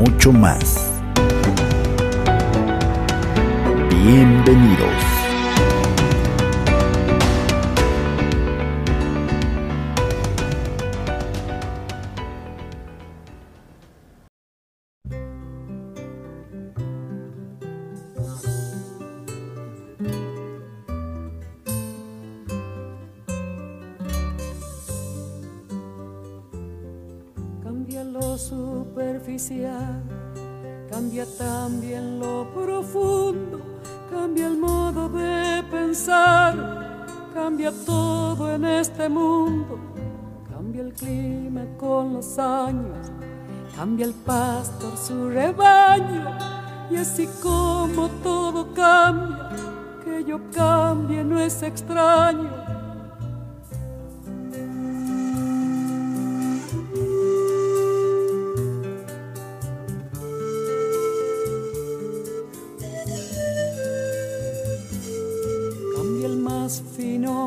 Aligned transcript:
mucho 0.00 0.32
más. 0.32 0.90
Bienvenidos. 3.90 5.19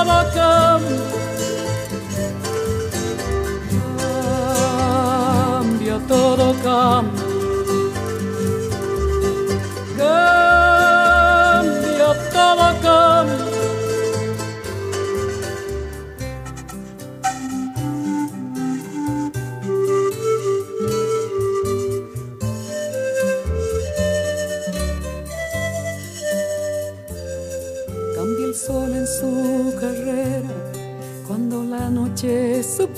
Todo 0.00 0.24
cambia. 0.32 1.10
Todo. 6.08 6.54
Cambia 6.62 7.19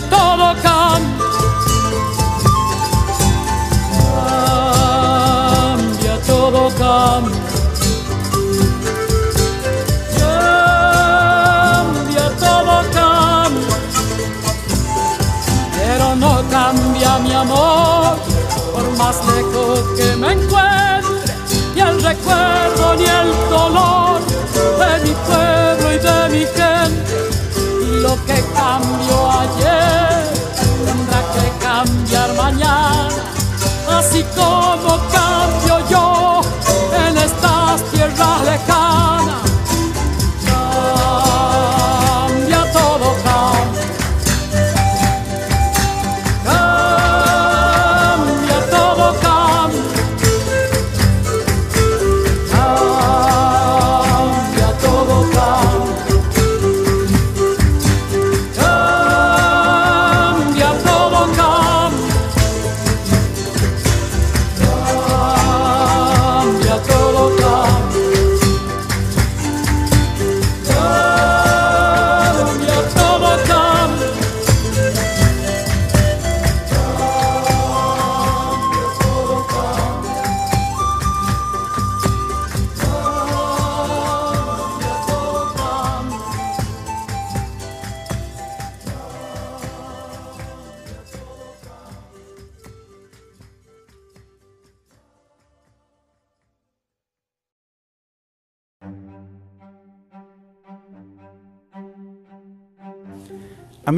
todo 0.00 0.54
cambia. 0.62 1.26
Cambia 5.16 6.14
todo 6.26 6.70
cambia. 6.78 7.40
Cambia 11.26 12.26
todo 12.38 12.74
cambia. 12.92 13.76
Pero 15.76 16.06
no 16.16 16.32
cambia 16.50 17.18
mi 17.18 17.32
amor 17.32 18.16
por 18.72 18.86
más 18.98 19.16
lejos 19.26 19.80
que 19.96 20.16
me 20.16 20.32
encuentre. 20.32 21.34
Ni 21.74 21.80
el 21.80 22.02
recuerdo 22.02 22.94
ni 22.96 23.04
el 23.04 23.30
dolor 23.50 24.20
de 24.80 24.98
mi 25.04 25.12
pueblo 25.26 25.86
y 25.92 25.98
de 25.98 26.28
mi 26.30 26.45
cambió 28.66 29.30
ayer 29.42 30.22
tendrá 30.86 31.20
que 31.34 31.64
cambiar 31.64 32.34
mañana. 32.34 33.08
Así 33.98 34.24
como 34.34 34.90
cambio 35.18 35.74
yo 35.88 36.40
en 37.06 37.16
estas 37.16 37.82
tierras 37.92 38.40
lejanas. 38.44 39.15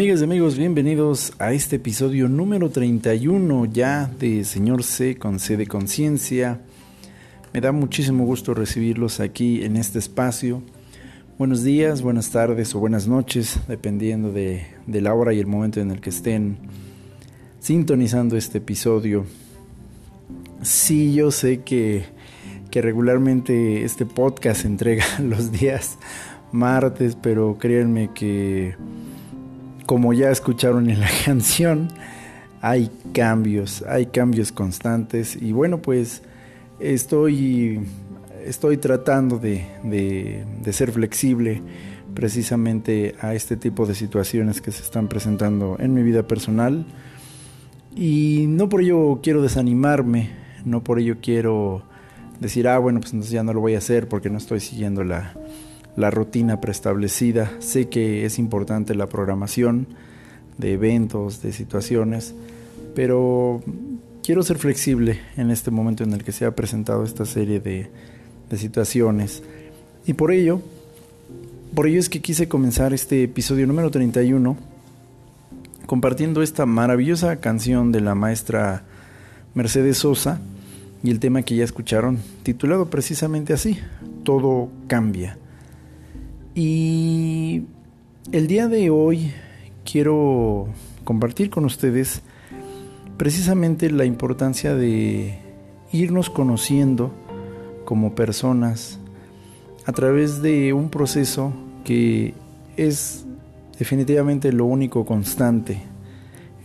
Amigas 0.08 0.22
y 0.22 0.24
amigos, 0.24 0.56
bienvenidos 0.56 1.34
a 1.38 1.52
este 1.52 1.76
episodio 1.76 2.30
número 2.30 2.70
31 2.70 3.66
ya 3.66 4.10
de 4.18 4.42
Señor 4.44 4.82
C 4.82 5.18
con 5.18 5.38
C 5.38 5.58
de 5.58 5.66
Conciencia. 5.66 6.62
Me 7.52 7.60
da 7.60 7.72
muchísimo 7.72 8.24
gusto 8.24 8.54
recibirlos 8.54 9.20
aquí 9.20 9.62
en 9.64 9.76
este 9.76 9.98
espacio. 9.98 10.62
Buenos 11.36 11.62
días, 11.62 12.00
buenas 12.00 12.30
tardes 12.30 12.74
o 12.74 12.78
buenas 12.78 13.06
noches, 13.06 13.60
dependiendo 13.68 14.32
de, 14.32 14.66
de 14.86 15.00
la 15.02 15.12
hora 15.12 15.34
y 15.34 15.40
el 15.40 15.46
momento 15.46 15.78
en 15.78 15.90
el 15.90 16.00
que 16.00 16.08
estén 16.08 16.56
sintonizando 17.60 18.38
este 18.38 18.58
episodio. 18.58 19.26
Sí, 20.62 21.12
yo 21.12 21.30
sé 21.30 21.60
que, 21.60 22.06
que 22.70 22.80
regularmente 22.80 23.84
este 23.84 24.06
podcast 24.06 24.64
entrega 24.64 25.04
los 25.22 25.52
días 25.52 25.98
martes, 26.50 27.14
pero 27.20 27.58
créanme 27.58 28.08
que 28.14 28.74
como 29.88 30.12
ya 30.12 30.30
escucharon 30.30 30.90
en 30.90 31.00
la 31.00 31.08
canción, 31.24 31.88
hay 32.60 32.90
cambios, 33.14 33.82
hay 33.88 34.04
cambios 34.04 34.52
constantes. 34.52 35.34
Y 35.40 35.52
bueno, 35.52 35.80
pues 35.80 36.20
estoy, 36.78 37.80
estoy 38.44 38.76
tratando 38.76 39.38
de, 39.38 39.64
de, 39.82 40.72
ser 40.74 40.92
flexible 40.92 41.62
precisamente 42.12 43.14
a 43.22 43.32
este 43.32 43.56
tipo 43.56 43.86
de 43.86 43.94
situaciones 43.94 44.60
que 44.60 44.72
se 44.72 44.82
están 44.82 45.08
presentando 45.08 45.78
en 45.80 45.94
mi 45.94 46.02
vida 46.02 46.24
personal. 46.24 46.84
Y 47.96 48.44
no 48.46 48.68
por 48.68 48.82
ello 48.82 49.20
quiero 49.22 49.40
desanimarme, 49.40 50.32
no 50.66 50.84
por 50.84 50.98
ello 50.98 51.16
quiero 51.22 51.82
decir, 52.40 52.68
ah, 52.68 52.76
bueno, 52.76 53.00
pues 53.00 53.14
entonces 53.14 53.32
ya 53.32 53.42
no 53.42 53.54
lo 53.54 53.60
voy 53.60 53.74
a 53.74 53.78
hacer 53.78 54.06
porque 54.06 54.28
no 54.28 54.36
estoy 54.36 54.60
siguiendo 54.60 55.02
la, 55.02 55.32
la 55.98 56.10
rutina 56.10 56.60
preestablecida. 56.60 57.50
Sé 57.58 57.88
que 57.88 58.24
es 58.24 58.38
importante 58.38 58.94
la 58.94 59.08
programación 59.08 59.88
de 60.56 60.72
eventos, 60.72 61.42
de 61.42 61.52
situaciones, 61.52 62.34
pero 62.94 63.60
quiero 64.22 64.44
ser 64.44 64.58
flexible 64.58 65.20
en 65.36 65.50
este 65.50 65.72
momento 65.72 66.04
en 66.04 66.12
el 66.12 66.22
que 66.22 66.30
se 66.32 66.44
ha 66.44 66.54
presentado 66.54 67.02
esta 67.02 67.26
serie 67.26 67.60
de, 67.60 67.90
situaciones. 68.56 69.42
Y 70.06 70.14
por 70.14 70.30
ello, 70.30 70.62
por 71.74 71.86
ello 71.86 71.98
es 71.98 72.08
que 72.08 72.22
quise 72.22 72.48
comenzar 72.48 72.94
este 72.94 73.24
episodio 73.24 73.66
número 73.66 73.90
31 73.90 74.56
compartiendo 75.84 76.42
esta 76.42 76.64
maravillosa 76.64 77.36
canción 77.40 77.92
de 77.92 78.00
la 78.00 78.14
maestra 78.14 78.84
Mercedes 79.54 79.98
Sosa 79.98 80.40
y 81.02 81.10
el 81.10 81.20
tema 81.20 81.42
que 81.42 81.56
ya 81.56 81.64
escucharon, 81.64 82.18
titulado 82.42 82.88
precisamente 82.88 83.52
así, 83.52 83.78
Todo 84.24 84.70
cambia. 84.86 85.36
Y 86.60 87.62
el 88.32 88.48
día 88.48 88.66
de 88.66 88.90
hoy 88.90 89.32
quiero 89.84 90.66
compartir 91.04 91.50
con 91.50 91.64
ustedes 91.64 92.22
precisamente 93.16 93.88
la 93.92 94.04
importancia 94.04 94.74
de 94.74 95.38
irnos 95.92 96.30
conociendo 96.30 97.12
como 97.84 98.16
personas 98.16 98.98
a 99.86 99.92
través 99.92 100.42
de 100.42 100.72
un 100.72 100.90
proceso 100.90 101.52
que 101.84 102.34
es 102.76 103.24
definitivamente 103.78 104.52
lo 104.52 104.64
único 104.64 105.06
constante 105.06 105.80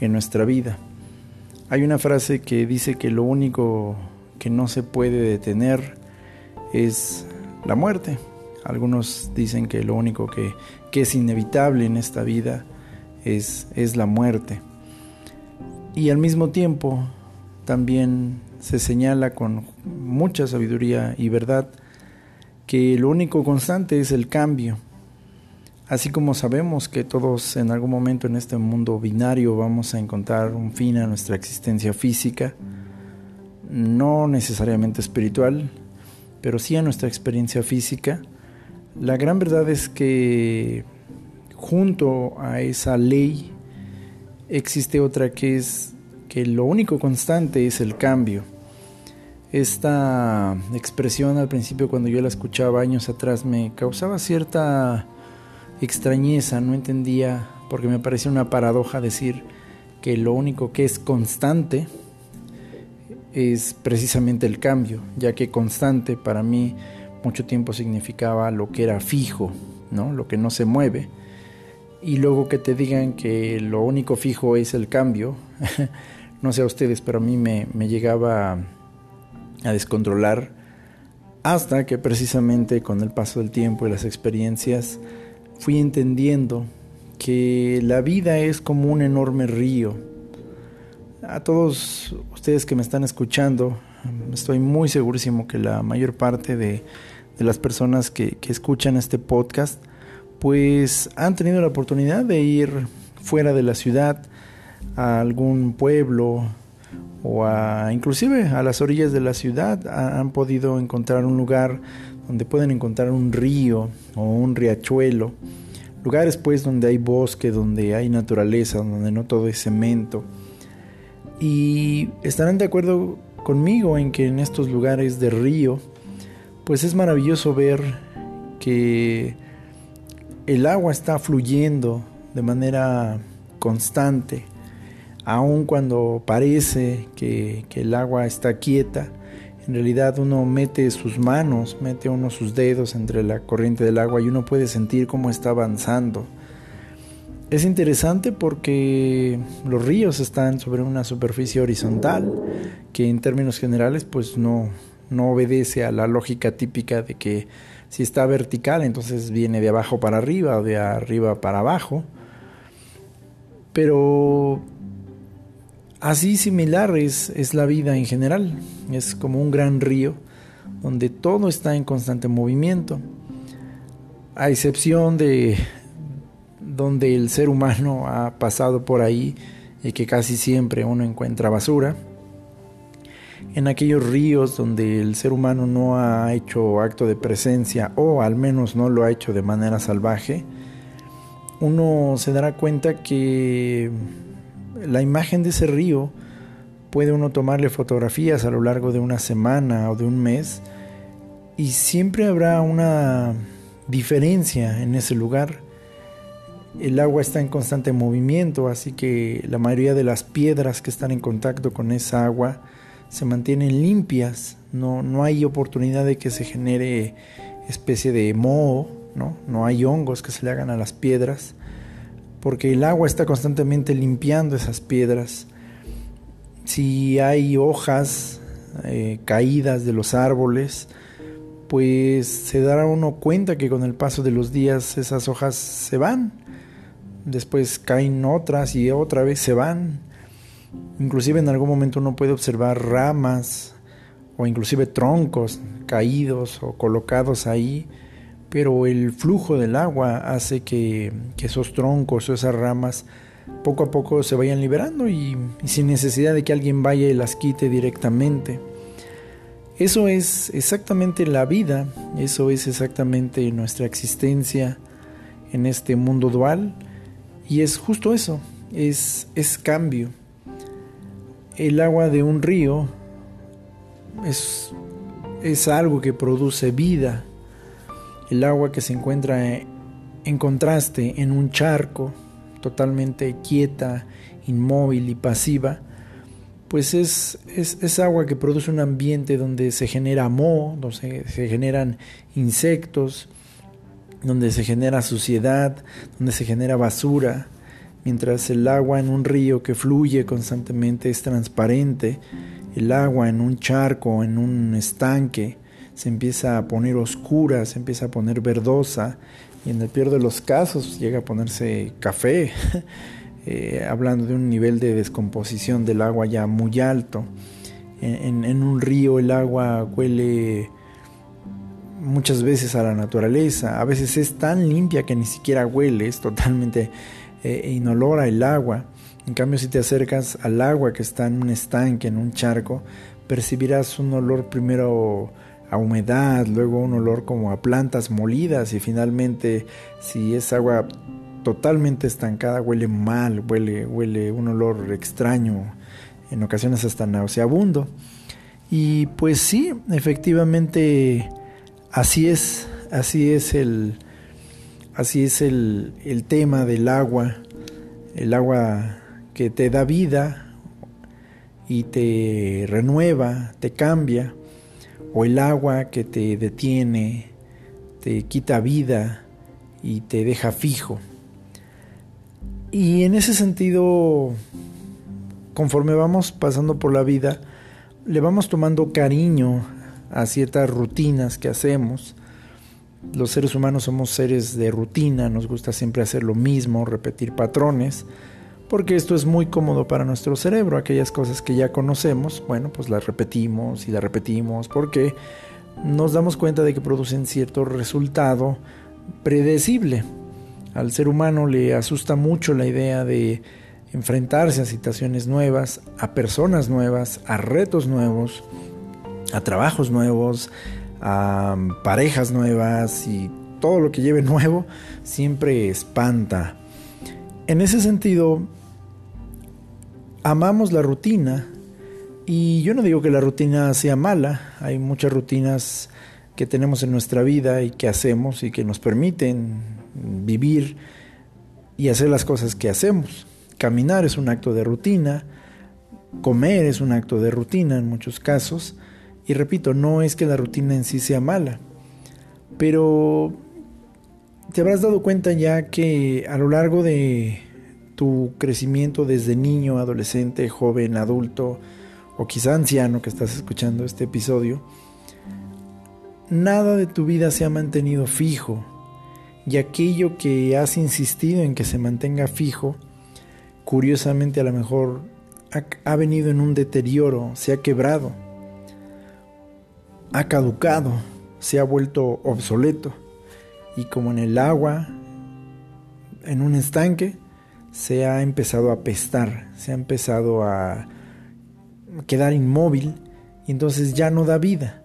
en 0.02 0.12
nuestra 0.12 0.44
vida. 0.44 0.80
Hay 1.70 1.84
una 1.84 2.00
frase 2.00 2.42
que 2.42 2.66
dice 2.66 2.96
que 2.96 3.12
lo 3.12 3.22
único 3.22 3.96
que 4.40 4.50
no 4.50 4.68
se 4.68 4.82
puede 4.82 5.22
detener 5.22 6.00
es 6.74 7.28
la 7.64 7.76
muerte. 7.76 8.18
Algunos 8.64 9.32
dicen 9.36 9.68
que 9.68 9.84
lo 9.84 9.96
único 9.96 10.28
que, 10.28 10.54
es 10.94 11.16
inevitable 11.16 11.86
en 11.86 11.98
esta 11.98 12.24
vida 12.24 12.66
es, 13.26 13.68
es 13.76 13.96
la 13.96 14.06
muerte. 14.06 14.62
Y 15.96 16.10
al 16.10 16.18
mismo 16.18 16.50
tiempo 16.50 17.04
también 17.66 18.42
se 18.60 18.80
señala 18.80 19.32
con 19.32 19.66
mucha 19.84 20.48
sabiduría 20.48 21.16
y 21.18 21.30
verdad 21.30 21.70
que 22.68 22.98
lo 22.98 23.10
único 23.10 23.44
constante 23.44 24.00
es 24.00 24.12
el 24.12 24.28
cambio. 24.28 24.78
Así 25.88 26.10
como 26.10 26.34
sabemos 26.34 26.88
que 26.88 27.04
todos 27.04 27.58
en 27.58 27.70
algún 27.70 27.90
momento 27.90 28.28
en 28.28 28.38
este 28.38 28.58
mundo 28.58 29.00
binario 29.00 29.58
vamos 29.58 29.94
a 29.94 30.00
encontrar 30.00 30.54
un 30.56 30.72
fin 30.72 30.98
a 30.98 31.08
nuestra 31.08 31.36
existencia 31.36 31.94
física, 31.94 32.56
no 33.70 34.28
necesariamente 34.28 35.02
espiritual, 35.02 35.70
pero 36.42 36.58
sí 36.58 36.76
a 36.78 36.82
nuestra 36.82 37.08
experiencia 37.08 37.64
física, 37.64 38.22
la 39.00 39.18
gran 39.18 39.40
verdad 39.40 39.70
es 39.70 39.90
que 39.90 40.84
junto 41.56 42.40
a 42.40 42.62
esa 42.62 42.98
ley 42.98 43.52
existe 44.50 45.00
otra 45.00 45.32
que 45.32 45.58
es 45.58 45.94
que 46.30 46.46
lo 46.46 46.66
único 46.66 47.00
constante 47.00 47.66
es 47.68 47.82
el 47.82 47.98
cambio. 47.98 48.44
Esta 49.52 50.58
expresión 50.74 51.38
al 51.38 51.48
principio 51.48 51.90
cuando 51.90 52.10
yo 52.10 52.22
la 52.22 52.28
escuchaba 52.28 52.82
años 52.82 53.08
atrás 53.08 53.46
me 53.46 53.72
causaba 53.76 54.18
cierta 54.20 55.06
extrañeza, 55.80 56.60
no 56.60 56.74
entendía 56.74 57.48
porque 57.70 57.88
me 57.88 58.00
parecía 58.00 58.32
una 58.32 58.50
paradoja 58.50 59.02
decir 59.02 59.44
que 60.02 60.18
lo 60.18 60.34
único 60.34 60.72
que 60.72 60.86
es 60.86 61.00
constante 61.00 61.88
es 63.34 63.74
precisamente 63.74 64.46
el 64.46 64.60
cambio, 64.60 65.02
ya 65.18 65.34
que 65.34 65.50
constante 65.50 66.18
para 66.18 66.44
mí 66.44 66.76
mucho 67.24 67.46
tiempo 67.46 67.74
significaba 67.74 68.52
lo 68.52 68.72
que 68.72 68.84
era 68.84 69.00
fijo, 69.00 69.52
¿no? 69.92 70.12
Lo 70.14 70.28
que 70.28 70.38
no 70.38 70.50
se 70.50 70.66
mueve. 70.66 71.10
Y 72.02 72.18
luego 72.18 72.50
que 72.50 72.58
te 72.58 72.76
digan 72.76 73.14
que 73.14 73.60
lo 73.60 73.82
único 73.82 74.16
fijo 74.16 74.56
es 74.58 74.74
el 74.74 74.90
cambio, 74.90 75.36
no 76.42 76.52
sé 76.52 76.62
a 76.62 76.66
ustedes, 76.66 77.02
pero 77.02 77.20
a 77.20 77.22
mí 77.22 77.38
me, 77.38 77.68
me 77.74 77.88
llegaba 77.88 78.58
a 79.64 79.72
descontrolar 79.72 80.52
hasta 81.44 81.86
que 81.86 81.98
precisamente 81.98 82.82
con 82.82 83.02
el 83.02 83.12
paso 83.12 83.40
del 83.40 83.52
tiempo 83.52 83.88
y 83.88 83.92
las 83.92 84.06
experiencias 84.06 85.00
fui 85.60 85.78
entendiendo 85.78 86.66
que 87.20 87.80
la 87.84 88.02
vida 88.02 88.40
es 88.40 88.62
como 88.62 88.92
un 88.92 89.02
enorme 89.02 89.48
río. 89.48 89.96
A 91.22 91.42
todos 91.42 92.16
ustedes 92.34 92.66
que 92.66 92.76
me 92.76 92.82
están 92.82 93.04
escuchando, 93.04 93.78
estoy 94.34 94.60
muy 94.60 94.90
segurísimo 94.90 95.48
que 95.48 95.58
la 95.58 95.84
mayor 95.84 96.16
parte 96.16 96.58
de 96.58 96.84
de 97.38 97.46
las 97.46 97.60
personas 97.60 98.12
que, 98.12 98.38
escuchan 98.48 98.98
este 98.98 99.20
podcast, 99.20 99.84
pues 100.40 101.10
han 101.16 101.36
tenido 101.36 101.62
la 101.62 101.68
oportunidad 101.68 102.26
de 102.26 102.42
ir 102.42 102.88
fuera 103.22 103.54
de 103.54 103.64
la 103.64 103.76
ciudad 103.76 104.24
a 104.96 105.22
algún 105.22 105.74
pueblo 105.74 106.46
o 107.24 107.46
a 107.46 107.92
inclusive 107.94 108.50
a 108.50 108.62
las 108.64 108.82
orillas 108.82 109.14
de 109.14 109.22
la 109.22 109.34
ciudad 109.34 109.88
han 109.88 110.32
podido 110.32 110.78
encontrar 110.78 111.24
un 111.24 111.38
lugar 111.38 111.80
donde 112.28 112.44
pueden 112.44 112.70
encontrar 112.70 113.12
un 113.12 113.32
río 113.32 113.90
o 114.16 114.24
un 114.24 114.56
riachuelo 114.58 115.32
lugares 116.04 116.38
pues 116.38 116.64
donde 116.64 116.88
hay 116.88 116.98
bosque 116.98 117.52
donde 117.52 117.96
hay 117.96 118.10
naturaleza 118.10 118.80
donde 118.80 119.12
no 119.12 119.24
todo 119.24 119.48
es 119.48 119.62
cemento. 119.62 120.24
Y 121.40 122.10
estarán 122.24 122.58
de 122.58 122.66
acuerdo 122.66 123.18
conmigo 123.44 123.98
en 123.98 124.12
que 124.12 124.28
en 124.28 124.40
estos 124.40 124.70
lugares 124.70 125.20
de 125.20 125.30
río 125.30 125.80
pues 126.64 126.84
es 126.84 126.96
maravilloso 126.96 127.54
ver 127.54 127.82
que 128.60 129.36
el 130.48 130.66
agua 130.66 130.92
está 130.92 131.20
fluyendo 131.20 132.04
de 132.34 132.42
manera 132.42 133.20
constante, 133.60 134.46
aun 135.26 135.66
cuando 135.66 136.24
parece 136.26 137.08
que, 137.16 137.66
el 137.76 137.94
agua 137.94 138.26
está 138.26 138.60
quieta, 138.60 139.08
en 139.68 139.74
realidad 139.74 140.20
uno 140.20 140.46
mete 140.46 140.90
sus 140.92 141.20
manos, 141.20 141.78
mete 141.82 142.10
uno 142.10 142.30
sus 142.30 142.56
dedos 142.56 142.96
entre 142.96 143.24
la 143.24 143.40
corriente 143.40 143.84
del 143.84 143.98
agua 143.98 144.22
y 144.22 144.28
uno 144.28 144.44
puede 144.44 144.68
sentir 144.68 145.08
cómo 145.08 145.30
está 145.30 145.52
avanzando. 145.52 146.26
Es 147.50 147.64
interesante 147.64 148.32
porque 148.32 149.40
los 149.66 149.86
ríos 149.86 150.20
están 150.20 150.60
sobre 150.60 150.82
una 150.82 151.04
superficie 151.04 151.62
horizontal 151.62 152.34
que 152.92 153.10
en 153.10 153.22
términos 153.22 153.60
generales 153.60 154.06
pues 154.06 154.38
no, 154.38 154.70
no 155.10 155.32
obedece 155.32 155.86
a 155.86 155.92
la 155.92 156.08
lógica 156.08 156.52
típica 156.52 157.02
de 157.02 157.16
que 157.16 157.48
si 157.90 158.04
está 158.04 158.26
vertical 158.26 158.84
entonces 158.84 159.32
viene 159.32 159.62
de 159.62 159.70
abajo 159.70 160.00
para 160.00 160.18
arriba 160.18 160.58
o 160.58 160.64
de 160.64 160.78
arriba 160.78 161.42
para 161.42 161.60
abajo. 161.60 162.04
Pero 163.72 164.62
así 166.00 166.38
similar 166.38 166.98
es, 166.98 167.30
es 167.30 167.54
la 167.54 167.66
vida 167.66 167.98
en 167.98 168.06
general. 168.06 168.60
Es 168.92 169.16
como 169.16 169.42
un 169.42 169.52
gran 169.52 169.82
río 169.82 170.16
donde 170.82 171.10
todo 171.10 171.48
está 171.50 171.76
en 171.76 171.84
constante 171.84 172.28
movimiento. 172.28 173.00
A 174.36 174.50
excepción 174.50 175.18
de 175.18 175.58
donde 176.60 177.16
el 177.16 177.30
ser 177.30 177.50
humano 177.50 178.08
ha 178.08 178.40
pasado 178.40 178.86
por 178.86 179.02
ahí 179.02 179.36
y 179.84 179.92
que 179.92 180.08
casi 180.08 180.38
siempre 180.38 180.84
uno 180.86 181.04
encuentra 181.04 181.50
basura 181.50 181.96
en 183.56 183.68
aquellos 183.68 184.04
ríos 184.04 184.58
donde 184.58 185.02
el 185.02 185.16
ser 185.16 185.32
humano 185.32 185.68
no 185.68 185.98
ha 185.98 186.34
hecho 186.34 186.82
acto 186.82 187.06
de 187.06 187.16
presencia 187.16 187.92
o 187.96 188.22
al 188.22 188.36
menos 188.36 188.76
no 188.76 188.90
lo 188.90 189.04
ha 189.04 189.12
hecho 189.12 189.34
de 189.34 189.42
manera 189.42 189.80
salvaje, 189.80 190.44
uno 191.60 192.16
se 192.18 192.34
dará 192.34 192.58
cuenta 192.58 193.04
que 193.04 193.92
la 194.86 195.02
imagen 195.02 195.44
de 195.44 195.50
ese 195.50 195.68
río 195.68 196.10
puede 196.90 197.12
uno 197.12 197.30
tomarle 197.30 197.70
fotografías 197.70 198.44
a 198.44 198.52
lo 198.52 198.62
largo 198.62 198.92
de 198.92 199.00
una 199.00 199.20
semana 199.20 199.90
o 199.90 199.96
de 199.96 200.06
un 200.06 200.22
mes 200.22 200.62
y 201.56 201.68
siempre 201.70 202.26
habrá 202.26 202.62
una 202.62 203.34
diferencia 203.88 204.82
en 204.82 204.96
ese 204.96 205.14
lugar. 205.14 205.60
El 206.80 207.00
agua 207.00 207.22
está 207.22 207.40
en 207.40 207.50
constante 207.50 207.94
movimiento, 207.94 208.68
así 208.68 208.94
que 208.94 209.46
la 209.48 209.60
mayoría 209.60 209.94
de 209.94 210.04
las 210.04 210.24
piedras 210.24 210.82
que 210.82 210.90
están 210.90 211.12
en 211.12 211.20
contacto 211.20 211.72
con 211.72 211.92
esa 211.92 212.26
agua 212.26 212.62
se 213.14 213.26
mantienen 213.26 213.84
limpias, 213.84 214.58
no, 214.72 215.04
no 215.04 215.24
hay 215.24 215.46
oportunidad 215.46 216.04
de 216.04 216.18
que 216.18 216.32
se 216.32 216.46
genere 216.46 217.14
especie 217.70 218.12
de 218.12 218.34
moho, 218.34 218.88
¿no? 219.14 219.38
no 219.48 219.68
hay 219.68 219.86
hongos 219.86 220.24
que 220.24 220.32
se 220.32 220.44
le 220.44 220.50
hagan 220.50 220.72
a 220.72 220.78
las 220.78 220.94
piedras, 220.94 221.54
porque 222.40 222.74
el 222.74 222.84
agua 222.84 223.06
está 223.06 223.28
constantemente 223.28 223.94
limpiando 223.94 224.56
esas 224.56 224.82
piedras. 224.82 225.46
Si 226.66 227.20
hay 227.20 227.56
hojas 227.56 228.42
eh, 228.84 229.20
caídas 229.26 229.86
de 229.86 229.94
los 229.94 230.16
árboles, 230.16 230.88
pues 231.68 232.28
se 232.28 232.62
dará 232.62 232.88
uno 232.88 233.18
cuenta 233.18 233.60
que 233.60 233.70
con 233.70 233.84
el 233.84 233.94
paso 233.94 234.24
de 234.24 234.32
los 234.32 234.52
días 234.52 234.98
esas 234.98 235.28
hojas 235.28 235.54
se 235.54 235.98
van, 235.98 236.34
después 237.26 237.78
caen 237.78 238.26
otras 238.26 238.76
y 238.76 238.90
otra 238.90 239.22
vez 239.22 239.38
se 239.38 239.54
van 239.54 240.00
Inclusive 241.00 241.40
en 241.40 241.50
algún 241.50 241.70
momento 241.70 242.00
uno 242.00 242.16
puede 242.16 242.32
observar 242.32 242.86
ramas 242.86 243.76
o 244.38 244.48
inclusive 244.48 244.86
troncos 244.86 245.60
caídos 245.86 246.62
o 246.62 246.74
colocados 246.74 247.48
ahí, 247.48 247.88
pero 248.50 248.86
el 248.86 249.12
flujo 249.12 249.58
del 249.58 249.76
agua 249.76 250.18
hace 250.18 250.62
que, 250.62 251.12
esos 251.40 251.74
troncos 251.74 252.30
o 252.30 252.34
esas 252.34 252.56
ramas 252.56 253.06
poco 253.64 253.84
a 253.84 253.92
poco 253.92 254.24
se 254.24 254.36
vayan 254.36 254.62
liberando 254.62 255.10
y, 255.10 255.38
y 255.62 255.68
sin 255.68 255.88
necesidad 255.88 256.34
de 256.34 256.44
que 256.44 256.54
alguien 256.54 256.84
vaya 256.84 257.10
y 257.10 257.14
las 257.14 257.36
quite 257.36 257.70
directamente. 257.70 258.60
Eso 259.78 260.08
es 260.08 260.52
exactamente 260.54 261.26
la 261.26 261.46
vida, 261.46 261.88
eso 262.18 262.52
es 262.52 262.68
exactamente 262.68 263.52
nuestra 263.52 263.86
existencia 263.86 264.78
en 265.52 265.66
este 265.66 265.96
mundo 265.96 266.30
dual 266.30 266.76
y 267.50 267.62
es 267.62 267.78
justo 267.78 268.14
eso, 268.14 268.40
es, 268.72 269.28
es 269.36 269.58
cambio 269.58 270.10
el 271.58 271.80
agua 271.82 272.10
de 272.10 272.24
un 272.24 272.42
río 272.42 272.88
es, 274.26 274.72
es 275.42 275.68
algo 275.68 276.02
que 276.02 276.14
produce 276.14 276.72
vida. 276.72 277.26
El 278.30 278.44
agua 278.44 278.72
que 278.72 278.82
se 278.82 278.94
encuentra 278.94 279.60
en 280.26 280.38
contraste 280.38 281.22
en 281.22 281.32
un 281.32 281.52
charco 281.52 282.14
totalmente 282.62 283.36
quieta, 283.48 284.06
inmóvil 284.48 285.10
y 285.10 285.16
pasiva, 285.16 285.80
pues 286.70 286.96
es, 286.96 287.38
es, 287.56 288.00
agua 288.00 288.26
que 288.26 288.36
produce 288.36 288.72
un 288.72 288.80
ambiente 288.80 289.38
donde 289.38 289.72
se 289.72 289.86
genera 289.86 290.28
moho, 290.28 290.76
donde 290.80 291.28
se 291.28 291.48
generan 291.48 291.98
insectos, 292.36 293.30
donde 294.24 294.50
se 294.52 294.64
genera 294.64 295.04
suciedad, 295.04 295.84
donde 296.18 296.32
se 296.32 296.46
genera 296.46 296.76
basura, 296.76 297.48
mientras 298.04 298.50
el 298.50 298.68
agua 298.68 299.00
en 299.00 299.10
un 299.10 299.24
río 299.24 299.64
que 299.64 299.76
fluye 299.76 300.26
constantemente 300.26 301.10
es 301.10 301.22
transparente, 301.22 302.20
el 302.76 302.92
agua 302.92 303.30
en 303.30 303.42
un 303.42 303.58
charco, 303.58 304.24
en 304.24 304.38
un 304.38 304.76
estanque, 304.76 305.58
se 305.94 306.10
empieza 306.10 306.58
a 306.58 306.68
poner 306.68 306.96
oscura, 306.96 307.66
se 307.66 307.80
empieza 307.80 308.06
a 308.06 308.12
poner 308.12 308.42
verdosa 308.42 309.18
y 309.66 309.70
en 309.70 309.82
el 309.82 309.90
peor 309.90 310.10
de 310.10 310.20
los 310.20 310.42
casos 310.42 311.00
llega 311.00 311.20
a 311.20 311.26
ponerse 311.26 311.94
café, 312.00 312.52
eh, 313.46 313.86
hablando 313.90 314.26
de 314.26 314.36
un 314.36 314.50
nivel 314.50 314.80
de 314.80 314.96
descomposición 314.96 315.86
del 315.86 316.02
agua 316.02 316.26
ya 316.26 316.48
muy 316.48 316.80
alto. 316.80 317.26
En, 318.02 318.44
en 318.44 318.64
un 318.64 318.82
río 318.82 319.18
el 319.18 319.32
agua 319.32 319.86
huele 319.86 320.70
muchas 322.02 322.44
veces 322.44 322.76
a 322.76 322.84
la 322.84 322.94
naturaleza, 322.94 323.80
a 323.80 323.86
veces 323.86 324.18
es 324.18 324.34
tan 324.38 324.68
limpia 324.68 325.04
que 325.04 325.16
ni 325.16 325.26
siquiera 325.26 325.66
huele, 325.66 326.08
es 326.08 326.20
totalmente 326.20 326.90
eh, 327.44 327.72
inolora 327.74 328.28
el 328.28 328.42
agua. 328.44 328.86
En 329.28 329.34
cambio, 329.34 329.58
si 329.60 329.68
te 329.68 329.80
acercas 329.80 330.38
al 330.42 330.62
agua 330.62 330.94
que 330.94 331.02
está 331.02 331.28
en 331.28 331.42
un 331.42 331.50
estanque, 331.50 332.08
en 332.08 332.18
un 332.18 332.32
charco, 332.32 332.84
percibirás 333.28 334.00
un 334.00 334.14
olor 334.14 334.50
primero 334.50 335.32
a 335.70 335.78
humedad, 335.78 336.46
luego 336.46 336.80
un 336.80 336.94
olor 336.94 337.26
como 337.26 337.52
a 337.52 337.62
plantas 337.62 338.12
molidas 338.12 338.74
y 338.74 338.80
finalmente 338.80 339.66
si 340.00 340.36
es 340.36 340.54
agua 340.54 340.88
totalmente 341.44 342.08
estancada 342.08 342.62
huele 342.62 342.88
mal, 342.88 343.44
huele, 343.50 343.86
huele 343.86 344.32
un 344.32 344.50
olor 344.50 344.92
extraño, 344.92 345.74
en 346.32 346.44
ocasiones 346.44 346.86
hasta 346.86 347.06
nauseabundo. 347.06 347.88
Y 348.70 349.08
pues 349.08 349.40
sí, 349.40 349.74
efectivamente 349.92 351.30
así 351.92 352.28
es, 352.28 352.68
así 352.92 353.32
es 353.32 353.54
el, 353.54 354.00
Así 354.96 355.24
es 355.24 355.42
el, 355.42 356.24
tema 356.28 356.66
del 356.66 356.88
agua, 356.88 357.38
el 358.14 358.32
agua 358.32 358.98
que 359.34 359.50
te 359.50 359.72
da 359.72 359.86
vida 359.86 360.54
y 361.68 361.82
te 361.84 362.66
renueva, 362.68 363.54
te 363.60 363.72
cambia, 363.72 364.36
o 365.12 365.26
el 365.26 365.40
agua 365.40 365.86
que 365.86 366.04
te 366.04 366.38
detiene, 366.38 367.32
te 368.02 368.22
quita 368.24 368.60
vida 368.60 369.26
y 369.82 370.02
te 370.02 370.24
deja 370.24 370.52
fijo. 370.52 371.00
Y 372.70 373.04
en 373.04 373.16
ese 373.16 373.34
sentido, 373.34 374.34
conforme 375.56 375.96
vamos 375.96 376.32
pasando 376.32 376.78
por 376.78 376.94
la 376.94 377.02
vida, 377.02 377.42
le 378.06 378.20
vamos 378.20 378.48
tomando 378.48 378.94
cariño 378.94 379.66
a 380.12 380.28
ciertas 380.28 380.70
rutinas 380.70 381.40
que 381.40 381.50
hacemos, 381.50 382.16
los 383.14 383.32
seres 383.32 383.54
humanos 383.56 383.84
somos 383.84 384.10
seres 384.10 384.56
de 384.56 384.72
rutina, 384.72 385.30
nos 385.30 385.48
gusta 385.48 385.72
siempre 385.72 386.02
hacer 386.02 386.24
lo 386.24 386.36
mismo, 386.36 386.86
repetir 386.86 387.34
patrones, 387.34 388.06
porque 388.70 388.96
esto 388.96 389.14
es 389.14 389.26
muy 389.26 389.48
cómodo 389.48 389.88
para 389.88 390.06
nuestro 390.06 390.36
cerebro. 390.36 390.78
Aquellas 390.78 391.12
cosas 391.12 391.42
que 391.42 391.56
ya 391.56 391.72
conocemos, 391.72 392.44
bueno, 392.48 392.72
pues 392.72 392.90
las 392.90 393.06
repetimos 393.06 393.88
y 393.88 393.92
las 393.92 394.02
repetimos 394.02 394.68
porque 394.68 395.14
nos 395.84 396.14
damos 396.14 396.38
cuenta 396.38 396.64
de 396.64 396.74
que 396.74 396.82
producen 396.82 397.28
cierto 397.28 397.66
resultado 397.66 398.58
predecible. 399.24 400.04
Al 400.74 400.92
ser 400.92 401.08
humano 401.08 401.46
le 401.46 401.76
asusta 401.76 402.16
mucho 402.16 402.54
la 402.54 402.66
idea 402.66 403.06
de 403.06 403.42
enfrentarse 403.92 404.62
a 404.62 404.66
situaciones 404.66 405.28
nuevas, 405.28 405.82
a 406.00 406.14
personas 406.16 406.68
nuevas, 406.68 407.20
a 407.28 407.38
retos 407.38 407.86
nuevos, 407.86 408.44
a 409.34 409.42
trabajos 409.42 409.92
nuevos, 409.92 410.50
a 411.06 411.58
parejas 411.84 412.32
nuevas 412.32 413.08
y 413.08 413.30
todo 413.60 413.82
lo 413.82 413.92
que 413.92 414.02
lleve 414.02 414.22
nuevo 414.22 414.66
siempre 415.04 415.68
espanta. 415.70 416.56
En 417.46 417.60
ese 417.60 417.82
sentido, 417.82 418.42
amamos 420.24 420.72
la 420.72 420.82
rutina 420.82 421.46
y 422.26 422.62
yo 422.64 422.74
no 422.74 422.82
digo 422.82 423.02
que 423.02 423.10
la 423.10 423.20
rutina 423.20 423.74
sea 423.74 423.98
mala, 423.98 424.54
hay 424.62 424.80
muchas 424.80 425.12
rutinas 425.12 425.90
que 426.38 426.48
tenemos 426.48 426.82
en 426.84 426.92
nuestra 426.92 427.22
vida 427.22 427.62
y 427.62 427.72
que 427.72 427.90
hacemos 427.90 428.42
y 428.44 428.52
que 428.52 428.64
nos 428.64 428.80
permiten 428.80 429.62
vivir 429.94 430.78
y 431.76 431.90
hacer 431.90 432.08
las 432.08 432.24
cosas 432.24 432.56
que 432.56 432.70
hacemos. 432.70 433.28
Caminar 433.58 434.06
es 434.06 434.18
un 434.18 434.30
acto 434.30 434.54
de 434.54 434.64
rutina, 434.64 435.26
comer 436.22 436.66
es 436.66 436.80
un 436.80 436.94
acto 436.94 437.20
de 437.20 437.30
rutina 437.30 437.78
en 437.78 437.90
muchos 437.90 438.22
casos, 438.22 438.78
y 439.26 439.34
repito, 439.34 439.74
no 439.74 440.02
es 440.02 440.16
que 440.16 440.26
la 440.26 440.38
rutina 440.38 440.76
en 440.76 440.84
sí 440.84 441.00
sea 441.00 441.22
mala, 441.22 441.60
pero 442.58 443.34
te 444.52 444.62
habrás 444.62 444.82
dado 444.82 445.02
cuenta 445.02 445.32
ya 445.32 445.70
que 445.70 446.26
a 446.30 446.38
lo 446.38 446.50
largo 446.50 446.84
de 446.84 447.40
tu 447.96 448.34
crecimiento 448.38 449.06
desde 449.06 449.36
niño, 449.36 449.78
adolescente, 449.78 450.50
joven, 450.50 450.98
adulto 450.98 451.60
o 452.18 452.28
quizá 452.28 452.54
anciano 452.54 453.02
que 453.02 453.10
estás 453.10 453.36
escuchando 453.36 453.86
este 453.86 454.04
episodio, 454.04 454.62
nada 456.30 456.76
de 456.76 456.86
tu 456.86 457.06
vida 457.06 457.32
se 457.32 457.46
ha 457.46 457.50
mantenido 457.50 458.08
fijo. 458.08 458.66
Y 459.46 459.58
aquello 459.58 460.18
que 460.18 460.56
has 460.58 460.78
insistido 460.78 461.42
en 461.42 461.54
que 461.54 461.66
se 461.66 461.78
mantenga 461.78 462.28
fijo, 462.28 462.76
curiosamente 463.66 464.40
a 464.40 464.44
lo 464.44 464.54
mejor 464.54 465.02
ha, 465.52 465.64
ha 465.90 465.96
venido 465.96 466.30
en 466.30 466.40
un 466.40 466.54
deterioro, 466.54 467.32
se 467.34 467.52
ha 467.52 467.58
quebrado 467.58 468.23
ha 470.14 470.28
caducado, 470.28 470.94
se 471.40 471.60
ha 471.60 471.64
vuelto 471.64 472.22
obsoleto 472.24 472.94
y 473.76 473.86
como 473.86 474.12
en 474.12 474.20
el 474.20 474.38
agua, 474.38 474.88
en 476.24 476.42
un 476.42 476.56
estanque, 476.56 477.18
se 477.72 478.06
ha 478.06 478.22
empezado 478.22 478.72
a 478.72 478.84
pestar, 478.84 479.50
se 479.58 479.72
ha 479.72 479.74
empezado 479.74 480.44
a 480.44 480.88
quedar 482.08 482.34
inmóvil 482.34 482.94
y 483.48 483.52
entonces 483.52 483.94
ya 483.94 484.12
no 484.12 484.24
da 484.24 484.38
vida. 484.38 484.84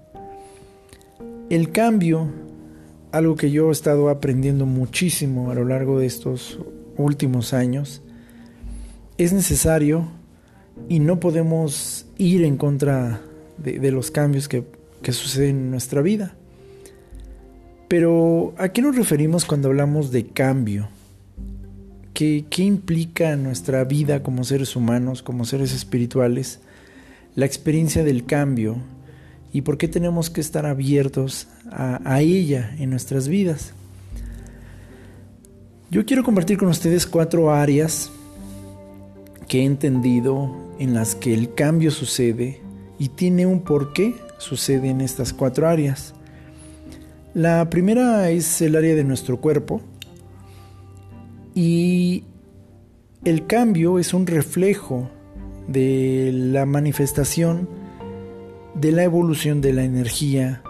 El 1.51 1.71
cambio 1.71 2.29
algo 3.13 3.37
que 3.37 3.51
yo 3.51 3.69
he 3.69 3.73
estado 3.73 4.09
aprendiendo 4.09 4.67
muchísimo 4.67 5.51
a 5.51 5.55
lo 5.55 5.65
largo 5.65 5.99
de 5.99 6.07
estos 6.07 6.59
últimos 6.97 7.53
años. 7.55 8.03
Es 9.17 9.33
necesario 9.33 10.09
y 10.89 11.01
no 11.01 11.19
podemos 11.21 12.07
ir 12.19 12.45
en 12.45 12.57
contra 12.57 13.21
de, 13.57 13.91
los 13.91 14.11
cambios 14.11 14.49
que, 14.49 14.65
que 15.03 15.13
suceden 15.13 15.57
en 15.57 15.71
nuestra 15.71 16.03
vida. 16.03 16.35
Pero 17.89 18.55
¿a 18.59 18.69
qué 18.69 18.83
nos 18.83 18.97
referimos 18.97 19.45
cuando 19.45 19.69
hablamos 19.69 20.11
de 20.11 20.27
cambio? 20.27 20.89
¿Qué, 22.13 22.45
¿Qué, 22.51 22.65
implica 22.65 23.37
nuestra 23.37 23.85
vida 23.85 24.23
como 24.23 24.45
seres 24.45 24.77
humanos, 24.77 25.23
como 25.23 25.45
seres 25.45 25.73
espirituales, 25.73 26.61
la 27.35 27.47
experiencia 27.47 28.03
del 28.03 28.25
cambio 28.27 28.77
y 29.53 29.63
por 29.63 29.79
qué 29.79 29.89
tenemos 29.89 30.29
que 30.29 30.41
estar 30.41 30.67
abiertos 30.67 31.47
a, 31.71 32.21
ella 32.21 32.75
en 32.79 32.91
nuestras 32.91 33.29
vidas? 33.29 33.73
Yo 35.91 36.05
quiero 36.05 36.25
compartir 36.25 36.59
con 36.59 36.69
ustedes 36.69 37.07
cuatro 37.07 37.53
áreas 37.53 38.11
que 39.49 39.61
he 39.61 39.65
entendido 39.65 40.55
en 40.79 40.93
las 40.93 41.15
que 41.15 41.33
el 41.33 41.55
cambio 41.55 41.91
sucede 41.91 42.61
y 42.99 43.09
tiene 43.09 43.47
un 43.47 43.61
por 43.61 43.93
qué 43.95 44.15
sucede 44.39 44.89
en 44.89 45.01
estas 45.01 45.33
cuatro 45.33 45.69
áreas. 45.69 46.15
La 47.35 47.69
primera 47.69 48.31
es 48.31 48.63
el 48.63 48.75
área 48.75 48.95
de 48.95 49.05
nuestro 49.05 49.41
cuerpo 49.41 49.83
y 51.55 52.25
el 53.25 53.47
cambio 53.47 53.99
es 53.99 54.15
un 54.15 54.27
reflejo 54.27 55.11
de 55.67 56.31
la 56.33 56.65
manifestación 56.65 57.69
de 58.75 58.93
la 58.93 59.03
evolución 59.03 59.61
de 59.61 59.73
la 59.73 59.85
energía 59.85 60.63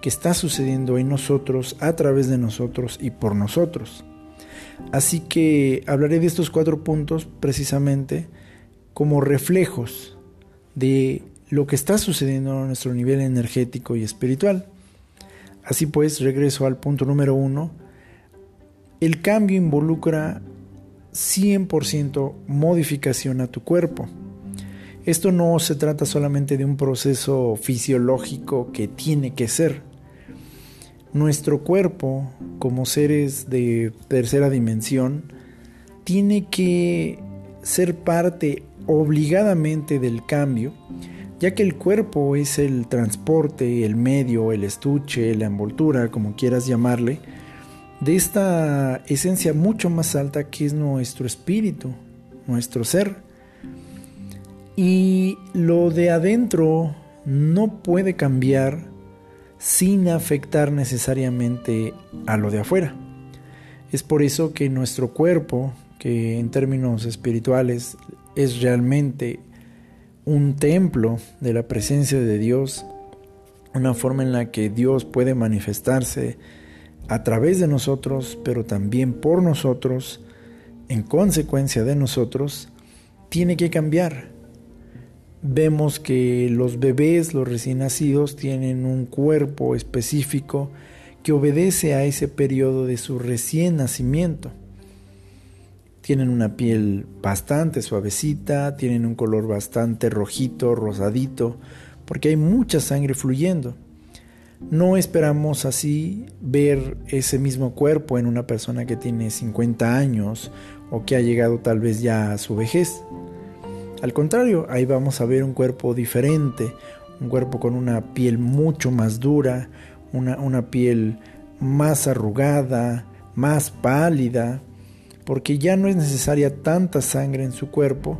que 0.00 0.08
está 0.08 0.32
sucediendo 0.34 0.98
en 0.98 1.08
nosotros, 1.08 1.76
a 1.80 1.94
través 1.94 2.28
de 2.28 2.38
nosotros 2.38 2.98
y 3.00 3.10
por 3.10 3.36
nosotros. 3.36 4.04
Así 4.92 5.20
que 5.20 5.84
hablaré 5.86 6.20
de 6.20 6.26
estos 6.26 6.50
cuatro 6.50 6.82
puntos 6.82 7.28
precisamente 7.38 8.28
como 8.94 9.20
reflejos 9.20 10.16
de 10.74 11.22
lo 11.50 11.66
que 11.66 11.74
está 11.74 11.98
sucediendo 11.98 12.56
a 12.56 12.66
nuestro 12.66 12.94
nivel 12.94 13.20
energético 13.20 13.96
y 13.96 14.04
espiritual. 14.04 14.66
Así 15.64 15.86
pues, 15.86 16.20
regreso 16.20 16.64
al 16.64 16.76
punto 16.76 17.04
número 17.04 17.34
uno. 17.34 17.72
El 19.00 19.20
cambio 19.20 19.56
involucra 19.56 20.40
100% 21.12 22.32
modificación 22.46 23.40
a 23.40 23.48
tu 23.48 23.62
cuerpo. 23.62 24.08
Esto 25.04 25.32
no 25.32 25.58
se 25.58 25.74
trata 25.74 26.06
solamente 26.06 26.56
de 26.56 26.64
un 26.64 26.76
proceso 26.76 27.56
fisiológico 27.56 28.70
que 28.72 28.86
tiene 28.86 29.34
que 29.34 29.48
ser. 29.48 29.82
Nuestro 31.12 31.64
cuerpo, 31.64 32.30
como 32.60 32.86
seres 32.86 33.50
de 33.50 33.92
tercera 34.06 34.50
dimensión, 34.50 35.32
tiene 36.04 36.46
que 36.48 37.18
ser 37.62 37.96
parte 37.96 38.62
obligadamente 38.86 39.98
del 39.98 40.24
cambio 40.24 40.72
ya 41.40 41.54
que 41.54 41.62
el 41.62 41.74
cuerpo 41.76 42.36
es 42.36 42.58
el 42.58 42.86
transporte, 42.86 43.86
el 43.86 43.96
medio, 43.96 44.52
el 44.52 44.62
estuche, 44.62 45.34
la 45.34 45.46
envoltura, 45.46 46.10
como 46.10 46.36
quieras 46.36 46.66
llamarle, 46.66 47.18
de 48.00 48.14
esta 48.14 49.02
esencia 49.06 49.54
mucho 49.54 49.88
más 49.88 50.14
alta 50.14 50.50
que 50.50 50.66
es 50.66 50.74
nuestro 50.74 51.26
espíritu, 51.26 51.92
nuestro 52.46 52.84
ser. 52.84 53.16
Y 54.76 55.38
lo 55.54 55.90
de 55.90 56.10
adentro 56.10 56.94
no 57.24 57.82
puede 57.82 58.16
cambiar 58.16 58.88
sin 59.58 60.08
afectar 60.08 60.70
necesariamente 60.72 61.94
a 62.26 62.36
lo 62.36 62.50
de 62.50 62.60
afuera. 62.60 62.94
Es 63.92 64.02
por 64.02 64.22
eso 64.22 64.52
que 64.52 64.68
nuestro 64.68 65.12
cuerpo, 65.12 65.72
que 65.98 66.38
en 66.38 66.50
términos 66.50 67.06
espirituales 67.06 67.96
es 68.36 68.60
realmente 68.60 69.40
un 70.30 70.54
templo 70.54 71.18
de 71.40 71.52
la 71.52 71.64
presencia 71.64 72.20
de 72.20 72.38
Dios, 72.38 72.86
una 73.74 73.94
forma 73.94 74.22
en 74.22 74.30
la 74.30 74.52
que 74.52 74.70
Dios 74.70 75.04
puede 75.04 75.34
manifestarse 75.34 76.38
a 77.08 77.24
través 77.24 77.58
de 77.58 77.66
nosotros, 77.66 78.38
pero 78.44 78.64
también 78.64 79.12
por 79.12 79.42
nosotros, 79.42 80.24
en 80.88 81.02
consecuencia 81.02 81.82
de 81.82 81.96
nosotros, 81.96 82.68
tiene 83.28 83.56
que 83.56 83.70
cambiar. 83.70 84.30
Vemos 85.42 85.98
que 85.98 86.48
los 86.48 86.78
bebés, 86.78 87.34
los 87.34 87.48
recién 87.48 87.78
nacidos, 87.78 88.36
tienen 88.36 88.86
un 88.86 89.06
cuerpo 89.06 89.74
específico 89.74 90.70
que 91.24 91.32
obedece 91.32 91.94
a 91.94 92.04
ese 92.04 92.28
periodo 92.28 92.86
de 92.86 92.98
su 92.98 93.18
recién 93.18 93.78
nacimiento. 93.78 94.52
Tienen 96.10 96.28
una 96.28 96.56
piel 96.56 97.06
bastante 97.22 97.82
suavecita, 97.82 98.74
tienen 98.74 99.06
un 99.06 99.14
color 99.14 99.46
bastante 99.46 100.10
rojito, 100.10 100.74
rosadito, 100.74 101.56
porque 102.04 102.30
hay 102.30 102.36
mucha 102.36 102.80
sangre 102.80 103.14
fluyendo. 103.14 103.76
No 104.72 104.96
esperamos 104.96 105.64
así 105.66 106.26
ver 106.40 106.96
ese 107.06 107.38
mismo 107.38 107.76
cuerpo 107.76 108.18
en 108.18 108.26
una 108.26 108.44
persona 108.44 108.86
que 108.86 108.96
tiene 108.96 109.30
50 109.30 109.96
años 109.96 110.50
o 110.90 111.04
que 111.04 111.14
ha 111.14 111.20
llegado 111.20 111.60
tal 111.60 111.78
vez 111.78 112.02
ya 112.02 112.32
a 112.32 112.38
su 112.38 112.56
vejez. 112.56 113.04
Al 114.02 114.12
contrario, 114.12 114.66
ahí 114.68 114.86
vamos 114.86 115.20
a 115.20 115.26
ver 115.26 115.44
un 115.44 115.52
cuerpo 115.52 115.94
diferente, 115.94 116.74
un 117.20 117.28
cuerpo 117.28 117.60
con 117.60 117.76
una 117.76 118.14
piel 118.14 118.36
mucho 118.36 118.90
más 118.90 119.20
dura, 119.20 119.68
una, 120.12 120.40
una 120.40 120.72
piel 120.72 121.20
más 121.60 122.08
arrugada, 122.08 123.06
más 123.36 123.70
pálida, 123.70 124.60
porque 125.30 125.58
ya 125.58 125.76
no 125.76 125.86
es 125.86 125.94
necesaria 125.94 126.56
tanta 126.60 127.00
sangre 127.00 127.44
en 127.44 127.52
su 127.52 127.70
cuerpo 127.70 128.18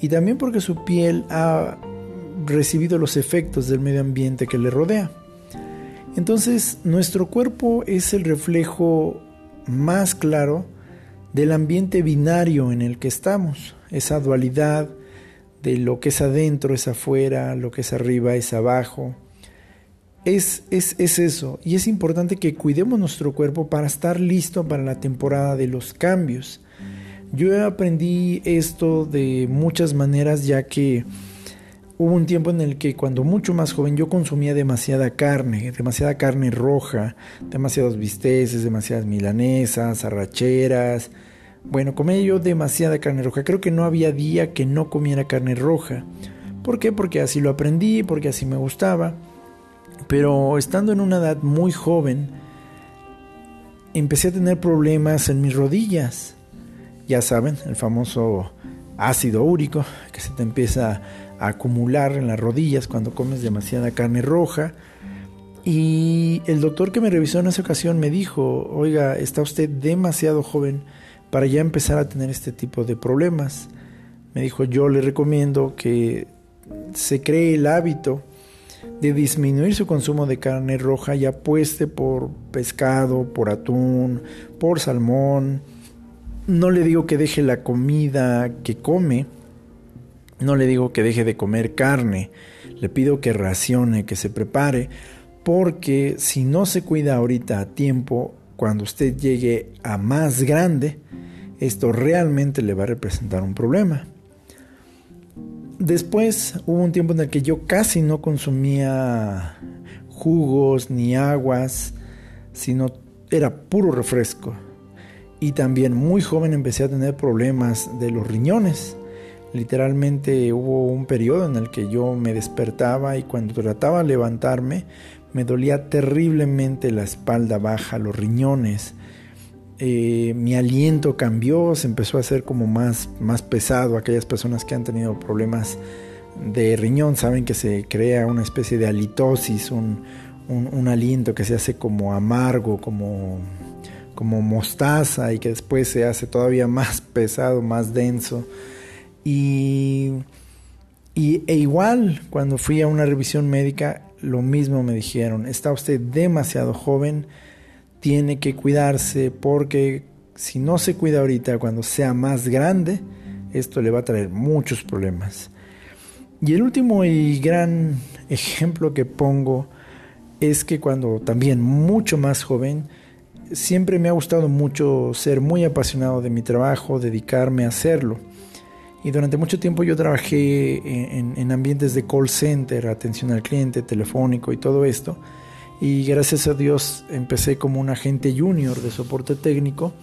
y 0.00 0.08
también 0.08 0.36
porque 0.36 0.60
su 0.60 0.84
piel 0.84 1.24
ha 1.30 1.78
recibido 2.44 2.98
los 2.98 3.16
efectos 3.16 3.68
del 3.68 3.78
medio 3.78 4.00
ambiente 4.00 4.48
que 4.48 4.58
le 4.58 4.68
rodea. 4.68 5.12
Entonces 6.16 6.78
nuestro 6.82 7.26
cuerpo 7.26 7.84
es 7.86 8.14
el 8.14 8.24
reflejo 8.24 9.22
más 9.68 10.16
claro 10.16 10.66
del 11.32 11.52
ambiente 11.52 12.02
binario 12.02 12.72
en 12.72 12.82
el 12.82 12.98
que 12.98 13.06
estamos, 13.06 13.76
esa 13.92 14.18
dualidad 14.18 14.88
de 15.62 15.76
lo 15.76 16.00
que 16.00 16.08
es 16.08 16.20
adentro 16.20 16.74
es 16.74 16.88
afuera, 16.88 17.54
lo 17.54 17.70
que 17.70 17.82
es 17.82 17.92
arriba 17.92 18.34
es 18.34 18.52
abajo, 18.52 19.14
es, 20.24 20.64
es, 20.70 21.18
eso. 21.18 21.60
Y 21.64 21.74
es 21.76 21.86
importante 21.86 22.36
que 22.36 22.54
cuidemos 22.54 22.98
nuestro 22.98 23.32
cuerpo 23.32 23.68
para 23.68 23.86
estar 23.86 24.20
listo 24.20 24.66
para 24.66 24.82
la 24.82 25.00
temporada 25.00 25.56
de 25.56 25.66
los 25.66 25.94
cambios. 25.94 26.60
Yo 27.32 27.64
aprendí 27.64 28.42
esto 28.44 29.04
de 29.04 29.46
muchas 29.48 29.94
maneras 29.94 30.46
ya 30.46 30.64
que 30.64 31.04
hubo 31.96 32.14
un 32.14 32.26
tiempo 32.26 32.50
en 32.50 32.60
el 32.60 32.76
que 32.76 32.96
cuando 32.96 33.24
mucho 33.24 33.54
más 33.54 33.72
joven 33.72 33.96
yo 33.96 34.08
consumía 34.08 34.52
demasiada 34.52 35.10
carne, 35.10 35.70
demasiada 35.70 36.16
carne 36.16 36.50
roja, 36.50 37.14
demasiados 37.48 37.96
bisteces, 37.96 38.64
demasiadas 38.64 39.06
milanesas, 39.06 40.04
arracheras. 40.04 41.10
Bueno, 41.62 41.94
comía 41.94 42.20
yo 42.20 42.38
demasiada 42.38 42.98
carne 42.98 43.22
roja. 43.22 43.44
Creo 43.44 43.60
que 43.60 43.70
no 43.70 43.84
había 43.84 44.12
día 44.12 44.52
que 44.52 44.66
no 44.66 44.90
comiera 44.90 45.28
carne 45.28 45.54
roja. 45.54 46.04
¿Por 46.64 46.78
qué? 46.78 46.90
Porque 46.92 47.20
así 47.20 47.40
lo 47.40 47.50
aprendí, 47.50 48.02
porque 48.02 48.28
así 48.28 48.44
me 48.44 48.56
gustaba. 48.56 49.14
Pero 50.06 50.58
estando 50.58 50.92
en 50.92 51.00
una 51.00 51.16
edad 51.16 51.38
muy 51.42 51.72
joven, 51.72 52.30
empecé 53.94 54.28
a 54.28 54.32
tener 54.32 54.58
problemas 54.60 55.28
en 55.28 55.40
mis 55.40 55.54
rodillas. 55.54 56.34
Ya 57.06 57.22
saben, 57.22 57.56
el 57.66 57.76
famoso 57.76 58.52
ácido 58.96 59.42
úrico 59.42 59.84
que 60.12 60.20
se 60.20 60.30
te 60.30 60.42
empieza 60.42 61.02
a 61.38 61.48
acumular 61.48 62.12
en 62.12 62.26
las 62.26 62.38
rodillas 62.38 62.86
cuando 62.86 63.12
comes 63.12 63.42
demasiada 63.42 63.90
carne 63.90 64.22
roja. 64.22 64.74
Y 65.64 66.42
el 66.46 66.60
doctor 66.60 66.92
que 66.92 67.00
me 67.00 67.10
revisó 67.10 67.40
en 67.40 67.48
esa 67.48 67.62
ocasión 67.62 67.98
me 67.98 68.10
dijo, 68.10 68.68
oiga, 68.70 69.16
está 69.16 69.42
usted 69.42 69.68
demasiado 69.68 70.42
joven 70.42 70.82
para 71.30 71.46
ya 71.46 71.60
empezar 71.60 71.98
a 71.98 72.08
tener 72.08 72.30
este 72.30 72.52
tipo 72.52 72.84
de 72.84 72.96
problemas. 72.96 73.68
Me 74.34 74.42
dijo, 74.42 74.64
yo 74.64 74.88
le 74.88 75.00
recomiendo 75.00 75.74
que 75.76 76.28
se 76.94 77.22
cree 77.22 77.54
el 77.54 77.66
hábito 77.66 78.22
de 79.00 79.12
disminuir 79.12 79.74
su 79.74 79.86
consumo 79.86 80.26
de 80.26 80.38
carne 80.38 80.78
roja 80.78 81.14
y 81.16 81.26
apueste 81.26 81.86
por 81.86 82.30
pescado, 82.50 83.32
por 83.32 83.50
atún, 83.50 84.22
por 84.58 84.80
salmón. 84.80 85.62
No 86.46 86.70
le 86.70 86.82
digo 86.82 87.06
que 87.06 87.16
deje 87.16 87.42
la 87.42 87.62
comida 87.62 88.50
que 88.62 88.76
come, 88.76 89.26
no 90.40 90.56
le 90.56 90.66
digo 90.66 90.92
que 90.92 91.02
deje 91.02 91.24
de 91.24 91.36
comer 91.36 91.74
carne, 91.74 92.30
le 92.80 92.88
pido 92.88 93.20
que 93.20 93.32
racione, 93.32 94.04
que 94.04 94.16
se 94.16 94.30
prepare, 94.30 94.88
porque 95.44 96.16
si 96.18 96.44
no 96.44 96.66
se 96.66 96.82
cuida 96.82 97.16
ahorita 97.16 97.60
a 97.60 97.66
tiempo, 97.66 98.34
cuando 98.56 98.84
usted 98.84 99.16
llegue 99.16 99.72
a 99.82 99.96
más 99.96 100.42
grande, 100.42 100.98
esto 101.60 101.92
realmente 101.92 102.62
le 102.62 102.74
va 102.74 102.84
a 102.84 102.86
representar 102.86 103.42
un 103.42 103.54
problema. 103.54 104.06
Después 105.80 106.56
hubo 106.66 106.82
un 106.82 106.92
tiempo 106.92 107.14
en 107.14 107.20
el 107.20 107.30
que 107.30 107.40
yo 107.40 107.66
casi 107.66 108.02
no 108.02 108.20
consumía 108.20 109.58
jugos 110.10 110.90
ni 110.90 111.16
aguas. 111.16 111.94
sino 112.52 112.88
era 113.30 113.62
puro 113.62 113.90
refresco. 113.90 114.54
Y 115.40 115.52
también 115.52 115.94
muy 115.94 116.20
joven 116.20 116.52
empecé 116.52 116.84
a 116.84 116.90
tener 116.90 117.16
problemas 117.16 117.88
de 117.98 118.10
los 118.10 118.26
riñones. 118.26 118.98
Literalmente 119.54 120.52
hubo 120.52 120.84
un 120.86 121.06
periodo 121.06 121.46
en 121.46 121.56
el 121.56 121.70
que 121.70 121.88
yo 121.88 122.14
me 122.14 122.34
despertaba 122.34 123.16
y 123.16 123.22
cuando 123.22 123.54
trataba 123.54 124.02
de 124.02 124.08
levantarme 124.08 124.84
me 125.32 125.44
dolía 125.44 125.88
terriblemente 125.88 126.90
la 126.90 127.04
espalda 127.04 127.56
baja, 127.56 127.98
los 127.98 128.14
riñones. 128.14 128.94
Eh, 129.82 130.34
mi 130.36 130.54
aliento 130.54 131.16
cambió, 131.16 131.74
se 131.74 131.86
empezó 131.86 132.18
a 132.18 132.20
hacer 132.20 132.44
como 132.44 132.66
más, 132.66 133.08
más 133.18 133.40
pesado. 133.40 133.96
Aquellas 133.96 134.26
personas 134.26 134.66
que 134.66 134.74
han 134.74 134.84
tenido 134.84 135.18
problemas 135.18 135.78
de 136.52 136.76
riñón 136.76 137.16
saben 137.16 137.46
que 137.46 137.54
se 137.54 137.86
crea 137.88 138.26
una 138.26 138.42
especie 138.42 138.76
de 138.76 138.86
halitosis, 138.86 139.70
un, 139.70 140.04
un, 140.48 140.88
aliento 140.88 141.34
que 141.34 141.44
se 141.44 141.54
hace 141.54 141.76
como 141.76 142.12
amargo, 142.12 142.78
como, 142.78 143.38
como 144.14 144.42
mostaza 144.42 145.32
y 145.32 145.38
que 145.38 145.48
después 145.48 145.88
se 145.88 146.04
hace 146.04 146.26
todavía 146.26 146.66
más 146.68 147.00
pesado, 147.00 147.62
más 147.62 147.94
denso. 147.94 148.46
Y, 149.24 150.12
y 151.14 151.42
e 151.46 151.54
igual 151.56 152.20
cuando 152.28 152.58
fui 152.58 152.82
a 152.82 152.86
una 152.86 153.06
revisión 153.06 153.48
médica, 153.48 154.02
lo 154.20 154.42
mismo 154.42 154.82
me 154.82 154.92
dijeron, 154.92 155.46
está 155.46 155.72
usted 155.72 155.98
demasiado 155.98 156.74
joven, 156.74 157.26
tiene 158.00 158.38
que 158.38 158.56
cuidarse 158.56 159.30
porque 159.30 160.04
si 160.34 160.58
no 160.58 160.78
se 160.78 160.94
cuida 160.94 161.20
ahorita, 161.20 161.58
cuando 161.58 161.82
sea 161.82 162.14
más 162.14 162.48
grande, 162.48 163.00
esto 163.52 163.82
le 163.82 163.90
va 163.90 164.00
a 164.00 164.04
traer 164.04 164.28
muchos 164.28 164.82
problemas. 164.82 165.50
Y 166.40 166.54
el 166.54 166.62
último 166.62 167.04
y 167.04 167.38
gran 167.38 167.96
ejemplo 168.30 168.94
que 168.94 169.04
pongo 169.04 169.68
es 170.40 170.64
que 170.64 170.80
cuando 170.80 171.20
también 171.20 171.60
mucho 171.60 172.16
más 172.16 172.42
joven, 172.42 172.88
siempre 173.52 173.98
me 173.98 174.08
ha 174.08 174.12
gustado 174.12 174.48
mucho 174.48 175.12
ser 175.12 175.40
muy 175.40 175.64
apasionado 175.64 176.22
de 176.22 176.30
mi 176.30 176.42
trabajo, 176.42 176.98
dedicarme 176.98 177.64
a 177.64 177.68
hacerlo. 177.68 178.18
Y 179.02 179.10
durante 179.10 179.36
mucho 179.36 179.58
tiempo 179.58 179.82
yo 179.82 179.96
trabajé 179.96 181.18
en, 181.18 181.52
ambientes 181.52 181.94
de 181.94 182.06
call 182.06 182.28
center, 182.28 182.86
atención 182.86 183.30
al 183.32 183.42
cliente, 183.42 183.82
telefónico 183.82 184.52
y 184.52 184.58
todo 184.58 184.84
esto. 184.84 185.18
Y 185.80 186.04
gracias 186.04 186.46
a 186.46 186.54
Dios 186.54 187.04
empecé 187.10 187.56
como 187.56 187.80
un 187.80 187.88
agente 187.88 188.38
junior 188.38 188.80
de 188.80 188.90
soporte 188.90 189.34
técnico 189.34 189.94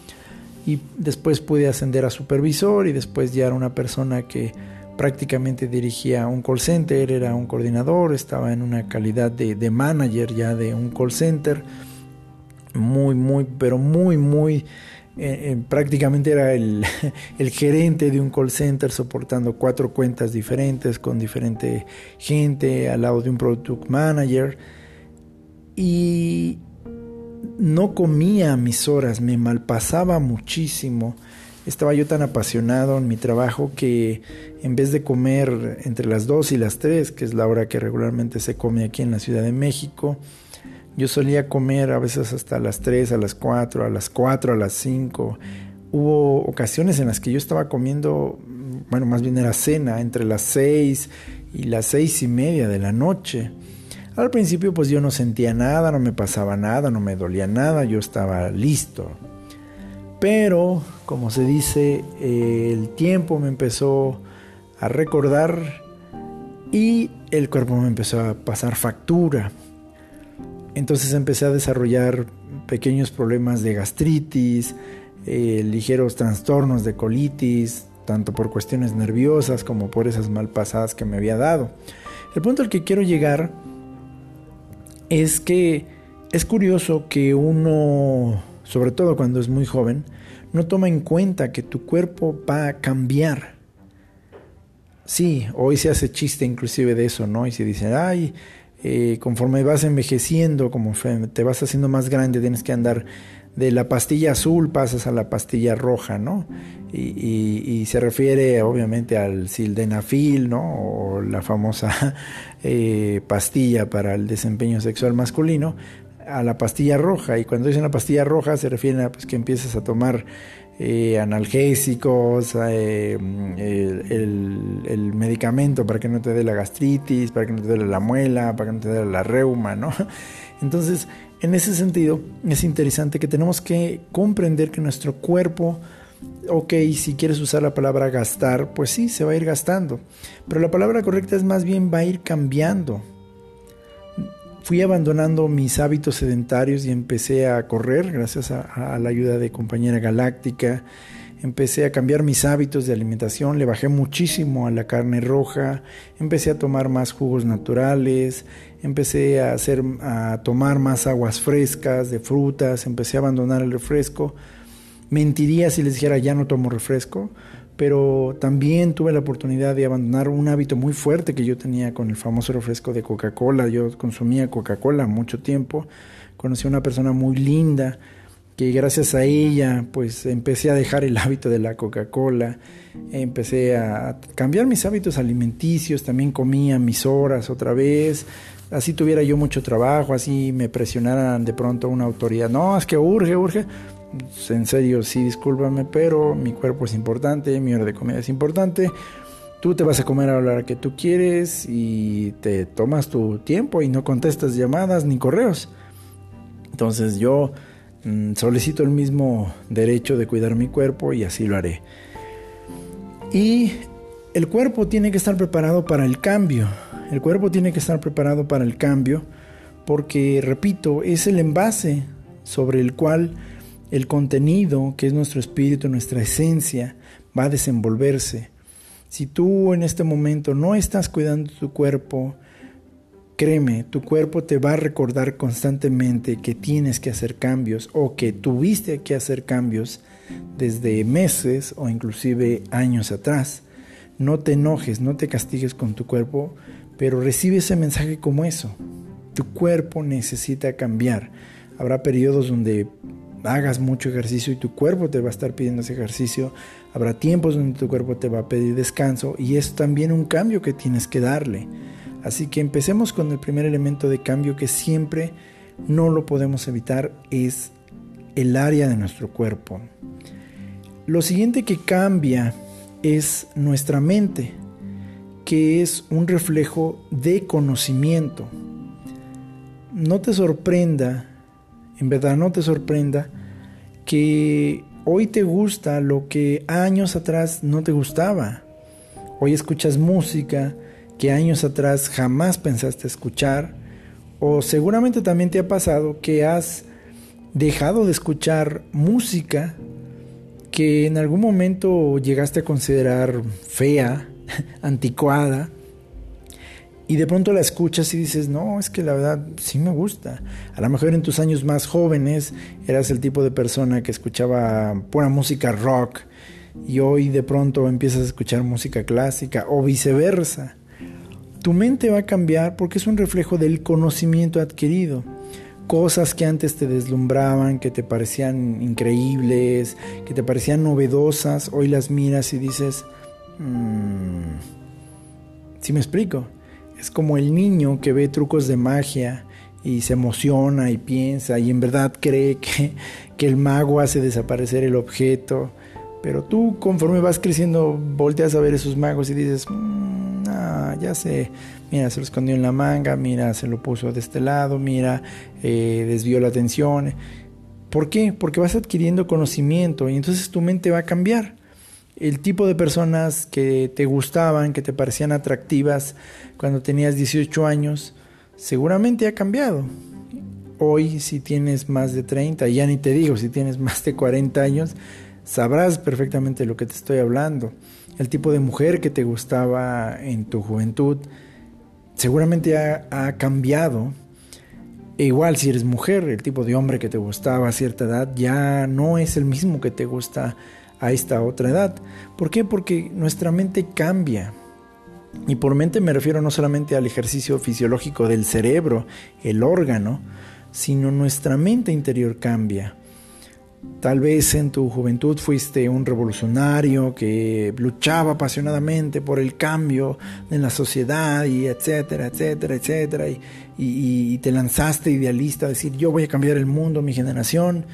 y 0.66 0.80
después 0.98 1.40
pude 1.40 1.68
ascender 1.68 2.04
a 2.04 2.10
supervisor 2.10 2.88
y 2.88 2.94
después 2.94 3.32
ya 3.32 3.46
era 3.46 3.56
una 3.56 3.76
persona 3.76 4.24
que 4.24 4.54
prácticamente 4.98 5.68
dirigía 5.68 6.26
un 6.26 6.42
call 6.42 6.60
center, 6.60 7.12
era 7.12 7.36
un 7.36 7.46
coordinador, 7.46 8.16
estaba 8.16 8.52
en 8.52 8.64
una 8.64 8.88
calidad 8.88 9.32
de, 9.32 9.70
manager 9.70 10.34
ya 10.34 10.56
de 10.56 10.74
un 10.74 10.90
call 10.90 11.12
center. 11.12 11.64
Muy, 12.74 13.14
muy, 13.14 13.46
pero 13.46 13.78
muy, 13.78 14.18
muy 14.18 14.66
eh, 15.16 15.52
eh, 15.52 15.58
prácticamente 15.70 16.32
era 16.32 16.54
el, 16.54 16.84
el, 17.38 17.50
gerente 17.52 18.10
de 18.10 18.20
un 18.20 18.32
call 18.32 18.50
center 18.50 18.92
soportando 18.92 19.54
cuatro 19.54 19.94
cuentas 19.94 20.32
diferentes 20.32 21.00
con 21.00 21.18
diferente 21.18 21.86
gente 22.18 22.90
al 22.90 23.02
lado 23.02 23.22
de 23.22 23.30
un 23.30 23.38
product 23.38 23.88
manager 23.90 24.58
y 25.78 26.58
no 27.60 27.94
comía 27.94 28.58
mis 28.58 28.88
horas, 28.88 29.22
me 29.22 29.38
malpasaba 29.38 30.20
muchísimo. 30.20 31.16
Estaba 31.68 31.94
yo 31.94 32.08
tan 32.08 32.24
apasionado 32.24 32.98
en 32.98 33.08
mi 33.08 33.16
trabajo 33.16 33.72
que 33.76 34.22
en 34.64 34.76
vez 34.76 34.92
de 34.92 35.04
comer 35.04 35.80
entre 35.84 36.08
las 36.08 36.26
2 36.26 36.54
y 36.54 36.58
las 36.58 36.80
3, 36.80 37.12
que 37.12 37.26
es 37.26 37.34
la 37.36 37.46
hora 37.46 37.68
que 37.68 37.80
regularmente 37.80 38.40
se 38.40 38.56
come 38.56 38.86
aquí 38.86 39.04
en 39.04 39.12
la 39.12 39.20
Ciudad 39.20 39.44
de 39.44 39.52
México, 39.52 40.18
yo 40.98 41.08
solía 41.08 41.48
comer 41.48 41.92
a 41.92 42.00
veces 42.00 42.34
hasta 42.34 42.58
las 42.58 42.80
3, 42.80 43.12
a 43.12 43.18
las 43.18 43.36
4, 43.36 43.86
a 43.86 43.90
las 43.90 44.10
4, 44.10 44.54
a 44.54 44.56
las 44.56 44.74
5. 44.74 45.38
Hubo 45.92 46.42
ocasiones 46.42 47.00
en 47.00 47.08
las 47.08 47.20
que 47.20 47.32
yo 47.32 47.38
estaba 47.38 47.70
comiendo, 47.70 48.40
bueno, 48.90 49.06
más 49.06 49.22
bien 49.22 49.38
era 49.38 49.54
cena, 49.54 50.02
entre 50.02 50.26
las 50.26 50.42
6 50.42 51.10
y 51.54 51.64
las 51.64 51.86
6 51.86 52.24
y 52.24 52.28
media 52.28 52.68
de 52.68 52.80
la 52.80 52.92
noche. 52.92 53.52
Al 54.18 54.32
principio 54.32 54.74
pues 54.74 54.90
yo 54.90 55.00
no 55.00 55.12
sentía 55.12 55.54
nada, 55.54 55.92
no 55.92 56.00
me 56.00 56.12
pasaba 56.12 56.58
nada, 56.58 56.90
no 56.90 57.00
me 57.00 57.16
dolía 57.16 57.46
nada, 57.46 57.86
yo 57.86 58.00
estaba 58.00 58.50
listo. 58.50 59.12
Pero, 60.20 60.82
como 61.06 61.30
se 61.30 61.44
dice, 61.44 62.04
el 62.20 62.90
tiempo 62.90 63.38
me 63.38 63.48
empezó 63.48 64.20
a 64.80 64.88
recordar 64.88 65.84
y 66.72 67.12
el 67.30 67.48
cuerpo 67.52 67.76
me 67.76 67.88
empezó 67.88 68.20
a 68.20 68.34
pasar 68.34 68.76
factura. 68.76 69.52
Entonces 70.74 71.14
empecé 71.14 71.46
a 71.46 71.52
desarrollar 71.52 72.26
pequeños 72.66 73.12
problemas 73.12 73.62
de 73.62 73.76
gastritis, 73.76 74.74
eh, 75.28 75.62
ligeros 75.64 76.16
trastornos 76.16 76.84
de 76.84 76.96
colitis, 76.96 77.86
tanto 78.06 78.34
por 78.34 78.50
cuestiones 78.50 78.96
nerviosas 78.96 79.64
como 79.64 79.92
por 79.92 80.08
esas 80.08 80.28
malpasadas 80.28 80.96
que 80.96 81.06
me 81.06 81.18
había 81.18 81.38
dado. 81.38 81.70
El 82.36 82.42
punto 82.42 82.64
al 82.64 82.70
que 82.70 82.84
quiero 82.84 83.04
llegar 83.04 83.52
es 85.10 85.40
que 85.40 85.86
es 86.32 86.46
curioso 86.46 87.08
que 87.10 87.34
uno, 87.34 88.44
sobre 88.64 88.92
todo 88.92 89.16
cuando 89.16 89.40
es 89.40 89.48
muy 89.50 89.66
joven, 89.66 90.04
no 90.54 90.68
toma 90.68 90.88
en 90.88 91.02
cuenta 91.02 91.52
que 91.52 91.64
tu 91.64 91.86
cuerpo 91.86 92.40
va 92.50 92.68
a 92.68 92.78
cambiar. 92.80 93.56
Sí, 95.06 95.48
hoy 95.54 95.78
se 95.78 95.90
hace 95.90 96.12
chiste 96.12 96.46
inclusive 96.46 96.96
de 96.96 97.06
eso, 97.06 97.28
¿no? 97.28 97.48
Y 97.48 97.52
se 97.52 97.64
dice, 97.64 97.94
ay, 97.96 98.34
eh, 98.84 99.18
conforme 99.22 99.64
vas 99.64 99.84
envejeciendo, 99.84 100.70
como 100.70 100.94
te 101.34 101.44
vas 101.44 101.64
haciendo 101.64 101.88
más 101.88 102.10
grande, 102.10 102.42
tienes 102.42 102.64
que 102.64 102.74
andar 102.74 103.06
de 103.58 103.72
la 103.72 103.90
pastilla 103.90 104.34
azul 104.34 104.70
pasas 104.70 105.08
a 105.08 105.12
la 105.12 105.30
pastilla 105.30 105.76
roja, 105.76 106.20
¿no? 106.20 106.46
Y, 106.94 107.86
se 107.88 108.00
refiere 108.00 108.62
obviamente 108.62 109.18
al 109.18 109.50
sildenafil, 109.50 110.48
¿no? 110.50 110.62
O 110.62 111.22
la 111.22 111.42
famosa 111.42 112.16
eh, 112.64 113.22
pastilla 113.28 113.90
para 113.90 114.14
el 114.14 114.28
desempeño 114.28 114.80
sexual 114.80 115.14
masculino, 115.14 115.76
a 116.26 116.44
la 116.44 116.58
pastilla 116.58 116.98
roja. 116.98 117.40
Y 117.40 117.46
cuando 117.46 117.68
dicen 117.68 117.82
la 117.82 117.92
pastilla 117.92 118.24
roja 118.24 118.58
se 118.58 118.70
refiere 118.70 119.04
a 119.04 119.12
pues, 119.12 119.26
que 119.26 119.36
empiezas 119.36 119.76
a 119.76 119.84
tomar 119.84 120.26
eh, 120.80 121.20
analgésicos, 121.20 122.56
eh, 122.56 123.18
el, 123.20 125.14
medicamento 125.16 125.86
para 125.86 126.00
que 126.00 126.10
no 126.10 126.22
te 126.22 126.34
dé 126.34 126.44
la 126.44 126.54
gastritis, 126.54 127.32
para 127.32 127.48
que 127.48 127.54
no 127.54 127.62
te 127.64 127.70
dé 127.70 127.78
la 127.78 128.00
muela, 128.00 128.56
para 128.56 128.70
que 128.70 128.76
no 128.76 128.80
te 128.82 128.90
dé 128.90 129.04
la 129.04 129.24
reuma, 129.24 129.76
¿no? 129.76 129.92
Entonces, 130.62 131.08
en 131.42 131.56
ese 131.56 131.74
sentido, 131.76 132.20
es 132.48 132.64
interesante 132.64 133.20
que 133.20 133.28
tenemos 133.28 133.62
que 133.62 134.02
comprender 134.12 134.72
que 134.72 134.82
nuestro 134.82 135.14
cuerpo, 135.14 135.80
ok, 136.50 136.74
si 136.96 137.16
quieres 137.16 137.40
usar 137.40 137.62
la 137.62 137.74
palabra 137.74 138.10
gastar, 138.10 138.74
pues 138.74 138.90
sí, 138.90 139.10
se 139.10 139.24
va 139.24 139.32
a 139.32 139.36
ir 139.36 139.46
gastando, 139.46 140.00
pero 140.48 140.62
la 140.62 140.72
palabra 140.72 141.04
correcta 141.04 141.36
es 141.36 141.44
más 141.44 141.64
bien 141.64 141.92
va 141.94 142.00
a 142.00 142.06
ir 142.06 142.22
cambiando 142.22 143.02
fui 144.68 144.82
abandonando 144.82 145.48
mis 145.48 145.80
hábitos 145.80 146.16
sedentarios 146.16 146.86
y 146.86 146.92
empecé 146.92 147.48
a 147.48 147.68
correr 147.70 148.12
gracias 148.12 148.52
a, 148.52 149.00
la 149.00 149.08
ayuda 149.08 149.38
de 149.38 149.50
compañera 149.50 150.00
galáctica. 150.00 150.84
Empecé 151.44 151.86
a 151.86 151.92
cambiar 151.92 152.24
mis 152.24 152.46
hábitos 152.46 152.88
de 152.88 152.94
alimentación, 152.94 153.60
le 153.60 153.66
bajé 153.66 153.90
muchísimo 153.90 154.66
a 154.66 154.72
la 154.72 154.88
carne 154.88 155.22
roja, 155.22 155.84
empecé 156.20 156.50
a 156.50 156.58
tomar 156.58 156.90
más 156.90 157.12
jugos 157.12 157.46
naturales, 157.46 158.46
empecé 158.82 159.40
a, 159.40 159.54
hacer, 159.54 159.84
a 160.02 160.42
tomar 160.44 160.80
más 160.80 161.06
aguas 161.06 161.40
frescas 161.40 162.10
de 162.10 162.20
frutas, 162.20 162.88
empecé 162.88 163.18
a 163.18 163.20
abandonar 163.20 163.62
el 163.62 163.72
refresco. 163.72 164.34
Mentiría 165.12 165.70
si 165.70 165.84
les 165.84 165.94
dijera 165.94 166.18
ya 166.18 166.34
no 166.34 166.48
tomo 166.48 166.72
refresco, 166.72 167.30
pero 167.76 168.36
también 168.42 168.96
tuve 168.96 169.14
la 169.14 169.20
oportunidad 169.20 169.76
de 169.76 169.86
abandonar 169.86 170.30
un 170.30 170.48
hábito 170.48 170.76
muy 170.76 170.94
fuerte 170.94 171.36
que 171.36 171.46
yo 171.46 171.56
tenía 171.56 171.94
con 171.94 172.10
el 172.10 172.16
famoso 172.16 172.52
refresco 172.52 172.94
de 172.94 173.04
Coca-Cola. 173.04 173.68
Yo 173.68 173.96
consumía 173.96 174.50
Coca-Cola 174.50 175.06
mucho 175.06 175.40
tiempo. 175.40 175.88
Conocí 176.36 176.66
a 176.66 176.72
una 176.72 176.82
persona 176.82 177.12
muy 177.12 177.36
linda 177.36 178.00
que 178.58 178.72
gracias 178.72 179.14
a 179.14 179.24
ella 179.24 179.86
pues 179.92 180.26
empecé 180.26 180.72
a 180.72 180.74
dejar 180.74 181.04
el 181.04 181.16
hábito 181.18 181.48
de 181.50 181.60
la 181.60 181.76
Coca-Cola, 181.76 182.58
empecé 183.12 183.78
a 183.78 184.20
cambiar 184.36 184.66
mis 184.66 184.86
hábitos 184.86 185.18
alimenticios, 185.20 186.04
también 186.04 186.32
comía 186.32 186.80
mis 186.80 187.06
horas 187.06 187.52
otra 187.52 187.74
vez, 187.74 188.26
así 188.72 188.94
tuviera 188.94 189.22
yo 189.22 189.38
mucho 189.38 189.62
trabajo, 189.62 190.14
así 190.14 190.52
me 190.52 190.70
presionaran 190.70 191.46
de 191.46 191.54
pronto 191.54 191.88
una 191.88 192.06
autoridad, 192.06 192.50
no, 192.50 192.76
es 192.76 192.88
que 192.88 192.98
urge, 192.98 193.38
urge, 193.38 193.66
en 194.50 194.66
serio, 194.66 195.04
sí, 195.04 195.24
discúlpame, 195.24 195.86
pero 195.86 196.34
mi 196.34 196.54
cuerpo 196.54 196.86
es 196.86 196.96
importante, 196.96 197.60
mi 197.60 197.76
hora 197.76 197.86
de 197.86 197.94
comida 197.94 198.18
es 198.18 198.30
importante. 198.30 198.92
Tú 199.62 199.76
te 199.76 199.84
vas 199.84 200.00
a 200.00 200.06
comer 200.06 200.30
a 200.30 200.42
la 200.42 200.54
hora 200.54 200.64
que 200.64 200.76
tú 200.76 200.96
quieres 200.96 201.66
y 201.68 202.32
te 202.42 202.66
tomas 202.66 203.10
tu 203.10 203.40
tiempo 203.40 203.82
y 203.82 203.90
no 203.90 204.04
contestas 204.04 204.56
llamadas 204.56 205.04
ni 205.04 205.18
correos. 205.18 205.70
Entonces 206.72 207.18
yo 207.18 207.52
solicito 208.36 208.84
el 208.84 208.90
mismo 208.90 209.54
derecho 209.70 210.18
de 210.18 210.28
cuidar 210.28 210.56
mi 210.56 210.68
cuerpo 210.68 211.14
y 211.14 211.24
así 211.24 211.48
lo 211.48 211.56
haré. 211.56 211.82
Y 213.32 213.74
el 214.34 214.48
cuerpo 214.48 214.88
tiene 214.88 215.12
que 215.12 215.18
estar 215.18 215.36
preparado 215.38 215.86
para 215.86 216.06
el 216.06 216.20
cambio. 216.20 216.68
El 217.12 217.22
cuerpo 217.22 217.52
tiene 217.52 217.74
que 217.74 217.80
estar 217.80 218.00
preparado 218.00 218.48
para 218.48 218.64
el 218.64 218.78
cambio 218.78 219.24
porque, 219.86 220.42
repito, 220.44 221.04
es 221.04 221.28
el 221.28 221.40
envase 221.40 222.04
sobre 222.44 222.82
el 222.82 222.94
cual 222.94 223.36
el 223.92 224.08
contenido, 224.08 224.96
que 224.98 225.08
es 225.08 225.14
nuestro 225.14 225.40
espíritu, 225.40 225.88
nuestra 225.88 226.22
esencia, 226.22 226.96
va 227.38 227.46
a 227.46 227.50
desenvolverse. 227.50 228.50
Si 229.10 229.26
tú 229.26 229.74
en 229.74 229.84
este 229.84 230.04
momento 230.04 230.54
no 230.54 230.76
estás 230.76 231.08
cuidando 231.08 231.52
tu 231.52 231.72
cuerpo, 231.72 232.36
créeme, 233.38 233.84
tu 233.84 234.02
cuerpo 234.02 234.44
te 234.44 234.58
va 234.58 234.74
a 234.74 234.78
recordar 234.78 235.38
constantemente 235.38 236.38
que 236.38 236.56
tienes 236.56 237.00
que 237.00 237.12
hacer 237.12 237.36
cambios 237.36 237.90
o 237.94 238.16
que 238.16 238.34
tuviste 238.34 239.04
que 239.04 239.14
hacer 239.14 239.46
cambios 239.46 240.02
desde 240.58 241.04
meses 241.06 241.76
o 241.78 241.88
inclusive 241.88 242.64
años 242.72 243.12
atrás. 243.12 243.62
No 244.18 244.40
te 244.40 244.54
enojes, 244.54 245.00
no 245.00 245.16
te 245.16 245.28
castigues 245.28 245.76
con 245.76 245.94
tu 245.94 246.08
cuerpo, 246.08 246.56
pero 246.98 247.22
recibe 247.22 247.58
ese 247.58 247.76
mensaje 247.76 248.18
como 248.18 248.44
eso. 248.44 248.76
Tu 249.36 249.46
cuerpo 249.54 250.02
necesita 250.02 250.74
cambiar. 250.74 251.30
Habrá 251.78 252.02
periodos 252.02 252.48
donde 252.50 252.88
hagas 253.44 253.80
mucho 253.80 254.10
ejercicio 254.10 254.52
y 254.52 254.56
tu 254.56 254.74
cuerpo 254.74 255.12
te 255.12 255.22
va 255.22 255.28
a 255.28 255.30
estar 255.30 255.54
pidiendo 255.54 255.84
ese 255.84 255.94
ejercicio. 255.94 256.54
Habrá 256.92 257.14
tiempos 257.14 257.56
donde 257.56 257.78
tu 257.78 257.88
cuerpo 257.88 258.18
te 258.18 258.30
va 258.30 258.40
a 258.40 258.50
pedir 258.50 258.74
descanso 258.74 259.36
y 259.38 259.58
es 259.58 259.76
también 259.76 260.12
un 260.12 260.26
cambio 260.26 260.64
que 260.64 260.74
tienes 260.74 261.08
que 261.08 261.20
darle. 261.20 261.68
Así 262.24 262.48
que 262.48 262.62
empecemos 262.62 263.14
con 263.14 263.32
el 263.32 263.40
primer 263.40 263.66
elemento 263.66 264.10
de 264.10 264.22
cambio 264.22 264.56
que 264.56 264.68
siempre 264.68 265.34
no 265.88 266.10
lo 266.10 266.26
podemos 266.26 266.68
evitar, 266.68 267.12
es 267.30 267.72
el 268.36 268.56
área 268.56 268.88
de 268.88 268.98
nuestro 268.98 269.30
cuerpo. 269.30 269.82
Lo 271.06 271.22
siguiente 271.22 271.64
que 271.64 271.78
cambia 271.78 272.54
es 273.04 273.48
nuestra 273.56 274.02
mente, 274.02 274.54
que 275.46 275.82
es 275.82 276.04
un 276.10 276.28
reflejo 276.28 277.00
de 277.12 277.46
conocimiento. 277.46 278.48
No 279.94 280.20
te 280.20 280.34
sorprenda, 280.34 281.30
en 282.00 282.10
verdad 282.10 282.36
no 282.36 282.52
te 282.52 282.62
sorprenda, 282.62 283.30
que 284.06 284.84
hoy 285.06 285.28
te 285.28 285.44
gusta 285.44 286.02
lo 286.02 286.28
que 286.28 286.66
años 286.68 287.16
atrás 287.16 287.64
no 287.64 287.84
te 287.84 287.92
gustaba. 287.92 288.64
Hoy 289.40 289.54
escuchas 289.54 289.98
música 289.98 290.76
que 291.18 291.32
años 291.32 291.64
atrás 291.64 292.10
jamás 292.10 292.58
pensaste 292.58 293.08
escuchar. 293.08 293.74
O 294.40 294.62
seguramente 294.62 295.22
también 295.22 295.50
te 295.50 295.60
ha 295.60 295.68
pasado 295.68 296.20
que 296.22 296.46
has 296.46 296.84
dejado 297.54 298.06
de 298.06 298.12
escuchar 298.12 298.84
música 298.92 299.76
que 300.70 301.08
en 301.08 301.18
algún 301.18 301.42
momento 301.42 302.20
llegaste 302.20 302.60
a 302.60 302.64
considerar 302.64 303.42
fea, 303.68 304.28
anticuada, 304.82 305.70
y 307.08 307.16
de 307.16 307.26
pronto 307.26 307.54
la 307.54 307.62
escuchas 307.62 308.14
y 308.14 308.18
dices, 308.18 308.50
no, 308.50 308.80
es 308.80 308.90
que 308.90 309.02
la 309.02 309.14
verdad 309.14 309.48
sí 309.62 309.80
me 309.80 309.92
gusta. 309.92 310.42
A 310.76 310.82
lo 310.82 310.90
mejor 310.90 311.14
en 311.14 311.22
tus 311.22 311.40
años 311.40 311.64
más 311.64 311.88
jóvenes 311.88 312.54
eras 312.86 313.10
el 313.12 313.22
tipo 313.22 313.44
de 313.44 313.52
persona 313.52 314.04
que 314.04 314.12
escuchaba 314.12 315.02
pura 315.10 315.30
música 315.30 315.72
rock 315.72 316.20
y 316.86 317.00
hoy 317.00 317.30
de 317.30 317.44
pronto 317.44 317.88
empiezas 317.88 318.22
a 318.22 318.26
escuchar 318.26 318.64
música 318.64 319.06
clásica 319.06 319.66
o 319.70 319.82
viceversa. 319.82 320.76
Tu 321.68 321.74
mente 321.74 322.10
va 322.10 322.20
a 322.20 322.26
cambiar 322.26 322.78
porque 322.78 322.98
es 322.98 323.08
un 323.08 323.18
reflejo 323.18 323.58
del 323.58 323.84
conocimiento 323.84 324.62
adquirido 324.62 325.26
cosas 325.86 326.34
que 326.34 326.46
antes 326.46 326.78
te 326.78 326.88
deslumbraban, 326.88 327.80
que 327.80 327.92
te 327.92 328.04
parecían 328.04 328.82
increíbles, 328.82 329.98
que 330.26 330.34
te 330.34 330.44
parecían 330.44 330.82
novedosas, 330.82 331.70
hoy 331.74 331.90
las 331.90 332.10
miras 332.10 332.54
y 332.54 332.58
dices, 332.58 333.04
mmm, 333.60 334.56
¿sí 335.82 335.92
me 335.92 336.00
explico? 336.00 336.48
Es 336.98 337.12
como 337.12 337.36
el 337.38 337.54
niño 337.54 338.00
que 338.00 338.14
ve 338.14 338.30
trucos 338.30 338.70
de 338.70 338.78
magia 338.78 339.44
y 339.84 340.00
se 340.00 340.14
emociona 340.14 340.90
y 340.90 340.98
piensa 340.98 341.60
y 341.60 341.70
en 341.70 341.82
verdad 341.82 342.14
cree 342.18 342.60
que, 342.60 342.94
que 343.36 343.46
el 343.46 343.58
mago 343.58 344.00
hace 344.00 344.22
desaparecer 344.22 344.86
el 344.86 344.96
objeto, 344.96 345.72
pero 346.24 346.46
tú 346.46 346.78
conforme 346.80 347.20
vas 347.20 347.40
creciendo 347.40 348.00
volteas 348.16 348.56
a 348.56 348.62
ver 348.62 348.74
esos 348.74 348.96
magos 348.96 349.30
y 349.30 349.34
dices, 349.34 349.66
mmm, 349.70 350.37
ya 351.00 351.16
sé, 351.16 351.52
mira, 351.92 352.10
se 352.10 352.20
lo 352.20 352.24
escondió 352.24 352.56
en 352.56 352.62
la 352.62 352.72
manga, 352.72 353.16
mira, 353.16 353.54
se 353.54 353.68
lo 353.68 353.82
puso 353.82 354.12
de 354.12 354.20
este 354.20 354.40
lado, 354.40 354.80
mira, 354.80 355.24
eh, 355.64 356.06
desvió 356.08 356.40
la 356.40 356.50
atención. 356.50 357.14
¿Por 357.90 358.10
qué? 358.10 358.34
Porque 358.34 358.60
vas 358.60 358.76
adquiriendo 358.76 359.28
conocimiento 359.28 360.10
y 360.10 360.16
entonces 360.16 360.50
tu 360.50 360.62
mente 360.62 360.92
va 360.92 361.00
a 361.00 361.04
cambiar. 361.04 361.56
El 362.16 362.40
tipo 362.40 362.66
de 362.66 362.76
personas 362.76 363.46
que 363.46 363.92
te 363.96 364.06
gustaban, 364.06 364.74
que 364.74 364.82
te 364.82 364.92
parecían 364.92 365.32
atractivas 365.32 366.16
cuando 366.58 366.82
tenías 366.82 367.16
18 367.16 367.66
años, 367.66 368.16
seguramente 368.56 369.28
ha 369.28 369.34
cambiado. 369.34 369.86
Hoy, 370.80 371.20
si 371.20 371.40
tienes 371.40 371.90
más 371.90 372.14
de 372.14 372.24
30, 372.24 372.68
ya 372.70 372.86
ni 372.86 372.98
te 372.98 373.12
digo, 373.12 373.38
si 373.38 373.50
tienes 373.50 373.78
más 373.78 374.04
de 374.04 374.16
40 374.16 374.62
años, 374.62 374.96
sabrás 375.44 375.98
perfectamente 375.98 376.66
lo 376.66 376.76
que 376.76 376.86
te 376.86 376.94
estoy 376.94 377.20
hablando. 377.20 377.72
El 378.18 378.30
tipo 378.30 378.52
de 378.52 378.60
mujer 378.60 379.00
que 379.00 379.10
te 379.10 379.24
gustaba 379.24 380.18
en 380.20 380.46
tu 380.46 380.62
juventud, 380.62 381.18
seguramente 382.16 382.78
ha, 382.78 383.38
cambiado. 383.38 384.14
E 385.18 385.26
igual 385.26 385.58
si 385.58 385.70
eres 385.70 385.84
mujer, 385.84 386.30
el 386.30 386.44
tipo 386.44 386.64
de 386.64 386.76
hombre 386.76 387.00
que 387.00 387.10
te 387.10 387.18
gustaba 387.18 387.68
a 387.68 387.72
cierta 387.72 388.06
edad 388.06 388.36
ya 388.36 388.88
no 388.88 389.18
es 389.18 389.38
el 389.38 389.46
mismo 389.46 389.82
que 389.82 389.92
te 389.92 390.06
gusta 390.06 390.56
a 391.00 391.12
esta 391.12 391.42
otra 391.42 391.70
edad. 391.70 391.96
¿Por 392.38 392.50
qué? 392.50 392.64
Porque 392.64 393.10
nuestra 393.14 393.52
mente 393.52 393.86
cambia. 393.94 394.54
Y 395.48 395.56
por 395.56 395.76
mente 395.76 396.02
me 396.02 396.14
refiero 396.14 396.42
no 396.42 396.52
solamente 396.52 396.96
al 396.96 397.06
ejercicio 397.06 397.60
fisiológico 397.60 398.28
del 398.28 398.46
cerebro, 398.46 399.06
el 399.44 399.64
órgano, 399.64 400.22
sino 400.72 401.12
nuestra 401.12 401.58
mente 401.58 401.92
interior 401.92 402.38
cambia. 402.38 402.96
Tal 404.00 404.20
vez 404.20 404.54
en 404.56 404.72
tu 404.72 404.90
juventud 404.90 405.38
fuiste 405.38 405.90
un 405.90 406.06
revolucionario 406.06 407.16
que 407.16 407.74
luchaba 407.78 408.34
apasionadamente 408.34 409.22
por 409.22 409.40
el 409.40 409.58
cambio 409.58 410.18
en 410.52 410.62
la 410.62 410.70
sociedad 410.70 411.46
y 411.46 411.68
etcétera, 411.68 412.28
etcétera, 412.28 412.76
etcétera. 412.76 413.26
Y, 413.78 414.38
te 414.40 414.52
lanzaste 414.52 415.12
idealista 415.12 415.66
a 415.66 415.70
decir 415.70 415.94
yo 415.94 416.12
voy 416.12 416.24
a 416.24 416.28
cambiar 416.28 416.58
el 416.58 416.66
mundo, 416.66 417.02
mi 417.02 417.14
generación. 417.14 417.86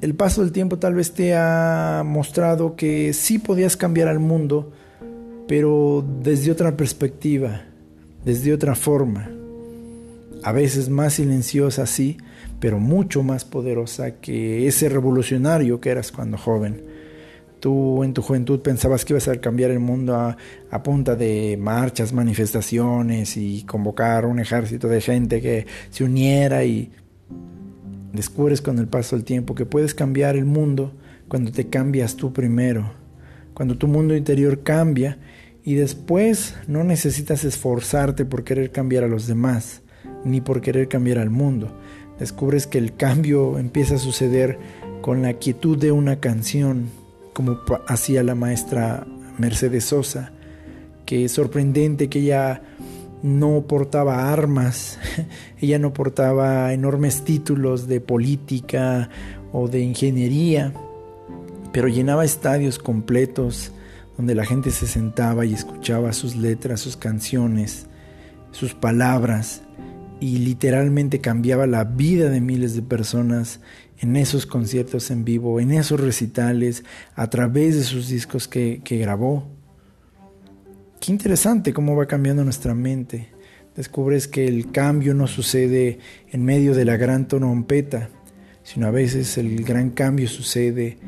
El 0.00 0.14
paso 0.14 0.42
del 0.42 0.52
tiempo 0.52 0.78
tal 0.78 0.94
vez 0.94 1.12
te 1.12 1.34
ha 1.34 2.02
mostrado 2.04 2.76
que 2.76 3.12
sí 3.12 3.38
podías 3.38 3.76
cambiar 3.76 4.08
al 4.08 4.18
mundo, 4.18 4.72
pero 5.48 6.04
desde 6.22 6.50
otra 6.50 6.76
perspectiva, 6.76 7.62
desde 8.24 8.52
otra 8.52 8.74
forma. 8.74 9.30
A 10.42 10.52
veces 10.52 10.88
más 10.88 11.14
silenciosa, 11.14 11.86
sí, 11.86 12.18
pero 12.60 12.78
mucho 12.78 13.22
más 13.22 13.44
poderosa 13.44 14.12
que 14.12 14.66
ese 14.66 14.88
revolucionario 14.88 15.80
que 15.80 15.90
eras 15.90 16.12
cuando 16.12 16.38
joven. 16.38 16.82
Tú 17.60 18.04
en 18.04 18.12
tu 18.12 18.22
juventud 18.22 18.60
pensabas 18.60 19.04
que 19.04 19.14
ibas 19.14 19.28
a 19.28 19.40
cambiar 19.40 19.70
el 19.70 19.80
mundo 19.80 20.14
a, 20.14 20.82
punta 20.82 21.16
de 21.16 21.56
marchas, 21.58 22.12
manifestaciones 22.12 23.36
y 23.36 23.64
convocar 23.64 24.26
un 24.26 24.38
ejército 24.38 24.88
de 24.88 25.00
gente 25.00 25.40
que 25.40 25.66
se 25.90 26.04
uniera 26.04 26.64
y 26.64 26.90
descubres 28.12 28.62
con 28.62 28.78
el 28.78 28.88
paso 28.88 29.16
del 29.16 29.24
tiempo 29.24 29.54
que 29.54 29.66
puedes 29.66 29.94
cambiar 29.94 30.36
el 30.36 30.44
mundo 30.44 30.92
cuando 31.28 31.50
te 31.50 31.68
cambias 31.68 32.16
tú 32.16 32.32
primero, 32.32 32.92
cuando 33.52 33.76
tu 33.76 33.88
mundo 33.88 34.14
interior 34.14 34.62
cambia 34.62 35.18
y 35.64 35.74
después 35.74 36.54
no 36.68 36.84
necesitas 36.84 37.44
esforzarte 37.44 38.24
por 38.24 38.44
querer 38.44 38.70
cambiar 38.70 39.02
a 39.04 39.08
los 39.08 39.26
demás 39.26 39.82
ni 40.24 40.40
por 40.40 40.60
querer 40.60 40.88
cambiar 40.88 41.18
al 41.18 41.30
mundo 41.30 41.74
descubres 42.18 42.66
que 42.66 42.78
el 42.78 42.94
cambio 42.96 43.58
empieza 43.58 43.96
a 43.96 43.98
suceder 43.98 44.58
con 45.00 45.22
la 45.22 45.34
quietud 45.34 45.78
de 45.78 45.92
una 45.92 46.16
canción, 46.16 46.88
como 47.32 47.60
hacía 47.86 48.22
la 48.22 48.34
maestra 48.34 49.06
Mercedes 49.38 49.84
Sosa, 49.84 50.32
que 51.04 51.24
es 51.24 51.32
sorprendente 51.32 52.08
que 52.08 52.20
ella 52.20 52.62
no 53.22 53.62
portaba 53.66 54.32
armas, 54.32 54.98
ella 55.60 55.78
no 55.78 55.92
portaba 55.92 56.72
enormes 56.72 57.22
títulos 57.22 57.86
de 57.86 58.00
política 58.00 59.10
o 59.52 59.68
de 59.68 59.80
ingeniería, 59.80 60.72
pero 61.72 61.88
llenaba 61.88 62.24
estadios 62.24 62.78
completos 62.78 63.72
donde 64.16 64.34
la 64.34 64.46
gente 64.46 64.70
se 64.70 64.86
sentaba 64.86 65.44
y 65.44 65.52
escuchaba 65.52 66.12
sus 66.12 66.36
letras, 66.36 66.80
sus 66.80 66.96
canciones, 66.96 67.86
sus 68.50 68.74
palabras, 68.74 69.62
y 70.20 70.38
literalmente 70.38 71.20
cambiaba 71.20 71.66
la 71.66 71.84
vida 71.84 72.30
de 72.30 72.40
miles 72.40 72.74
de 72.74 72.82
personas 72.82 73.60
en 73.98 74.16
esos 74.16 74.46
conciertos 74.46 75.10
en 75.10 75.24
vivo, 75.24 75.60
en 75.60 75.72
esos 75.72 76.00
recitales, 76.00 76.84
a 77.14 77.28
través 77.28 77.76
de 77.76 77.82
sus 77.82 78.08
discos 78.08 78.48
que, 78.48 78.80
grabó. 78.84 79.46
Qué 81.00 81.12
interesante 81.12 81.72
cómo 81.72 81.96
va 81.96 82.06
cambiando 82.06 82.44
nuestra 82.44 82.74
mente. 82.74 83.28
Descubres 83.74 84.26
que 84.26 84.46
el 84.46 84.70
cambio 84.70 85.12
no 85.14 85.26
sucede 85.26 85.98
en 86.30 86.44
medio 86.44 86.74
de 86.74 86.86
la 86.86 86.96
gran 86.96 87.28
trompeta, 87.28 88.08
sino 88.62 88.86
a 88.86 88.90
veces 88.90 89.36
el 89.38 89.64
gran 89.64 89.90
cambio 89.90 90.28
sucede 90.28 90.98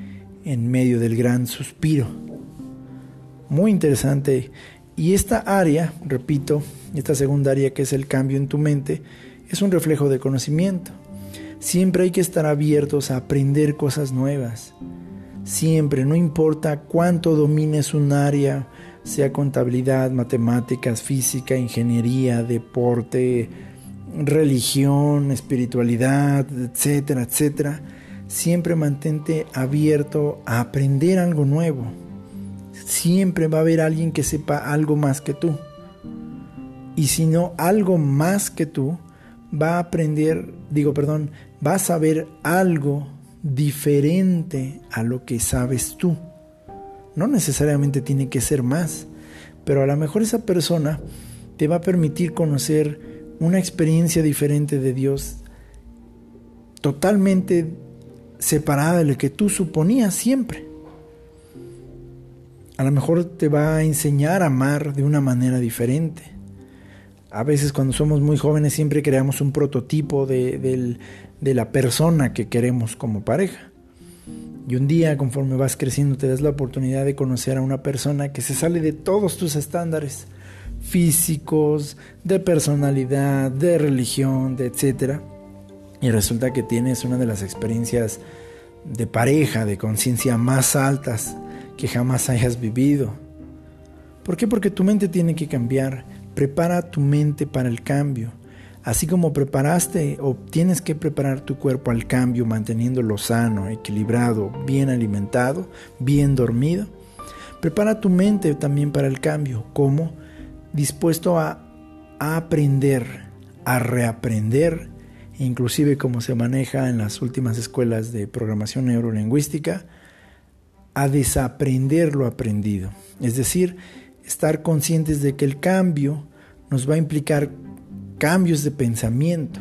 en 0.44 0.70
medio 0.70 1.00
del 1.00 1.16
gran 1.16 1.46
suspiro. 1.46 2.06
Muy 3.48 3.70
interesante 3.70 4.50
y 4.98 5.14
esta 5.14 5.38
área, 5.38 5.92
repito, 6.04 6.60
esta 6.92 7.14
segunda 7.14 7.52
área 7.52 7.72
que 7.72 7.82
es 7.82 7.92
el 7.92 8.08
cambio 8.08 8.36
en 8.36 8.48
tu 8.48 8.58
mente, 8.58 9.00
es 9.48 9.62
un 9.62 9.70
reflejo 9.70 10.08
de 10.08 10.18
conocimiento. 10.18 10.90
Siempre 11.60 12.02
hay 12.02 12.10
que 12.10 12.20
estar 12.20 12.46
abiertos 12.46 13.12
a 13.12 13.16
aprender 13.18 13.76
cosas 13.76 14.10
nuevas. 14.10 14.74
Siempre, 15.44 16.04
no 16.04 16.16
importa 16.16 16.80
cuánto 16.80 17.36
domines 17.36 17.94
un 17.94 18.12
área, 18.12 18.66
sea 19.04 19.32
contabilidad, 19.32 20.10
matemáticas, 20.10 21.00
física, 21.00 21.56
ingeniería, 21.56 22.42
deporte, 22.42 23.48
religión, 24.16 25.30
espiritualidad, 25.30 26.44
etcétera, 26.50 27.22
etcétera, 27.22 27.80
siempre 28.26 28.74
mantente 28.74 29.46
abierto 29.54 30.42
a 30.44 30.58
aprender 30.58 31.20
algo 31.20 31.44
nuevo. 31.44 32.07
Siempre 32.88 33.48
va 33.48 33.58
a 33.58 33.60
haber 33.60 33.82
alguien 33.82 34.12
que 34.12 34.22
sepa 34.22 34.56
algo 34.56 34.96
más 34.96 35.20
que 35.20 35.34
tú. 35.34 35.58
Y 36.96 37.08
si 37.08 37.26
no 37.26 37.52
algo 37.58 37.98
más 37.98 38.50
que 38.50 38.64
tú, 38.64 38.98
va 39.52 39.76
a 39.76 39.78
aprender, 39.80 40.54
digo, 40.70 40.94
perdón, 40.94 41.30
va 41.64 41.74
a 41.74 41.78
saber 41.78 42.26
algo 42.42 43.06
diferente 43.42 44.80
a 44.90 45.02
lo 45.02 45.26
que 45.26 45.38
sabes 45.38 45.98
tú. 45.98 46.16
No 47.14 47.26
necesariamente 47.26 48.00
tiene 48.00 48.30
que 48.30 48.40
ser 48.40 48.62
más, 48.62 49.06
pero 49.66 49.82
a 49.82 49.86
lo 49.86 49.96
mejor 49.98 50.22
esa 50.22 50.46
persona 50.46 50.98
te 51.58 51.68
va 51.68 51.76
a 51.76 51.80
permitir 51.82 52.32
conocer 52.32 53.34
una 53.38 53.58
experiencia 53.58 54.22
diferente 54.22 54.78
de 54.78 54.94
Dios 54.94 55.44
totalmente 56.80 57.66
separada 58.38 59.00
de 59.00 59.04
lo 59.04 59.18
que 59.18 59.28
tú 59.28 59.50
suponías 59.50 60.14
siempre. 60.14 60.67
A 62.78 62.84
lo 62.84 62.92
mejor 62.92 63.24
te 63.24 63.48
va 63.48 63.76
a 63.76 63.82
enseñar 63.82 64.40
a 64.40 64.46
amar 64.46 64.94
de 64.94 65.02
una 65.02 65.20
manera 65.20 65.58
diferente. 65.58 66.22
A 67.28 67.42
veces 67.42 67.72
cuando 67.72 67.92
somos 67.92 68.20
muy 68.20 68.36
jóvenes 68.38 68.72
siempre 68.72 69.02
creamos 69.02 69.40
un 69.40 69.50
prototipo 69.50 70.26
de, 70.26 70.96
de 71.40 71.54
la 71.54 71.72
persona 71.72 72.32
que 72.32 72.46
queremos 72.46 72.94
como 72.94 73.24
pareja. 73.24 73.72
Y 74.68 74.76
un 74.76 74.86
día, 74.86 75.16
conforme 75.16 75.56
vas 75.56 75.76
creciendo, 75.76 76.16
te 76.16 76.28
das 76.28 76.40
la 76.40 76.50
oportunidad 76.50 77.04
de 77.04 77.16
conocer 77.16 77.58
a 77.58 77.62
una 77.62 77.82
persona 77.82 78.32
que 78.32 78.42
se 78.42 78.54
sale 78.54 78.80
de 78.80 78.92
todos 78.92 79.38
tus 79.38 79.56
estándares 79.56 80.28
físicos, 80.80 81.96
de 82.22 82.38
personalidad, 82.38 83.50
de 83.50 83.78
religión, 83.78 84.54
de. 84.54 84.70
Y 86.00 86.10
resulta 86.10 86.52
que 86.52 86.62
tienes 86.62 87.04
una 87.04 87.18
de 87.18 87.26
las 87.26 87.42
experiencias 87.42 88.20
de 88.84 89.08
pareja, 89.08 89.64
de 89.64 89.78
conciencia 89.78 90.36
más 90.36 90.76
altas 90.76 91.34
que 91.78 91.88
jamás 91.88 92.28
hayas 92.28 92.60
vivido. 92.60 93.14
¿Por 94.24 94.36
qué? 94.36 94.46
Porque 94.46 94.70
tu 94.70 94.84
mente 94.84 95.08
tiene 95.08 95.34
que 95.34 95.48
cambiar. 95.48 96.04
Prepara 96.34 96.90
tu 96.90 97.00
mente 97.00 97.46
para 97.46 97.70
el 97.70 97.82
cambio. 97.82 98.30
Así 98.82 99.06
como 99.06 99.32
preparaste 99.32 100.18
o 100.20 100.34
tienes 100.34 100.82
que 100.82 100.94
preparar 100.94 101.40
tu 101.40 101.56
cuerpo 101.56 101.90
al 101.90 102.06
cambio 102.06 102.44
manteniéndolo 102.46 103.16
sano, 103.16 103.68
equilibrado, 103.68 104.50
bien 104.66 104.88
alimentado, 104.88 105.68
bien 105.98 106.34
dormido, 106.34 106.86
prepara 107.60 108.00
tu 108.00 108.08
mente 108.08 108.54
también 108.54 108.92
para 108.92 109.08
el 109.08 109.20
cambio. 109.20 109.64
¿Cómo? 109.72 110.12
Dispuesto 110.72 111.38
a, 111.38 111.64
aprender, 112.18 113.26
a 113.64 113.78
reaprender, 113.78 114.88
inclusive 115.38 115.96
como 115.96 116.20
se 116.20 116.34
maneja 116.34 116.88
en 116.88 116.98
las 116.98 117.20
últimas 117.22 117.58
escuelas 117.58 118.12
de 118.12 118.26
programación 118.26 118.86
neurolingüística, 118.86 119.84
a 120.94 121.08
desaprender 121.08 122.14
lo 122.14 122.26
aprendido. 122.26 122.90
Es 123.20 123.36
decir, 123.36 123.76
estar 124.24 124.62
conscientes 124.62 125.22
de 125.22 125.36
que 125.36 125.44
el 125.44 125.60
cambio 125.60 126.26
nos 126.70 126.88
va 126.88 126.94
a 126.94 126.98
implicar 126.98 127.50
cambios 128.18 128.62
de 128.64 128.70
pensamiento. 128.70 129.60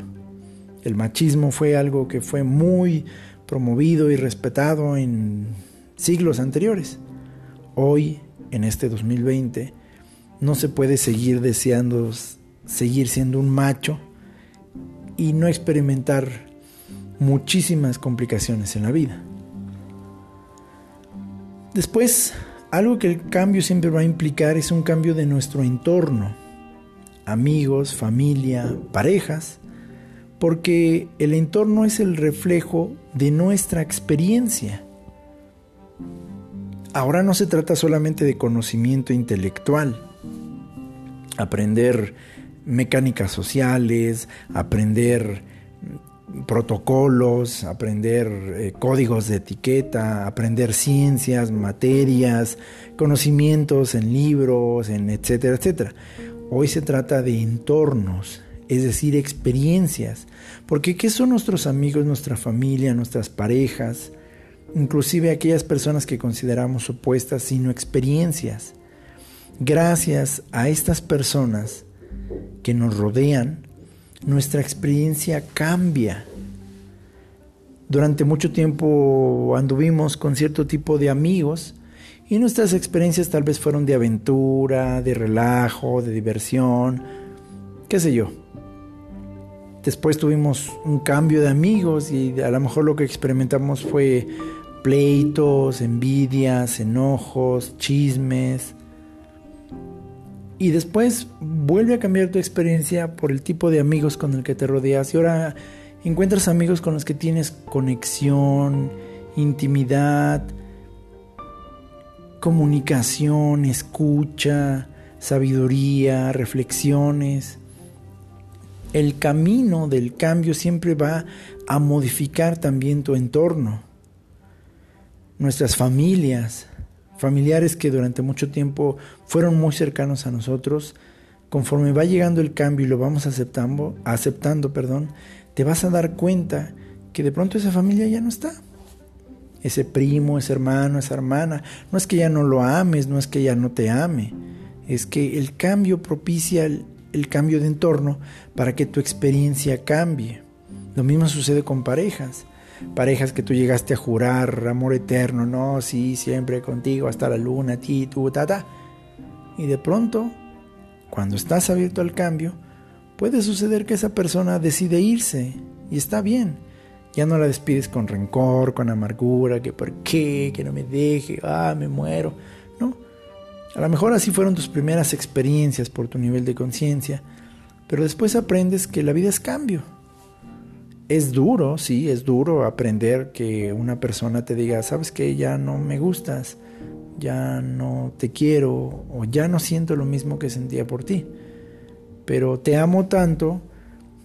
El 0.83 0.95
machismo 0.95 1.51
fue 1.51 1.77
algo 1.77 2.07
que 2.07 2.21
fue 2.21 2.43
muy 2.43 3.05
promovido 3.45 4.11
y 4.11 4.15
respetado 4.15 4.97
en 4.97 5.47
siglos 5.95 6.39
anteriores. 6.39 6.99
Hoy, 7.75 8.19
en 8.51 8.63
este 8.63 8.89
2020, 8.89 9.73
no 10.39 10.55
se 10.55 10.69
puede 10.69 10.97
seguir 10.97 11.41
deseando 11.41 12.11
seguir 12.67 13.07
siendo 13.07 13.39
un 13.39 13.49
macho 13.49 13.97
y 15.15 15.33
no 15.33 15.47
experimentar 15.47 16.27
muchísimas 17.19 17.97
complicaciones 17.97 18.75
en 18.75 18.83
la 18.83 18.91
vida. 18.91 19.23
Después, 21.77 22.33
algo 22.71 22.97
que 22.97 23.05
el 23.05 23.29
cambio 23.29 23.61
siempre 23.61 23.91
va 23.91 23.99
a 23.99 24.03
implicar 24.03 24.57
es 24.57 24.71
un 24.71 24.81
cambio 24.81 25.13
de 25.13 25.27
nuestro 25.27 25.61
entorno 25.61 26.35
amigos, 27.27 27.93
familia, 27.93 28.75
parejas, 28.91 29.59
porque 30.39 31.07
el 31.19 31.35
entorno 31.35 31.85
es 31.85 31.99
el 31.99 32.17
reflejo 32.17 32.95
de 33.13 33.29
nuestra 33.29 33.83
experiencia. 33.83 34.83
Ahora 36.93 37.21
no 37.21 37.35
se 37.35 37.45
trata 37.45 37.75
solamente 37.75 38.25
de 38.25 38.39
conocimiento 38.39 39.13
intelectual, 39.13 40.01
aprender 41.37 42.15
mecánicas 42.65 43.31
sociales, 43.31 44.29
aprender 44.51 45.43
protocolos, 46.45 47.63
aprender 47.63 48.27
eh, 48.27 48.73
códigos 48.77 49.27
de 49.27 49.37
etiqueta, 49.37 50.27
aprender 50.27 50.73
ciencias, 50.73 51.51
materias, 51.51 52.57
conocimientos 52.97 53.95
en 53.95 54.13
libros, 54.13 54.89
en 54.89 55.09
etcétera, 55.09 55.55
etcétera. 55.55 55.93
Hoy 56.49 56.67
se 56.67 56.81
trata 56.81 57.21
de 57.21 57.41
entornos, 57.41 58.41
es 58.69 58.83
decir, 58.83 59.15
experiencias. 59.15 60.27
Porque 60.65 60.95
¿qué 60.95 61.09
son 61.09 61.29
nuestros 61.29 61.67
amigos, 61.67 62.05
nuestra 62.05 62.37
familia, 62.37 62.93
nuestras 62.93 63.29
parejas? 63.29 64.11
Inclusive 64.75 65.31
aquellas 65.31 65.63
personas 65.63 66.05
que 66.05 66.17
consideramos 66.17 66.89
opuestas, 66.89 67.43
sino 67.43 67.71
experiencias. 67.71 68.73
Gracias 69.59 70.43
a 70.51 70.69
estas 70.69 71.01
personas 71.01 71.85
que 72.63 72.73
nos 72.73 72.97
rodean, 72.97 73.66
nuestra 74.27 74.59
experiencia 74.59 75.41
cambia. 75.53 76.25
Durante 77.87 78.25
mucho 78.25 78.51
tiempo 78.51 79.55
anduvimos 79.55 80.17
con 80.17 80.35
cierto 80.35 80.67
tipo 80.67 80.97
de 80.97 81.09
amigos 81.09 81.73
y 82.29 82.37
nuestras 82.37 82.73
experiencias 82.73 83.29
tal 83.29 83.43
vez 83.43 83.57
fueron 83.57 83.85
de 83.85 83.95
aventura, 83.95 85.01
de 85.01 85.13
relajo, 85.13 86.01
de 86.01 86.11
diversión, 86.11 87.01
qué 87.87 88.01
sé 88.01 88.13
yo. 88.13 88.29
Después 89.85 90.17
tuvimos 90.17 90.73
un 90.83 90.99
cambio 90.99 91.39
de 91.39 91.47
amigos 91.47 92.11
y 92.11 92.41
a 92.41 92.51
lo 92.51 92.59
mejor 92.59 92.83
lo 92.83 92.97
que 92.97 93.05
experimentamos 93.05 93.81
fue 93.85 94.27
pleitos, 94.83 95.79
envidias, 95.79 96.81
enojos, 96.81 97.77
chismes. 97.77 98.75
Y 100.59 100.69
después 100.71 101.27
vuelve 101.39 101.93
a 101.93 101.99
cambiar 101.99 102.29
tu 102.29 102.39
experiencia 102.39 103.15
por 103.15 103.31
el 103.31 103.41
tipo 103.41 103.69
de 103.69 103.79
amigos 103.79 104.17
con 104.17 104.33
el 104.33 104.43
que 104.43 104.55
te 104.55 104.65
rodeas. 104.65 105.13
Y 105.13 105.17
ahora 105.17 105.55
encuentras 106.03 106.47
amigos 106.47 106.81
con 106.81 106.93
los 106.95 107.05
que 107.05 107.13
tienes 107.13 107.51
conexión, 107.51 108.91
intimidad, 109.35 110.43
comunicación, 112.39 113.65
escucha, 113.65 114.87
sabiduría, 115.19 116.31
reflexiones. 116.31 117.59
El 118.93 119.19
camino 119.19 119.87
del 119.87 120.15
cambio 120.15 120.53
siempre 120.53 120.95
va 120.95 121.25
a 121.67 121.77
modificar 121.79 122.57
también 122.57 123.03
tu 123.03 123.15
entorno. 123.15 123.81
Nuestras 125.37 125.75
familias, 125.75 126.67
familiares 127.17 127.75
que 127.75 127.91
durante 127.91 128.21
mucho 128.21 128.49
tiempo 128.49 128.97
fueron 129.25 129.59
muy 129.59 129.73
cercanos 129.73 130.27
a 130.27 130.31
nosotros, 130.31 130.95
conforme 131.49 131.91
va 131.91 132.03
llegando 132.03 132.41
el 132.41 132.53
cambio 132.53 132.85
y 132.85 132.89
lo 132.89 132.97
vamos 132.97 133.25
aceptando, 133.25 133.95
aceptando, 134.03 134.73
perdón, 134.73 135.09
te 135.53 135.63
vas 135.63 135.83
a 135.83 135.89
dar 135.89 136.15
cuenta 136.15 136.73
que 137.13 137.23
de 137.23 137.31
pronto 137.31 137.57
esa 137.57 137.71
familia 137.71 138.07
ya 138.07 138.21
no 138.21 138.29
está 138.29 138.51
ese 139.63 139.85
primo, 139.85 140.37
ese 140.37 140.53
hermano, 140.53 140.99
esa 140.99 141.13
hermana. 141.13 141.63
No 141.91 141.97
es 141.97 142.07
que 142.07 142.17
ya 142.17 142.29
no 142.29 142.43
lo 142.43 142.63
ames, 142.63 143.07
no 143.07 143.19
es 143.19 143.27
que 143.27 143.43
ya 143.43 143.55
no 143.55 143.71
te 143.71 143.89
ame, 143.89 144.33
es 144.87 145.05
que 145.05 145.37
el 145.37 145.55
cambio 145.55 146.01
propicia 146.01 146.65
el, 146.65 146.85
cambio 147.29 147.59
de 147.59 147.67
entorno 147.67 148.19
para 148.55 148.75
que 148.75 148.85
tu 148.85 148.99
experiencia 148.99 149.83
cambie. 149.83 150.41
Lo 150.95 151.03
mismo 151.03 151.27
sucede 151.27 151.63
con 151.63 151.83
parejas. 151.83 152.45
Parejas 152.95 153.33
que 153.33 153.43
tú 153.43 153.53
llegaste 153.53 153.93
a 153.93 153.97
jurar 153.97 154.67
amor 154.67 154.93
eterno, 154.93 155.45
no, 155.45 155.81
sí, 155.81 156.15
siempre 156.15 156.61
contigo, 156.61 157.07
hasta 157.07 157.29
la 157.29 157.37
luna, 157.37 157.77
ti, 157.77 158.07
tú, 158.07 158.29
ta, 158.31 158.45
ta. 158.45 158.65
Y 159.57 159.65
de 159.65 159.77
pronto, 159.77 160.31
cuando 161.09 161.35
estás 161.35 161.69
abierto 161.69 162.01
al 162.01 162.13
cambio, 162.13 162.53
puede 163.17 163.41
suceder 163.41 163.85
que 163.85 163.95
esa 163.95 164.09
persona 164.09 164.59
decide 164.59 165.01
irse 165.01 165.55
y 165.89 165.97
está 165.97 166.21
bien. 166.21 166.57
Ya 167.13 167.25
no 167.25 167.39
la 167.39 167.47
despides 167.47 167.87
con 167.87 168.07
rencor, 168.07 168.75
con 168.75 168.91
amargura, 168.91 169.61
que 169.61 169.73
por 169.73 169.91
qué, 170.03 170.51
que 170.53 170.63
no 170.63 170.71
me 170.71 170.83
deje, 170.83 171.39
ah, 171.41 171.75
me 171.77 171.87
muero. 171.87 172.35
No. 172.79 172.95
A 173.75 173.81
lo 173.81 173.89
mejor 173.89 174.13
así 174.13 174.29
fueron 174.29 174.53
tus 174.53 174.67
primeras 174.67 175.13
experiencias 175.13 175.89
por 175.89 176.07
tu 176.07 176.19
nivel 176.19 176.45
de 176.45 176.53
conciencia, 176.53 177.23
pero 177.87 178.03
después 178.03 178.35
aprendes 178.35 178.85
que 178.87 179.01
la 179.01 179.13
vida 179.13 179.29
es 179.29 179.39
cambio. 179.39 179.81
Es 181.09 181.31
duro, 181.31 181.77
sí, 181.77 182.09
es 182.09 182.25
duro 182.25 182.65
aprender 182.65 183.31
que 183.31 183.71
una 183.71 183.99
persona 183.99 184.43
te 184.43 184.55
diga, 184.55 184.83
sabes 184.83 185.11
que 185.11 185.35
ya 185.35 185.57
no 185.57 185.77
me 185.77 185.99
gustas, 185.99 186.57
ya 187.17 187.61
no 187.61 188.13
te 188.17 188.31
quiero 188.31 189.05
o 189.09 189.23
ya 189.23 189.47
no 189.47 189.59
siento 189.59 189.95
lo 189.95 190.05
mismo 190.05 190.37
que 190.37 190.49
sentía 190.49 190.85
por 190.85 191.03
ti. 191.03 191.25
Pero 192.25 192.59
te 192.59 192.75
amo 192.75 193.07
tanto 193.07 193.61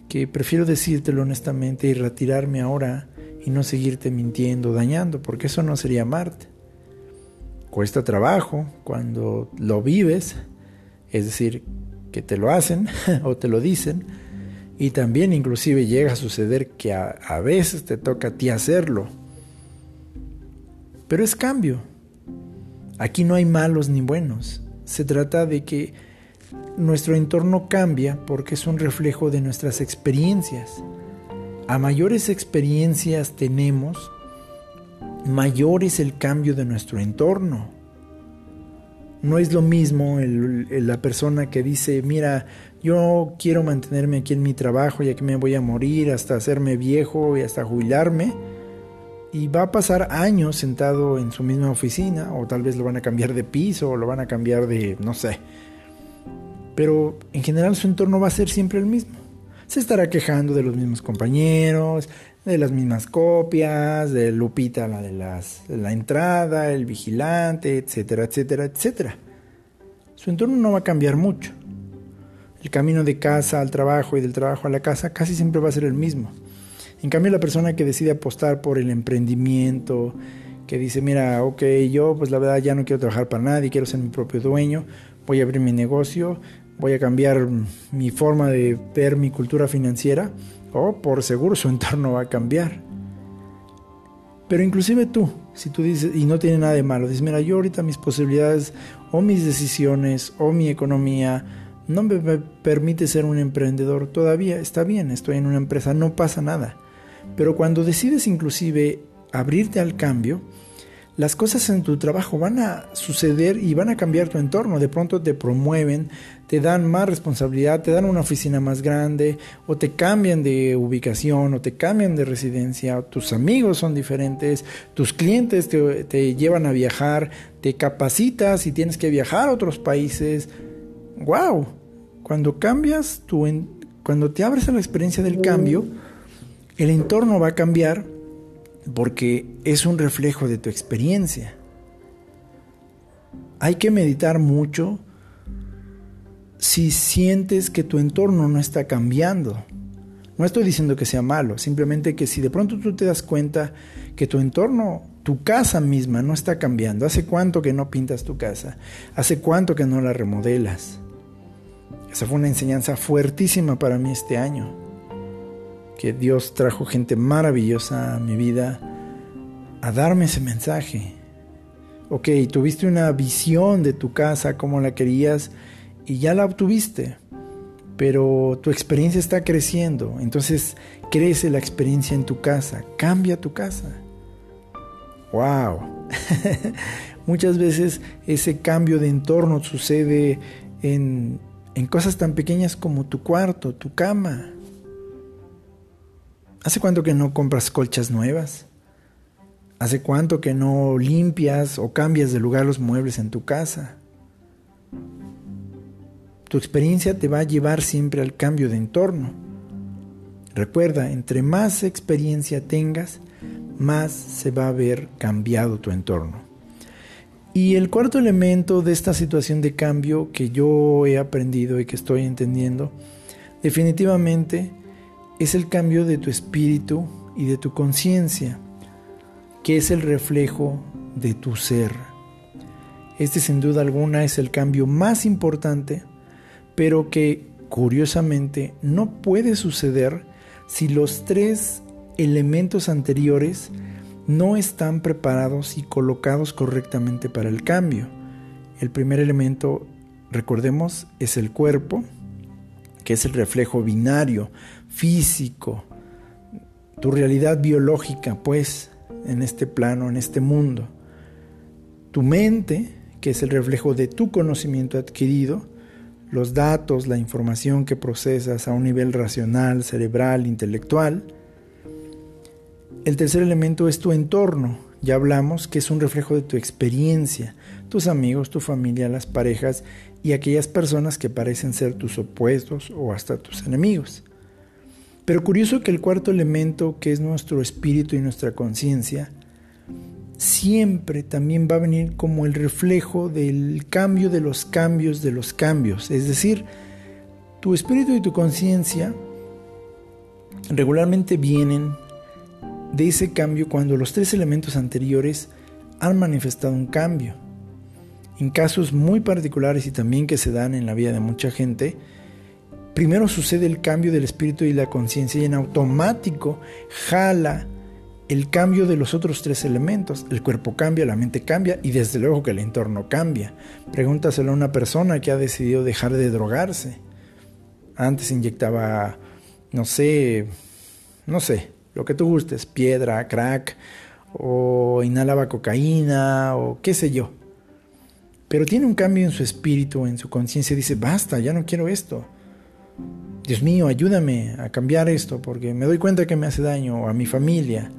que 0.08 0.26
prefiero 0.26 0.64
decírtelo 0.64 1.22
honestamente 1.22 1.86
y 1.86 1.94
retirarme 1.94 2.60
ahora 2.60 3.08
y 3.44 3.50
no 3.50 3.62
seguirte 3.62 4.10
mintiendo, 4.10 4.72
dañando, 4.72 5.22
porque 5.22 5.46
eso 5.46 5.62
no 5.62 5.76
sería 5.76 6.02
amarte. 6.02 6.46
Cuesta 7.70 8.04
trabajo 8.04 8.66
cuando 8.84 9.50
lo 9.56 9.82
vives, 9.82 10.36
es 11.10 11.24
decir, 11.24 11.64
que 12.10 12.22
te 12.22 12.36
lo 12.36 12.50
hacen 12.50 12.88
o 13.24 13.36
te 13.36 13.48
lo 13.48 13.60
dicen, 13.60 14.04
y 14.78 14.90
también 14.90 15.32
inclusive 15.32 15.86
llega 15.86 16.12
a 16.12 16.16
suceder 16.16 16.70
que 16.70 16.92
a, 16.92 17.40
veces 17.40 17.84
te 17.84 17.96
toca 17.96 18.28
a 18.28 18.30
ti 18.32 18.48
hacerlo. 18.48 19.06
Pero 21.08 21.22
es 21.22 21.36
cambio. 21.36 21.80
Aquí 22.98 23.24
no 23.24 23.34
hay 23.34 23.44
malos 23.44 23.88
ni 23.88 24.00
buenos. 24.00 24.62
Se 24.84 25.04
trata 25.04 25.46
de 25.46 25.64
que 25.64 25.94
nuestro 26.76 27.16
entorno 27.16 27.68
cambia 27.68 28.18
porque 28.26 28.54
es 28.54 28.66
un 28.66 28.78
reflejo 28.78 29.30
de 29.30 29.40
nuestras 29.40 29.80
experiencias. 29.80 30.82
A 31.68 31.78
mayores 31.78 32.28
experiencias 32.28 33.36
tenemos, 33.36 34.10
mayor 35.26 35.84
es 35.84 36.00
el 36.00 36.16
cambio 36.16 36.54
de 36.54 36.64
nuestro 36.64 36.98
entorno. 36.98 37.71
No 39.22 39.38
es 39.38 39.52
lo 39.52 39.62
mismo 39.62 40.18
la 40.20 41.00
persona 41.00 41.48
que 41.48 41.62
dice, 41.62 42.02
mira, 42.02 42.46
yo 42.82 43.34
quiero 43.38 43.62
mantenerme 43.62 44.18
aquí 44.18 44.32
en 44.32 44.42
mi 44.42 44.52
trabajo 44.52 45.04
ya 45.04 45.14
que 45.14 45.22
me 45.22 45.36
voy 45.36 45.54
a 45.54 45.60
morir 45.60 46.10
hasta 46.10 46.34
hacerme 46.34 46.76
viejo 46.76 47.36
y 47.36 47.42
hasta 47.42 47.64
jubilarme. 47.64 48.34
Y 49.32 49.46
va 49.46 49.62
a 49.62 49.72
pasar 49.72 50.08
años 50.10 50.56
sentado 50.56 51.18
en 51.18 51.30
su 51.30 51.44
misma 51.44 51.70
oficina 51.70 52.34
o 52.34 52.46
tal 52.48 52.62
vez 52.62 52.76
lo 52.76 52.84
van 52.84 52.96
a 52.96 53.00
cambiar 53.00 53.32
de 53.32 53.44
piso 53.44 53.90
o 53.90 53.96
lo 53.96 54.08
van 54.08 54.18
a 54.18 54.26
cambiar 54.26 54.66
de, 54.66 54.96
no 55.00 55.14
sé. 55.14 55.38
Pero 56.74 57.18
en 57.32 57.44
general 57.44 57.76
su 57.76 57.86
entorno 57.86 58.18
va 58.18 58.26
a 58.26 58.30
ser 58.30 58.48
siempre 58.48 58.80
el 58.80 58.86
mismo. 58.86 59.18
Se 59.68 59.78
estará 59.80 60.10
quejando 60.10 60.52
de 60.52 60.64
los 60.64 60.76
mismos 60.76 61.00
compañeros, 61.00 62.08
de 62.44 62.58
las 62.58 62.72
mismas 62.72 63.06
copias, 63.06 64.12
de 64.12 64.32
Lupita, 64.32 64.88
la 64.88 65.00
de, 65.00 65.12
las, 65.12 65.62
la 65.68 65.92
entrada, 65.92 66.72
el 66.72 66.86
vigilante, 66.86 67.78
etcétera, 67.78 68.24
etcétera, 68.24 68.64
etcétera. 68.64 69.16
Su 70.16 70.30
entorno 70.30 70.56
no 70.56 70.72
va 70.72 70.78
a 70.78 70.84
cambiar 70.84 71.16
mucho. 71.16 71.52
El 72.62 72.70
camino 72.70 73.04
de 73.04 73.18
casa 73.18 73.60
al 73.60 73.70
trabajo 73.70 74.16
y 74.16 74.20
del 74.20 74.32
trabajo 74.32 74.66
a 74.66 74.70
la 74.70 74.80
casa 74.80 75.12
casi 75.12 75.34
siempre 75.34 75.60
va 75.60 75.68
a 75.68 75.72
ser 75.72 75.84
el 75.84 75.94
mismo. 75.94 76.32
En 77.02 77.10
cambio, 77.10 77.32
la 77.32 77.40
persona 77.40 77.74
que 77.74 77.84
decide 77.84 78.12
apostar 78.12 78.60
por 78.60 78.78
el 78.78 78.90
emprendimiento, 78.90 80.14
que 80.66 80.78
dice, 80.78 81.02
mira, 81.02 81.42
ok, 81.42 81.62
yo 81.90 82.14
pues 82.16 82.30
la 82.30 82.38
verdad 82.38 82.58
ya 82.58 82.74
no 82.74 82.84
quiero 82.84 83.00
trabajar 83.00 83.28
para 83.28 83.42
nadie, 83.42 83.70
quiero 83.70 83.86
ser 83.86 84.00
mi 84.00 84.08
propio 84.08 84.40
dueño, 84.40 84.84
voy 85.26 85.40
a 85.40 85.42
abrir 85.42 85.60
mi 85.60 85.72
negocio, 85.72 86.40
voy 86.78 86.92
a 86.92 86.98
cambiar 86.98 87.48
mi 87.90 88.10
forma 88.10 88.48
de 88.48 88.78
ver 88.94 89.16
mi 89.16 89.30
cultura 89.30 89.66
financiera, 89.66 90.30
o 90.72 91.00
por 91.00 91.22
seguro 91.22 91.56
su 91.56 91.68
entorno 91.70 92.12
va 92.12 92.22
a 92.22 92.28
cambiar. 92.28 92.82
Pero 94.48 94.62
inclusive 94.62 95.06
tú, 95.06 95.30
si 95.54 95.70
tú 95.70 95.82
dices, 95.82 96.14
y 96.14 96.26
no 96.26 96.38
tiene 96.38 96.58
nada 96.58 96.74
de 96.74 96.82
malo, 96.82 97.08
dices, 97.08 97.22
mira, 97.22 97.40
yo 97.40 97.56
ahorita 97.56 97.82
mis 97.82 97.96
posibilidades 97.96 98.74
o 99.10 99.22
mis 99.22 99.46
decisiones 99.46 100.34
o 100.38 100.52
mi 100.52 100.68
economía 100.68 101.44
no 101.88 102.02
me 102.02 102.38
permite 102.62 103.06
ser 103.06 103.24
un 103.24 103.38
emprendedor, 103.38 104.08
todavía 104.08 104.58
está 104.58 104.84
bien, 104.84 105.10
estoy 105.10 105.38
en 105.38 105.46
una 105.46 105.56
empresa, 105.56 105.94
no 105.94 106.16
pasa 106.16 106.42
nada. 106.42 106.76
Pero 107.36 107.56
cuando 107.56 107.82
decides 107.82 108.26
inclusive 108.26 109.02
abrirte 109.32 109.80
al 109.80 109.96
cambio, 109.96 110.42
las 111.16 111.36
cosas 111.36 111.68
en 111.68 111.82
tu 111.82 111.98
trabajo 111.98 112.38
van 112.38 112.58
a 112.58 112.86
suceder 112.94 113.58
y 113.58 113.74
van 113.74 113.90
a 113.90 113.96
cambiar 113.96 114.28
tu 114.28 114.38
entorno. 114.38 114.78
De 114.78 114.88
pronto 114.88 115.20
te 115.20 115.34
promueven, 115.34 116.08
te 116.46 116.60
dan 116.60 116.86
más 116.86 117.06
responsabilidad, 117.06 117.82
te 117.82 117.90
dan 117.90 118.06
una 118.06 118.20
oficina 118.20 118.60
más 118.60 118.80
grande, 118.80 119.36
o 119.66 119.76
te 119.76 119.92
cambian 119.92 120.42
de 120.42 120.74
ubicación, 120.74 121.52
o 121.52 121.60
te 121.60 121.76
cambian 121.76 122.16
de 122.16 122.24
residencia, 122.24 123.02
tus 123.02 123.32
amigos 123.34 123.78
son 123.78 123.94
diferentes, 123.94 124.64
tus 124.94 125.12
clientes 125.12 125.68
te, 125.68 126.04
te 126.04 126.34
llevan 126.34 126.64
a 126.64 126.72
viajar, 126.72 127.30
te 127.60 127.74
capacitas 127.74 128.66
y 128.66 128.72
tienes 128.72 128.96
que 128.96 129.10
viajar 129.10 129.48
a 129.48 129.52
otros 129.52 129.78
países. 129.78 130.48
¡Wow! 131.18 131.66
Cuando 132.22 132.58
cambias 132.58 133.22
tu 133.26 133.46
cuando 134.02 134.32
te 134.32 134.42
abres 134.42 134.68
a 134.68 134.72
la 134.72 134.78
experiencia 134.78 135.22
del 135.22 135.40
cambio, 135.40 135.84
el 136.76 136.90
entorno 136.90 137.38
va 137.38 137.48
a 137.48 137.54
cambiar 137.54 138.04
porque 138.94 139.46
es 139.64 139.86
un 139.86 139.98
reflejo 139.98 140.48
de 140.48 140.58
tu 140.58 140.68
experiencia. 140.68 141.54
Hay 143.58 143.76
que 143.76 143.90
meditar 143.90 144.38
mucho 144.38 144.98
si 146.58 146.90
sientes 146.90 147.70
que 147.70 147.84
tu 147.84 147.98
entorno 147.98 148.48
no 148.48 148.58
está 148.58 148.86
cambiando. 148.86 149.64
No 150.38 150.44
estoy 150.44 150.64
diciendo 150.64 150.96
que 150.96 151.04
sea 151.04 151.22
malo, 151.22 151.58
simplemente 151.58 152.16
que 152.16 152.26
si 152.26 152.40
de 152.40 152.50
pronto 152.50 152.78
tú 152.78 152.96
te 152.96 153.04
das 153.04 153.22
cuenta 153.22 153.72
que 154.16 154.26
tu 154.26 154.38
entorno, 154.38 155.02
tu 155.22 155.42
casa 155.42 155.80
misma 155.80 156.22
no 156.22 156.34
está 156.34 156.58
cambiando, 156.58 157.06
¿hace 157.06 157.24
cuánto 157.24 157.62
que 157.62 157.72
no 157.72 157.90
pintas 157.90 158.24
tu 158.24 158.36
casa? 158.36 158.78
¿Hace 159.14 159.38
cuánto 159.38 159.74
que 159.74 159.86
no 159.86 160.00
la 160.00 160.12
remodelas? 160.12 160.98
Esa 162.10 162.26
fue 162.26 162.36
una 162.36 162.48
enseñanza 162.48 162.96
fuertísima 162.96 163.78
para 163.78 163.98
mí 163.98 164.10
este 164.10 164.36
año. 164.36 164.81
Que 165.98 166.12
Dios 166.12 166.54
trajo 166.54 166.84
gente 166.84 167.16
maravillosa 167.16 168.16
a 168.16 168.18
mi 168.18 168.36
vida 168.36 168.80
a 169.80 169.92
darme 169.92 170.26
ese 170.26 170.40
mensaje. 170.40 171.14
Ok, 172.08 172.28
tuviste 172.50 172.86
una 172.86 173.10
visión 173.12 173.82
de 173.82 173.92
tu 173.92 174.12
casa, 174.12 174.56
como 174.56 174.80
la 174.80 174.94
querías, 174.94 175.50
y 176.04 176.18
ya 176.18 176.34
la 176.34 176.44
obtuviste. 176.44 177.16
Pero 177.96 178.58
tu 178.62 178.70
experiencia 178.70 179.18
está 179.18 179.44
creciendo. 179.44 180.16
Entonces 180.20 180.76
crece 181.10 181.50
la 181.50 181.58
experiencia 181.58 182.14
en 182.14 182.24
tu 182.24 182.40
casa. 182.40 182.84
Cambia 182.96 183.40
tu 183.40 183.52
casa. 183.52 183.92
¡Wow! 185.32 186.08
Muchas 187.26 187.58
veces 187.58 188.00
ese 188.26 188.58
cambio 188.58 188.98
de 188.98 189.08
entorno 189.08 189.62
sucede 189.62 190.38
en 190.82 191.38
en 191.74 191.86
cosas 191.86 192.16
tan 192.16 192.34
pequeñas 192.34 192.76
como 192.76 193.04
tu 193.04 193.22
cuarto, 193.22 193.74
tu 193.74 193.94
cama. 193.94 194.50
¿Hace 196.64 196.78
cuánto 196.78 197.02
que 197.02 197.12
no 197.12 197.34
compras 197.34 197.72
colchas 197.72 198.12
nuevas? 198.12 198.66
¿Hace 199.80 200.00
cuánto 200.00 200.40
que 200.40 200.54
no 200.54 200.96
limpias 200.96 201.76
o 201.76 201.92
cambias 201.92 202.32
de 202.32 202.38
lugar 202.38 202.64
los 202.64 202.78
muebles 202.78 203.18
en 203.18 203.30
tu 203.30 203.44
casa? 203.44 203.96
Tu 206.48 206.58
experiencia 206.58 207.18
te 207.18 207.26
va 207.26 207.40
a 207.40 207.44
llevar 207.44 207.82
siempre 207.82 208.22
al 208.22 208.36
cambio 208.36 208.68
de 208.68 208.76
entorno. 208.76 209.32
Recuerda, 210.54 211.10
entre 211.10 211.42
más 211.42 211.82
experiencia 211.82 212.60
tengas, 212.60 213.18
más 213.78 214.12
se 214.12 214.52
va 214.52 214.68
a 214.68 214.72
ver 214.72 215.08
cambiado 215.18 215.80
tu 215.80 215.90
entorno. 215.90 216.42
Y 217.54 217.74
el 217.74 217.90
cuarto 217.90 218.20
elemento 218.20 218.82
de 218.82 218.92
esta 218.92 219.14
situación 219.14 219.62
de 219.62 219.74
cambio 219.74 220.30
que 220.30 220.50
yo 220.50 221.06
he 221.06 221.18
aprendido 221.18 221.80
y 221.80 221.86
que 221.86 221.96
estoy 221.96 222.22
entendiendo, 222.22 222.92
definitivamente 223.64 224.70
es 225.42 225.56
el 225.56 225.68
cambio 225.68 226.04
de 226.04 226.18
tu 226.18 226.30
espíritu 226.30 227.04
y 227.36 227.46
de 227.46 227.58
tu 227.58 227.74
conciencia, 227.74 228.60
que 229.64 229.76
es 229.76 229.90
el 229.90 230.00
reflejo 230.00 230.80
de 231.16 231.34
tu 231.34 231.56
ser. 231.56 231.92
Este 233.18 233.40
sin 233.40 233.60
duda 233.60 233.80
alguna 233.80 234.22
es 234.22 234.38
el 234.38 234.52
cambio 234.52 234.86
más 234.86 235.26
importante, 235.26 236.04
pero 236.76 237.10
que 237.10 237.48
curiosamente 237.68 238.74
no 238.82 239.20
puede 239.20 239.56
suceder 239.56 240.24
si 240.68 240.86
los 240.86 241.24
tres 241.24 241.82
elementos 242.18 242.88
anteriores 242.88 243.72
no 244.28 244.56
están 244.56 245.00
preparados 245.00 245.76
y 245.76 245.82
colocados 245.82 246.52
correctamente 246.52 247.28
para 247.28 247.48
el 247.48 247.64
cambio. 247.64 248.06
El 248.78 248.90
primer 248.90 249.18
elemento, 249.18 249.88
recordemos, 250.30 251.08
es 251.18 251.36
el 251.36 251.50
cuerpo, 251.50 252.04
que 253.02 253.14
es 253.14 253.24
el 253.24 253.32
reflejo 253.32 253.82
binario, 253.82 254.50
físico, 254.88 255.84
tu 257.00 257.10
realidad 257.10 257.60
biológica, 257.60 258.42
pues, 258.42 258.90
en 259.26 259.42
este 259.42 259.66
plano, 259.66 260.08
en 260.08 260.16
este 260.16 260.40
mundo. 260.40 260.88
Tu 262.10 262.22
mente, 262.22 262.94
que 263.20 263.30
es 263.30 263.42
el 263.42 263.50
reflejo 263.50 263.94
de 263.94 264.08
tu 264.08 264.30
conocimiento 264.30 264.98
adquirido, 264.98 265.66
los 266.30 266.54
datos, 266.54 267.06
la 267.06 267.18
información 267.18 267.84
que 267.84 267.96
procesas 267.96 268.66
a 268.66 268.72
un 268.72 268.84
nivel 268.84 269.12
racional, 269.12 269.84
cerebral, 269.84 270.46
intelectual, 270.46 271.24
el 273.04 273.16
tercer 273.16 273.42
elemento 273.42 273.88
es 273.88 273.98
tu 273.98 274.12
entorno. 274.12 274.78
Ya 275.00 275.16
hablamos 275.16 275.66
que 275.66 275.80
es 275.80 275.90
un 275.90 276.00
reflejo 276.00 276.36
de 276.36 276.42
tu 276.42 276.56
experiencia, 276.56 277.56
tus 277.92 278.06
amigos, 278.06 278.48
tu 278.48 278.58
familia, 278.58 279.06
las 279.10 279.26
parejas 279.26 279.84
y 280.22 280.32
aquellas 280.32 280.66
personas 280.66 281.18
que 281.18 281.28
parecen 281.28 281.74
ser 281.74 281.92
tus 281.92 282.16
opuestos 282.16 282.90
o 282.90 283.12
hasta 283.12 283.36
tus 283.36 283.66
enemigos. 283.66 284.24
Pero 285.26 285.44
curioso 285.44 285.82
que 285.82 285.90
el 285.90 286.00
cuarto 286.00 286.30
elemento, 286.30 286.96
que 287.00 287.12
es 287.12 287.20
nuestro 287.20 287.60
espíritu 287.60 288.16
y 288.16 288.20
nuestra 288.20 288.52
conciencia, 288.52 289.30
siempre 290.38 291.22
también 291.22 291.68
va 291.70 291.74
a 291.74 291.80
venir 291.80 292.16
como 292.16 292.46
el 292.46 292.54
reflejo 292.54 293.28
del 293.28 293.84
cambio 293.90 294.30
de 294.30 294.40
los 294.40 294.64
cambios 294.64 295.20
de 295.20 295.32
los 295.32 295.52
cambios. 295.52 296.10
Es 296.10 296.26
decir, 296.26 296.64
tu 297.60 297.74
espíritu 297.74 298.16
y 298.16 298.22
tu 298.22 298.32
conciencia 298.32 299.12
regularmente 300.70 301.36
vienen 301.36 301.92
de 302.94 303.08
ese 303.08 303.34
cambio 303.34 303.68
cuando 303.68 303.98
los 303.98 304.14
tres 304.14 304.32
elementos 304.32 304.76
anteriores 304.76 305.50
han 306.00 306.18
manifestado 306.18 306.72
un 306.72 306.86
cambio. 306.86 307.41
En 308.38 308.50
casos 308.50 308.92
muy 308.92 309.20
particulares 309.20 309.86
y 309.86 309.90
también 309.90 310.26
que 310.26 310.38
se 310.38 310.52
dan 310.52 310.74
en 310.74 310.86
la 310.86 310.94
vida 310.94 311.12
de 311.12 311.20
mucha 311.20 311.50
gente, 311.50 311.96
primero 312.94 313.28
sucede 313.28 313.66
el 313.66 313.80
cambio 313.80 314.12
del 314.12 314.24
espíritu 314.24 314.64
y 314.64 314.72
la 314.72 314.90
conciencia 314.90 315.40
y 315.40 315.44
en 315.44 315.54
automático 315.54 316.60
jala 317.08 317.66
el 318.28 318.48
cambio 318.48 318.86
de 318.86 318.96
los 318.96 319.14
otros 319.14 319.42
tres 319.42 319.64
elementos. 319.64 320.26
El 320.30 320.42
cuerpo 320.42 320.74
cambia, 320.76 321.04
la 321.04 321.16
mente 321.16 321.42
cambia 321.42 321.78
y 321.82 321.90
desde 321.90 322.18
luego 322.18 322.42
que 322.42 322.52
el 322.52 322.58
entorno 322.58 323.08
cambia. 323.08 323.54
Pregúntaselo 323.92 324.50
a 324.50 324.54
una 324.54 324.72
persona 324.72 325.20
que 325.20 325.30
ha 325.30 325.36
decidido 325.36 325.84
dejar 325.84 326.12
de 326.12 326.30
drogarse. 326.30 326.98
Antes 327.94 328.30
inyectaba, 328.30 329.18
no 329.72 329.84
sé, 329.84 330.48
no 331.26 331.40
sé, 331.40 331.72
lo 331.94 332.06
que 332.06 332.14
tú 332.14 332.26
gustes, 332.26 332.64
piedra, 332.64 333.28
crack, 333.28 333.76
o 334.32 335.02
inhalaba 335.02 335.48
cocaína, 335.48 336.56
o 336.56 336.78
qué 336.80 336.94
sé 336.94 337.10
yo. 337.10 337.32
Pero 338.52 338.66
tiene 338.66 338.84
un 338.84 338.94
cambio 338.94 339.24
en 339.24 339.30
su 339.30 339.42
espíritu, 339.42 340.04
en 340.04 340.18
su 340.18 340.28
conciencia, 340.28 340.76
dice, 340.76 340.94
basta, 340.94 341.38
ya 341.38 341.54
no 341.54 341.64
quiero 341.64 341.88
esto. 341.88 342.26
Dios 343.46 343.62
mío, 343.62 343.86
ayúdame 343.86 344.56
a 344.58 344.68
cambiar 344.68 345.08
esto 345.08 345.40
porque 345.40 345.72
me 345.72 345.86
doy 345.86 345.96
cuenta 345.96 346.26
que 346.26 346.36
me 346.36 346.46
hace 346.46 346.60
daño 346.60 347.08
a 347.08 347.14
mi 347.14 347.24
familia. 347.24 347.90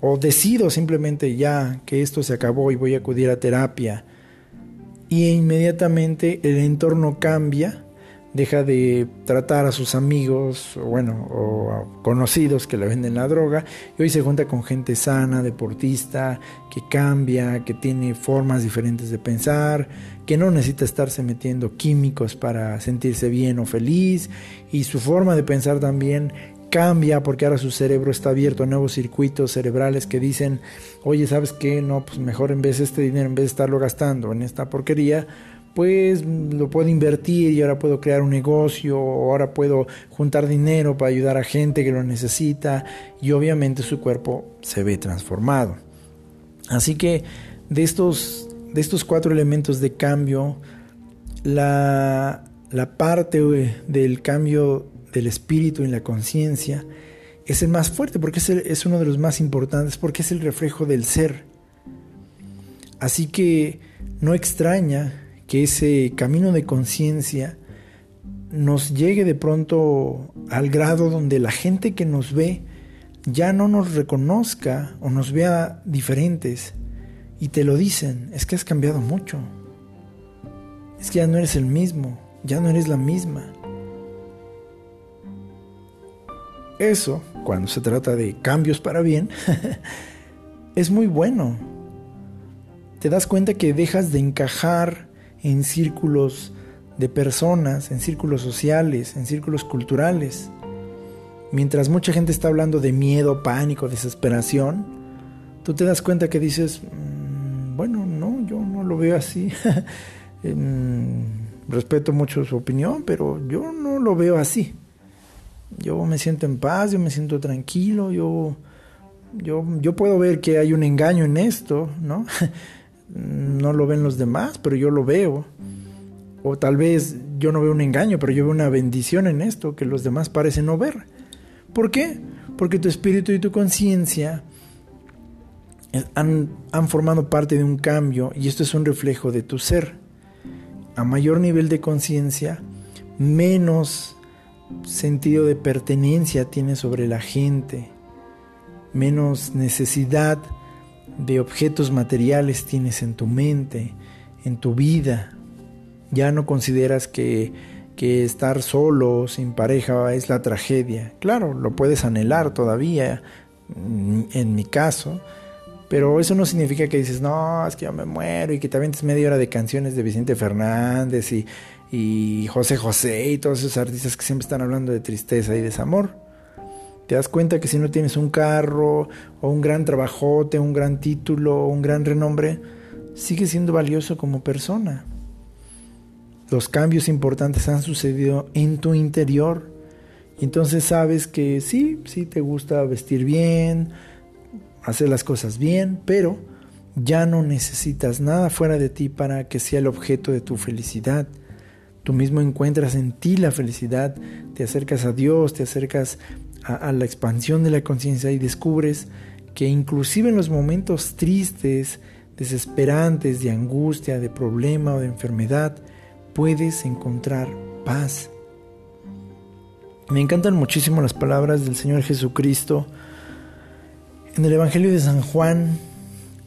O 0.00 0.16
decido 0.16 0.70
simplemente 0.70 1.36
ya 1.36 1.82
que 1.84 2.00
esto 2.00 2.22
se 2.22 2.32
acabó 2.32 2.72
y 2.72 2.76
voy 2.76 2.94
a 2.94 2.98
acudir 3.00 3.28
a 3.28 3.38
terapia. 3.38 4.06
Y 5.10 5.28
inmediatamente 5.28 6.40
el 6.42 6.56
entorno 6.56 7.18
cambia 7.20 7.83
deja 8.34 8.64
de 8.64 9.06
tratar 9.24 9.64
a 9.64 9.72
sus 9.72 9.94
amigos, 9.94 10.76
o 10.76 10.84
bueno, 10.84 11.28
o 11.30 12.02
conocidos 12.02 12.66
que 12.66 12.76
le 12.76 12.86
venden 12.86 13.14
la 13.14 13.28
droga, 13.28 13.64
y 13.96 14.02
hoy 14.02 14.10
se 14.10 14.20
junta 14.20 14.46
con 14.46 14.62
gente 14.62 14.96
sana, 14.96 15.42
deportista, 15.42 16.40
que 16.70 16.82
cambia, 16.90 17.64
que 17.64 17.74
tiene 17.74 18.14
formas 18.14 18.64
diferentes 18.64 19.10
de 19.10 19.18
pensar, 19.18 19.88
que 20.26 20.36
no 20.36 20.50
necesita 20.50 20.84
estarse 20.84 21.22
metiendo 21.22 21.76
químicos 21.76 22.34
para 22.34 22.80
sentirse 22.80 23.28
bien 23.28 23.60
o 23.60 23.66
feliz, 23.66 24.28
y 24.72 24.84
su 24.84 24.98
forma 24.98 25.36
de 25.36 25.44
pensar 25.44 25.78
también 25.78 26.32
cambia 26.70 27.22
porque 27.22 27.44
ahora 27.44 27.56
su 27.56 27.70
cerebro 27.70 28.10
está 28.10 28.30
abierto 28.30 28.64
a 28.64 28.66
nuevos 28.66 28.94
circuitos 28.94 29.52
cerebrales 29.52 30.08
que 30.08 30.18
dicen, 30.18 30.60
oye, 31.04 31.28
¿sabes 31.28 31.52
qué? 31.52 31.80
No, 31.80 32.04
pues 32.04 32.18
mejor 32.18 32.50
en 32.50 32.62
vez 32.62 32.78
de 32.78 32.84
este 32.84 33.00
dinero, 33.00 33.26
en 33.26 33.36
vez 33.36 33.44
de 33.44 33.46
estarlo 33.46 33.78
gastando 33.78 34.32
en 34.32 34.42
esta 34.42 34.68
porquería, 34.70 35.28
pues 35.74 36.24
lo 36.24 36.70
puedo 36.70 36.88
invertir 36.88 37.52
y 37.52 37.62
ahora 37.62 37.78
puedo 37.78 38.00
crear 38.00 38.22
un 38.22 38.30
negocio, 38.30 38.98
o 38.98 39.32
ahora 39.32 39.52
puedo 39.52 39.86
juntar 40.10 40.46
dinero 40.46 40.96
para 40.96 41.10
ayudar 41.10 41.36
a 41.36 41.44
gente 41.44 41.84
que 41.84 41.90
lo 41.90 42.02
necesita 42.02 42.84
y 43.20 43.32
obviamente 43.32 43.82
su 43.82 44.00
cuerpo 44.00 44.56
se 44.62 44.84
ve 44.84 44.96
transformado. 44.98 45.76
Así 46.68 46.94
que 46.94 47.24
de 47.68 47.82
estos, 47.82 48.48
de 48.72 48.80
estos 48.80 49.04
cuatro 49.04 49.32
elementos 49.32 49.80
de 49.80 49.94
cambio, 49.94 50.60
la, 51.42 52.44
la 52.70 52.96
parte 52.96 53.40
del 53.88 54.22
cambio 54.22 54.86
del 55.12 55.26
espíritu 55.26 55.82
y 55.82 55.88
la 55.88 56.02
conciencia 56.02 56.84
es 57.46 57.62
el 57.62 57.68
más 57.68 57.90
fuerte 57.90 58.18
porque 58.18 58.38
es, 58.38 58.48
es 58.48 58.86
uno 58.86 58.98
de 58.98 59.04
los 59.04 59.18
más 59.18 59.40
importantes 59.40 59.98
porque 59.98 60.22
es 60.22 60.32
el 60.32 60.40
reflejo 60.40 60.86
del 60.86 61.04
ser. 61.04 61.44
Así 63.00 63.26
que 63.26 63.80
no 64.20 64.34
extraña 64.34 65.23
que 65.46 65.64
ese 65.64 66.12
camino 66.16 66.52
de 66.52 66.64
conciencia 66.64 67.58
nos 68.50 68.94
llegue 68.94 69.24
de 69.24 69.34
pronto 69.34 70.32
al 70.50 70.70
grado 70.70 71.10
donde 71.10 71.38
la 71.38 71.50
gente 71.50 71.94
que 71.94 72.06
nos 72.06 72.32
ve 72.32 72.62
ya 73.26 73.52
no 73.52 73.68
nos 73.68 73.94
reconozca 73.94 74.96
o 75.00 75.10
nos 75.10 75.32
vea 75.32 75.82
diferentes 75.84 76.74
y 77.40 77.48
te 77.48 77.64
lo 77.64 77.76
dicen, 77.76 78.30
es 78.32 78.46
que 78.46 78.54
has 78.54 78.64
cambiado 78.64 79.00
mucho, 79.00 79.38
es 81.00 81.10
que 81.10 81.18
ya 81.18 81.26
no 81.26 81.36
eres 81.36 81.56
el 81.56 81.66
mismo, 81.66 82.18
ya 82.44 82.60
no 82.60 82.68
eres 82.68 82.88
la 82.88 82.96
misma. 82.96 83.52
Eso, 86.78 87.22
cuando 87.44 87.68
se 87.68 87.80
trata 87.80 88.16
de 88.16 88.36
cambios 88.40 88.80
para 88.80 89.00
bien, 89.00 89.30
es 90.74 90.90
muy 90.90 91.06
bueno. 91.06 91.56
Te 93.00 93.10
das 93.10 93.26
cuenta 93.26 93.54
que 93.54 93.74
dejas 93.74 94.12
de 94.12 94.18
encajar 94.18 95.08
en 95.44 95.62
círculos 95.62 96.52
de 96.98 97.08
personas, 97.08 97.90
en 97.90 98.00
círculos 98.00 98.40
sociales, 98.40 99.16
en 99.16 99.26
círculos 99.26 99.62
culturales. 99.62 100.50
Mientras 101.52 101.88
mucha 101.88 102.12
gente 102.12 102.32
está 102.32 102.48
hablando 102.48 102.80
de 102.80 102.92
miedo, 102.92 103.42
pánico, 103.42 103.88
desesperación, 103.88 104.86
tú 105.62 105.74
te 105.74 105.84
das 105.84 106.02
cuenta 106.02 106.28
que 106.28 106.40
dices, 106.40 106.80
mm, 106.82 107.76
bueno, 107.76 108.04
no, 108.06 108.44
yo 108.46 108.58
no 108.58 108.82
lo 108.82 108.96
veo 108.96 109.16
así. 109.16 109.52
Em, 110.42 111.22
respeto 111.70 112.12
mucho 112.12 112.44
su 112.44 112.58
opinión, 112.58 113.02
pero 113.06 113.40
yo 113.48 113.72
no 113.72 113.98
lo 113.98 114.14
veo 114.14 114.36
así. 114.36 114.74
Yo 115.78 116.04
me 116.04 116.18
siento 116.18 116.44
en 116.44 116.58
paz, 116.58 116.92
yo 116.92 116.98
me 116.98 117.10
siento 117.10 117.40
tranquilo, 117.40 118.12
yo, 118.12 118.54
yo, 119.32 119.64
yo 119.80 119.96
puedo 119.96 120.18
ver 120.18 120.42
que 120.42 120.58
hay 120.58 120.74
un 120.74 120.82
engaño 120.82 121.24
en 121.24 121.38
esto, 121.38 121.88
¿no? 122.02 122.26
no 123.08 123.72
lo 123.72 123.86
ven 123.86 124.02
los 124.02 124.18
demás, 124.18 124.58
pero 124.58 124.76
yo 124.76 124.90
lo 124.90 125.04
veo. 125.04 125.44
O 126.42 126.58
tal 126.58 126.76
vez 126.76 127.16
yo 127.38 127.52
no 127.52 127.60
veo 127.60 127.72
un 127.72 127.80
engaño, 127.80 128.18
pero 128.18 128.32
yo 128.32 128.44
veo 128.44 128.52
una 128.52 128.68
bendición 128.68 129.26
en 129.26 129.40
esto 129.40 129.76
que 129.76 129.84
los 129.84 130.04
demás 130.04 130.28
parecen 130.28 130.66
no 130.66 130.78
ver. 130.78 131.06
¿Por 131.72 131.90
qué? 131.90 132.20
Porque 132.56 132.78
tu 132.78 132.88
espíritu 132.88 133.32
y 133.32 133.38
tu 133.38 133.50
conciencia 133.50 134.44
han, 136.14 136.48
formado 136.88 137.30
parte 137.30 137.56
de 137.56 137.64
un 137.64 137.78
cambio 137.78 138.32
y 138.34 138.48
esto 138.48 138.62
es 138.62 138.74
un 138.74 138.84
reflejo 138.84 139.32
de 139.32 139.42
tu 139.42 139.58
ser. 139.58 139.96
A 140.96 141.04
mayor 141.04 141.40
nivel 141.40 141.68
de 141.68 141.80
conciencia, 141.80 142.60
menos 143.18 144.16
sentido 144.84 145.44
de 145.44 145.56
pertenencia 145.56 146.44
tienes 146.46 146.80
sobre 146.80 147.08
la 147.08 147.20
gente, 147.20 147.90
menos 148.92 149.54
necesidad 149.54 150.38
de 151.18 151.40
objetos 151.40 151.90
materiales 151.90 152.64
tienes 152.64 153.02
en 153.02 153.14
tu 153.14 153.26
mente, 153.26 153.94
en 154.44 154.56
tu 154.56 154.74
vida. 154.74 155.36
Ya 156.10 156.32
no 156.32 156.46
consideras 156.46 157.08
que, 157.08 157.52
que 157.96 158.24
estar 158.24 158.62
solo, 158.62 159.28
sin 159.28 159.52
pareja, 159.52 160.14
es 160.14 160.28
la 160.28 160.42
tragedia. 160.42 161.12
Claro, 161.20 161.54
lo 161.54 161.74
puedes 161.76 162.04
anhelar 162.04 162.54
todavía, 162.54 163.22
mm, 163.68 164.22
en 164.32 164.54
mi 164.54 164.64
caso, 164.64 165.20
pero 165.88 166.18
eso 166.20 166.34
no 166.34 166.46
significa 166.46 166.88
que 166.88 166.98
dices, 166.98 167.20
no, 167.20 167.66
es 167.66 167.76
que 167.76 167.84
yo 167.84 167.92
me 167.92 168.04
muero 168.04 168.52
y 168.52 168.58
que 168.58 168.68
te 168.68 168.76
avientes 168.76 169.02
media 169.04 169.28
hora 169.28 169.38
de 169.38 169.48
canciones 169.48 169.96
de 169.96 170.02
Vicente 170.02 170.34
Fernández 170.34 171.32
y, 171.32 171.46
y 171.90 172.46
José 172.48 172.76
José 172.76 173.30
y 173.30 173.38
todos 173.38 173.60
esos 173.60 173.76
artistas 173.76 174.16
que 174.16 174.24
siempre 174.24 174.44
están 174.44 174.62
hablando 174.62 174.92
de 174.92 175.00
tristeza 175.00 175.54
y 175.54 175.60
desamor. 175.60 176.23
Te 177.06 177.14
das 177.14 177.28
cuenta 177.28 177.60
que 177.60 177.68
si 177.68 177.78
no 177.78 177.90
tienes 177.90 178.16
un 178.16 178.30
carro 178.30 179.08
o 179.40 179.50
un 179.50 179.60
gran 179.60 179.84
trabajote, 179.84 180.58
un 180.58 180.72
gran 180.72 181.00
título 181.00 181.64
o 181.64 181.68
un 181.68 181.82
gran 181.82 182.04
renombre, 182.04 182.60
sigues 183.14 183.50
siendo 183.50 183.72
valioso 183.72 184.16
como 184.16 184.42
persona. 184.42 185.04
Los 186.50 186.68
cambios 186.68 187.08
importantes 187.08 187.68
han 187.68 187.82
sucedido 187.82 188.48
en 188.54 188.78
tu 188.78 188.94
interior. 188.94 189.70
Entonces 190.40 190.84
sabes 190.84 191.26
que 191.26 191.60
sí, 191.60 192.00
sí 192.04 192.26
te 192.26 192.40
gusta 192.40 192.82
vestir 192.84 193.24
bien, 193.24 193.90
hacer 194.82 195.08
las 195.08 195.24
cosas 195.24 195.58
bien, 195.58 196.00
pero 196.04 196.38
ya 196.96 197.26
no 197.26 197.42
necesitas 197.42 198.20
nada 198.20 198.50
fuera 198.50 198.78
de 198.78 198.88
ti 198.88 199.08
para 199.08 199.48
que 199.48 199.58
sea 199.58 199.78
el 199.78 199.86
objeto 199.86 200.32
de 200.32 200.40
tu 200.40 200.56
felicidad. 200.56 201.26
Tú 202.02 202.12
mismo 202.12 202.40
encuentras 202.40 202.94
en 202.94 203.12
ti 203.12 203.36
la 203.36 203.50
felicidad, 203.50 204.14
te 204.54 204.64
acercas 204.64 205.04
a 205.06 205.12
Dios, 205.12 205.54
te 205.54 205.62
acercas 205.62 206.18
a, 206.64 206.92
la 206.92 207.04
expansión 207.04 207.62
de 207.62 207.70
la 207.70 207.82
conciencia 207.82 208.30
y 208.30 208.38
descubres 208.38 209.08
que 209.54 209.68
inclusive 209.68 210.30
en 210.30 210.36
los 210.36 210.50
momentos 210.50 211.14
tristes, 211.14 212.00
desesperantes, 212.36 213.40
de 213.42 213.50
angustia, 213.50 214.18
de 214.18 214.30
problema 214.30 214.94
o 214.94 215.00
de 215.00 215.06
enfermedad, 215.06 215.76
puedes 216.32 216.84
encontrar 216.84 217.48
paz. 217.84 218.30
Me 220.10 220.20
encantan 220.20 220.54
muchísimo 220.54 221.00
las 221.00 221.14
palabras 221.14 221.64
del 221.64 221.76
Señor 221.76 222.02
Jesucristo 222.02 222.86
en 224.36 224.44
el 224.44 224.52
Evangelio 224.52 224.90
de 224.90 224.98
San 224.98 225.20
Juan, 225.20 225.78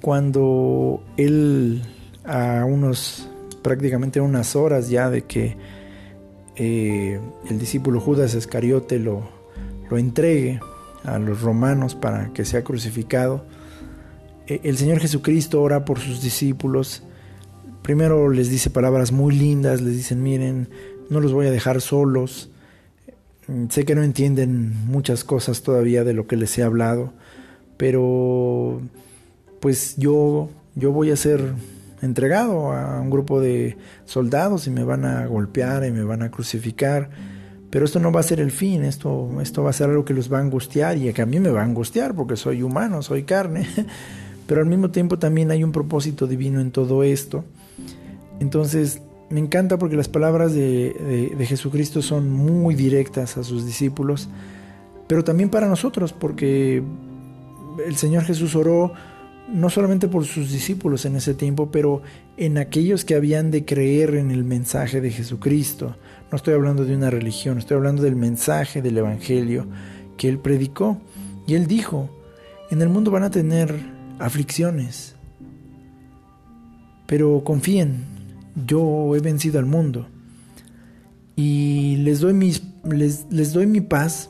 cuando 0.02 1.02
Él 1.16 1.82
a 2.26 2.66
unos 2.66 3.30
prácticamente 3.62 4.20
unas 4.20 4.56
horas 4.56 4.90
ya 4.90 5.10
de 5.10 5.24
que 5.24 5.56
eh, 6.56 7.20
el 7.50 7.60
discípulo 7.60 8.00
Judas 8.00 8.34
Iscariote 8.34 9.00
lo, 9.00 9.37
lo 9.90 9.98
entregue 9.98 10.60
a 11.04 11.20
los 11.20 11.42
romanos 11.42 11.96
para 11.96 12.34
que 12.34 12.46
sea 12.46 12.64
crucificado, 12.64 13.46
e, 14.48 14.62
el 14.64 14.78
Señor 14.78 15.00
Jesucristo 15.00 15.62
ora 15.62 15.86
por 15.86 16.00
sus 16.00 16.22
discípulos. 16.22 17.04
Primero 17.84 18.30
les 18.30 18.50
dice 18.50 18.70
palabras 18.70 19.12
muy 19.12 19.36
lindas, 19.36 19.82
les 19.82 19.96
dicen, 19.96 20.24
miren, 20.24 20.70
no 21.10 21.20
los 21.20 21.34
voy 21.34 21.48
a 21.48 21.52
dejar 21.52 21.82
solos. 21.82 22.50
Sé 23.70 23.86
que 23.86 23.96
no 23.96 24.04
entienden 24.04 24.74
muchas 24.88 25.24
cosas 25.24 25.62
todavía 25.62 26.04
de 26.04 26.14
lo 26.14 26.28
que 26.28 26.36
les 26.36 26.58
he 26.58 26.64
hablado, 26.64 27.14
pero 27.78 28.82
pues 29.62 29.96
yo, 29.96 30.50
yo 30.76 30.92
voy 30.92 31.12
a 31.12 31.16
ser 31.16 31.54
entregado 32.02 32.74
a 32.74 33.00
un 33.00 33.10
grupo 33.10 33.40
de 33.40 33.78
soldados 34.06 34.68
y 34.68 34.70
me 34.70 34.84
van 34.84 35.06
a 35.06 35.26
golpear 35.28 35.86
y 35.86 35.92
me 35.92 36.04
van 36.04 36.24
a 36.24 36.32
crucificar. 36.32 37.10
Pero 37.70 37.86
esto 37.86 38.00
no 38.00 38.12
va 38.12 38.22
a 38.22 38.24
ser 38.24 38.40
el 38.40 38.52
fin, 38.52 38.84
esto, 38.84 39.30
esto 39.42 39.64
va 39.64 39.72
a 39.72 39.74
ser 39.74 39.90
algo 39.90 40.06
que 40.06 40.14
los 40.14 40.32
va 40.32 40.38
a 40.38 40.42
angustiar 40.42 40.98
y 40.98 41.12
que 41.12 41.22
a 41.22 41.26
mí 41.26 41.40
me 41.40 41.50
va 41.50 41.62
a 41.62 41.66
angustiar 41.66 42.16
porque 42.16 42.38
soy 42.38 42.64
humano, 42.64 43.02
soy 43.02 43.24
carne. 43.24 43.68
Pero 44.48 44.62
al 44.62 44.68
mismo 44.68 44.92
tiempo 44.92 45.20
también 45.20 45.52
hay 45.52 45.64
un 45.64 45.74
propósito 45.74 46.26
divino 46.26 46.62
en 46.62 46.72
todo 46.72 47.04
esto. 47.04 47.44
Entonces 48.40 49.02
me 49.30 49.40
encanta 49.40 49.78
porque 49.78 49.98
las 49.98 50.08
palabras 50.08 50.54
de, 50.54 51.36
Jesucristo 51.48 52.02
son 52.02 52.32
muy 52.32 52.76
directas 52.76 53.38
a 53.38 53.44
sus 53.44 53.66
discípulos, 53.66 54.30
pero 55.08 55.24
también 55.24 55.50
para 55.50 55.68
nosotros, 55.68 56.14
porque 56.14 56.82
el 57.86 57.96
Señor 57.98 58.24
Jesús 58.24 58.56
oró 58.56 58.94
no 59.48 59.70
solamente 59.70 60.08
por 60.08 60.26
sus 60.26 60.52
discípulos 60.52 61.06
en 61.06 61.16
ese 61.16 61.34
tiempo, 61.34 61.72
pero 61.72 62.02
en 62.36 62.58
aquellos 62.58 63.06
que 63.06 63.16
habían 63.16 63.52
de 63.52 63.66
creer 63.66 64.16
en 64.16 64.32
el 64.32 64.44
mensaje 64.44 65.02
de 65.02 65.12
Jesucristo. 65.12 65.96
No 66.32 66.36
estoy 66.36 66.54
hablando 66.54 66.86
de 66.86 66.96
una 66.96 67.10
religión, 67.10 67.58
estoy 67.58 67.78
hablando 67.78 68.02
del 68.02 68.16
mensaje 68.16 68.82
del 68.82 68.98
Evangelio 68.98 69.66
que 70.18 70.28
Él 70.28 70.40
predicó. 70.40 71.00
Y 71.48 71.56
Él 71.56 71.68
dijo, 71.68 72.10
en 72.70 72.82
el 72.82 72.90
mundo 72.90 73.12
van 73.12 73.24
a 73.24 73.32
tener 73.32 73.74
aflicciones, 74.20 75.16
pero 77.06 77.42
confíen, 77.46 78.04
yo 78.66 79.16
he 79.16 79.20
vencido 79.20 79.60
al 79.60 79.66
mundo 79.66 80.08
y 81.36 81.98
les 81.98 82.20
doy, 82.20 82.34
mis, 82.34 82.64
les, 82.84 83.28
les 83.30 83.54
doy 83.54 83.68
mi 83.68 83.80
paz, 83.80 84.30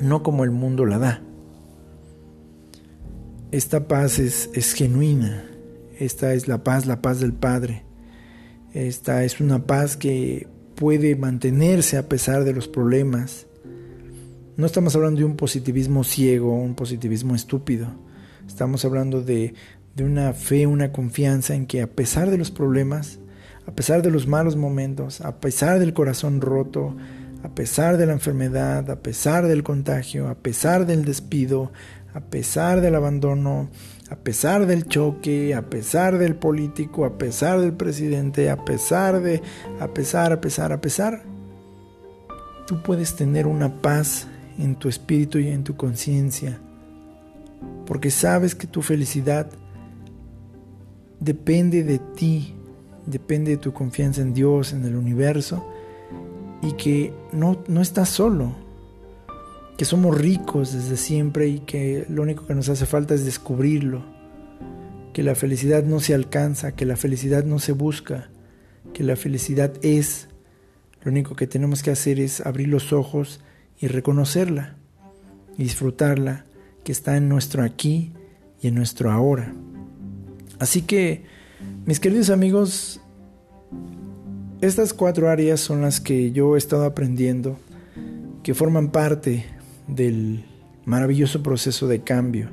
no 0.00 0.22
como 0.22 0.42
el 0.42 0.50
mundo 0.50 0.86
la 0.86 0.98
da. 0.98 1.22
Esta 3.50 3.86
paz 3.86 4.18
es, 4.18 4.72
genuina, 4.74 5.44
esta 5.98 6.34
es 6.34 6.48
la 6.48 6.64
paz, 6.64 6.86
la 6.86 7.00
paz 7.00 7.20
del 7.20 7.32
Padre. 7.32 7.84
Esta 8.72 9.24
es 9.24 9.40
una 9.40 9.66
paz 9.66 9.96
que 9.96 10.48
puede 10.74 11.14
mantenerse 11.14 11.96
a 11.96 12.08
pesar 12.08 12.44
de 12.44 12.52
los 12.52 12.66
problemas. 12.66 13.46
No 14.56 14.66
estamos 14.66 14.96
hablando 14.96 15.20
de 15.20 15.24
un 15.24 15.36
positivismo 15.36 16.02
ciego, 16.02 16.54
un 16.54 16.74
positivismo 16.74 17.34
estúpido. 17.34 17.88
Estamos 18.46 18.84
hablando 18.84 19.22
de, 19.22 19.54
de 19.94 20.04
una 20.04 20.32
fe, 20.32 20.66
una 20.66 20.90
confianza 20.90 21.54
en 21.54 21.66
que 21.66 21.82
a 21.82 21.86
pesar 21.86 22.30
de 22.30 22.38
los 22.38 22.50
problemas, 22.50 23.20
a 23.66 23.72
pesar 23.72 24.02
de 24.02 24.10
los 24.10 24.26
malos 24.26 24.56
momentos, 24.56 25.20
a 25.20 25.40
pesar 25.40 25.78
del 25.78 25.94
corazón 25.94 26.40
roto, 26.40 26.96
a 27.44 27.54
pesar 27.54 27.98
de 27.98 28.06
la 28.06 28.14
enfermedad, 28.14 28.90
a 28.90 29.00
pesar 29.00 29.46
del 29.46 29.62
contagio, 29.62 30.28
a 30.28 30.34
pesar 30.34 30.86
del 30.86 31.04
despido, 31.04 31.72
a 32.14 32.20
pesar 32.20 32.80
del 32.80 32.94
abandono, 32.94 33.68
a 34.08 34.16
pesar 34.16 34.66
del 34.66 34.86
choque, 34.86 35.52
a 35.54 35.68
pesar 35.68 36.16
del 36.16 36.36
político, 36.36 37.04
a 37.04 37.18
pesar 37.18 37.60
del 37.60 37.72
presidente, 37.72 38.50
a 38.50 38.64
pesar 38.64 39.20
de, 39.20 39.42
a 39.80 39.88
pesar, 39.88 40.32
a 40.32 40.40
pesar, 40.40 40.72
a 40.72 40.80
pesar, 40.80 41.24
tú 42.68 42.82
puedes 42.82 43.16
tener 43.16 43.48
una 43.48 43.82
paz 43.82 44.28
en 44.58 44.76
tu 44.76 44.88
espíritu 44.88 45.40
y 45.40 45.48
en 45.48 45.64
tu 45.64 45.76
conciencia, 45.76 46.60
porque 47.84 48.12
sabes 48.12 48.54
que 48.54 48.68
tu 48.68 48.80
felicidad 48.80 49.50
depende 51.18 51.82
de 51.82 51.98
ti, 51.98 52.54
depende 53.06 53.50
de 53.50 53.56
tu 53.56 53.72
confianza 53.72 54.22
en 54.22 54.34
Dios, 54.34 54.72
en 54.72 54.84
el 54.84 54.94
universo, 54.94 55.66
y 56.62 56.72
que 56.74 57.12
no, 57.32 57.58
no 57.66 57.80
estás 57.80 58.08
solo, 58.08 58.63
que 59.76 59.84
somos 59.84 60.16
ricos 60.16 60.72
desde 60.72 60.96
siempre 60.96 61.48
y 61.48 61.58
que 61.60 62.06
lo 62.08 62.22
único 62.22 62.46
que 62.46 62.54
nos 62.54 62.68
hace 62.68 62.86
falta 62.86 63.14
es 63.14 63.24
descubrirlo, 63.24 64.04
que 65.12 65.22
la 65.22 65.34
felicidad 65.34 65.84
no 65.84 66.00
se 66.00 66.14
alcanza, 66.14 66.72
que 66.72 66.86
la 66.86 66.96
felicidad 66.96 67.44
no 67.44 67.58
se 67.58 67.72
busca, 67.72 68.30
que 68.92 69.02
la 69.02 69.16
felicidad 69.16 69.72
es, 69.82 70.28
lo 71.02 71.10
único 71.10 71.34
que 71.34 71.46
tenemos 71.46 71.82
que 71.82 71.90
hacer 71.90 72.20
es 72.20 72.40
abrir 72.40 72.68
los 72.68 72.92
ojos 72.92 73.40
y 73.80 73.88
reconocerla, 73.88 74.76
y 75.58 75.64
disfrutarla, 75.64 76.46
que 76.84 76.92
está 76.92 77.16
en 77.16 77.28
nuestro 77.28 77.62
aquí 77.62 78.12
y 78.60 78.68
en 78.68 78.74
nuestro 78.74 79.10
ahora. 79.10 79.54
Así 80.58 80.82
que, 80.82 81.24
mis 81.84 81.98
queridos 81.98 82.30
amigos, 82.30 83.00
estas 84.60 84.94
cuatro 84.94 85.30
áreas 85.30 85.60
son 85.60 85.82
las 85.82 86.00
que 86.00 86.30
yo 86.30 86.54
he 86.54 86.58
estado 86.58 86.84
aprendiendo, 86.84 87.58
que 88.42 88.54
forman 88.54 88.90
parte 88.90 89.44
del 89.86 90.44
maravilloso 90.84 91.42
proceso 91.42 91.88
de 91.88 92.00
cambio. 92.00 92.48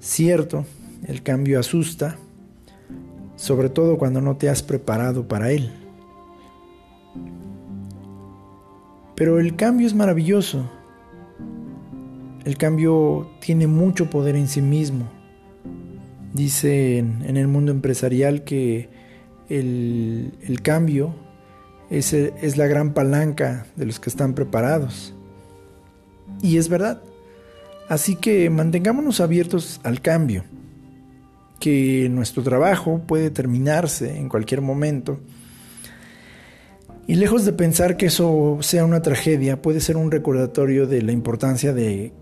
Cierto, 0.00 0.64
el 1.06 1.22
cambio 1.22 1.60
asusta, 1.60 2.16
sobre 3.36 3.68
todo 3.68 3.98
cuando 3.98 4.20
no 4.20 4.36
te 4.36 4.48
has 4.48 4.62
preparado 4.62 5.28
para 5.28 5.50
él. 5.50 5.70
Pero 9.14 9.40
el 9.40 9.56
cambio 9.56 9.86
es 9.86 9.94
maravilloso. 9.94 10.70
El 12.44 12.56
cambio 12.56 13.28
tiene 13.40 13.66
mucho 13.66 14.10
poder 14.10 14.36
en 14.36 14.46
sí 14.46 14.62
mismo. 14.62 15.08
Dice 16.32 16.98
en, 16.98 17.36
el 17.36 17.48
mundo 17.48 17.72
empresarial 17.72 18.44
que 18.44 18.88
el, 19.48 20.60
cambio 20.62 21.14
es, 21.90 22.12
es 22.12 22.56
la 22.56 22.66
gran 22.66 22.94
palanca 22.94 23.66
de 23.76 23.86
los 23.86 23.98
que 23.98 24.08
están 24.08 24.34
preparados. 24.34 25.14
Y 26.42 26.58
es 26.58 26.68
verdad. 26.68 27.02
Así 27.88 28.16
que 28.16 28.50
mantengámonos 28.50 29.20
abiertos 29.20 29.80
al 29.82 30.02
cambio, 30.02 30.44
que 31.58 32.08
nuestro 32.10 32.42
trabajo 32.42 33.00
puede 33.06 33.30
terminarse 33.30 34.18
en 34.18 34.28
cualquier 34.28 34.60
momento. 34.60 35.18
Y 37.06 37.14
lejos 37.14 37.46
de 37.46 37.54
pensar 37.54 37.96
que 37.96 38.06
eso 38.06 38.58
sea 38.60 38.84
una 38.84 39.00
tragedia, 39.00 39.62
puede 39.62 39.80
ser 39.80 39.96
un 39.96 40.10
recordatorio 40.10 40.86
de 40.86 41.00
la 41.00 41.12
importancia 41.12 41.72
de 41.72 42.12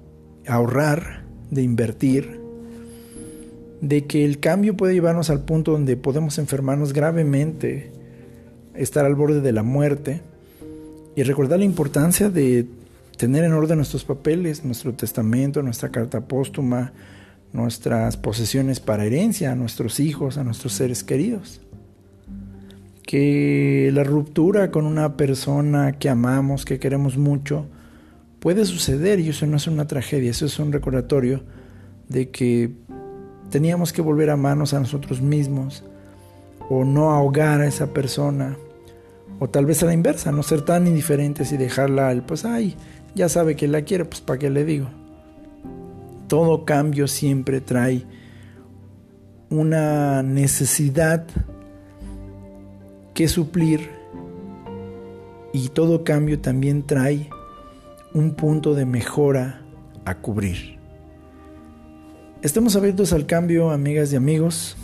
ahorrar, 0.47 1.25
de 1.51 1.63
invertir, 1.63 2.41
de 3.81 4.07
que 4.07 4.25
el 4.25 4.39
cambio 4.39 4.77
puede 4.77 4.95
llevarnos 4.95 5.29
al 5.29 5.45
punto 5.45 5.73
donde 5.73 5.97
podemos 5.97 6.39
enfermarnos 6.39 6.93
gravemente, 6.93 7.91
estar 8.75 9.05
al 9.05 9.17
borde 9.17 9.41
de 9.41 9.53
la 9.53 9.65
muerte, 9.65 10.23
y 11.17 11.23
recordar 11.25 11.59
la 11.59 11.65
importancia 11.65 12.29
de 12.29 12.67
tener 13.17 13.45
en 13.45 13.53
orden 13.53 13.79
nuestros 13.79 14.05
papeles, 14.05 14.65
nuestro 14.65 14.95
testamento, 14.95 15.63
nuestra 15.63 15.91
carta 15.91 16.23
póstuma, 16.23 16.93
nuestras 17.53 18.17
posesiones 18.17 18.81
para 18.81 19.05
herencia 19.05 19.53
a 19.53 19.55
nuestros 19.55 20.01
hijos, 20.01 20.37
a 20.39 20.45
nuestros 20.45 20.75
seres 20.75 21.03
queridos. 21.03 21.61
Que 23.03 23.91
la 23.93 24.05
ruptura 24.05 24.71
con 24.71 24.85
una 24.85 25.17
persona 25.17 25.93
que 25.93 26.09
amamos, 26.09 26.65
que 26.65 26.79
queremos 26.79 27.17
mucho, 27.17 27.67
puede 28.41 28.65
suceder 28.65 29.21
y 29.21 29.31
eso 29.31 29.47
no 29.47 29.57
es 29.57 29.67
una 29.67 29.87
tragedia, 29.87 30.31
eso 30.31 30.47
es 30.47 30.59
un 30.59 30.73
recordatorio 30.73 31.43
de 32.09 32.31
que 32.31 32.73
teníamos 33.51 33.93
que 33.93 34.03
volver 34.03 34.31
a 34.31 34.37
manos 34.37 34.75
a 34.75 34.81
nosotros 34.81 35.21
mismos 35.21 35.85
o 36.69 36.85
no 36.85 37.13
ahogar 37.13 37.61
a 37.61 37.67
esa 37.67 37.93
persona 37.93 38.57
o 39.39 39.49
tal 39.49 39.67
vez 39.67 39.83
a 39.83 39.87
la 39.87 39.95
inversa, 39.95 40.33
no 40.33 40.43
ser 40.43 40.63
tan 40.63 40.87
indiferentes 40.87 41.53
y 41.53 41.57
dejarla 41.57 42.09
al 42.09 42.23
pues 42.23 42.45
ay, 42.45 42.77
ya 43.17 43.31
sabe 43.31 43.57
que 43.57 43.67
la 43.67 43.83
quiere, 43.83 44.05
pues 44.05 44.21
para 44.21 44.39
qué 44.39 44.51
le 44.51 44.65
digo. 44.65 44.89
Todo 46.29 46.65
cambio 46.65 47.09
siempre 47.09 47.61
trae 47.61 48.05
una 49.49 50.23
necesidad 50.23 51.27
que 53.15 53.27
suplir 53.27 53.89
y 55.53 55.69
todo 55.69 56.05
cambio 56.05 56.41
también 56.41 56.87
trae 56.87 57.31
un 58.13 58.35
punto 58.35 58.75
de 58.75 58.85
mejora 58.85 59.63
a 60.05 60.19
cubrir. 60.19 60.77
Estemos 62.43 62.77
abiertos 62.77 63.15
al 63.15 63.25
cambio, 63.25 63.71
amigas 63.71 64.13
y 64.13 64.17
amigos, 64.17 64.77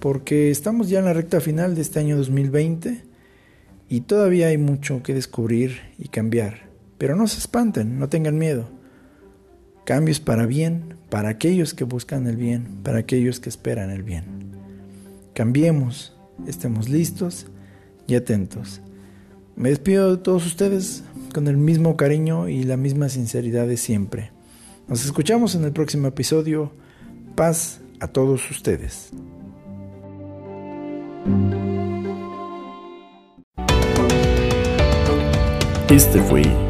porque 0.00 0.50
estamos 0.50 0.90
ya 0.90 0.98
en 0.98 1.06
la 1.06 1.14
recta 1.14 1.40
final 1.40 1.74
de 1.74 1.80
este 1.80 1.98
año 1.98 2.18
2020 2.18 3.04
y 3.88 4.00
todavía 4.02 4.48
hay 4.48 4.58
mucho 4.58 5.02
que 5.02 5.14
descubrir 5.14 5.80
y 5.98 6.08
cambiar. 6.08 6.69
Pero 7.00 7.16
no 7.16 7.26
se 7.26 7.38
espanten, 7.38 7.98
no 7.98 8.10
tengan 8.10 8.36
miedo. 8.36 8.68
Cambios 9.86 10.20
para 10.20 10.44
bien, 10.44 10.96
para 11.08 11.30
aquellos 11.30 11.72
que 11.72 11.84
buscan 11.84 12.26
el 12.26 12.36
bien, 12.36 12.82
para 12.82 12.98
aquellos 12.98 13.40
que 13.40 13.48
esperan 13.48 13.90
el 13.90 14.02
bien. 14.02 14.24
Cambiemos, 15.32 16.14
estemos 16.46 16.90
listos 16.90 17.46
y 18.06 18.16
atentos. 18.16 18.82
Me 19.56 19.70
despido 19.70 20.14
de 20.14 20.22
todos 20.22 20.44
ustedes, 20.44 21.02
con 21.32 21.48
el 21.48 21.56
mismo 21.56 21.96
cariño 21.96 22.48
y 22.50 22.64
la 22.64 22.76
misma 22.76 23.08
sinceridad 23.08 23.66
de 23.66 23.78
siempre. 23.78 24.30
Nos 24.86 25.02
escuchamos 25.06 25.54
en 25.54 25.64
el 25.64 25.72
próximo 25.72 26.06
episodio. 26.06 26.70
Paz 27.34 27.80
a 27.98 28.08
todos 28.08 28.50
ustedes. 28.50 29.08
Este 35.88 36.20
fue 36.20 36.69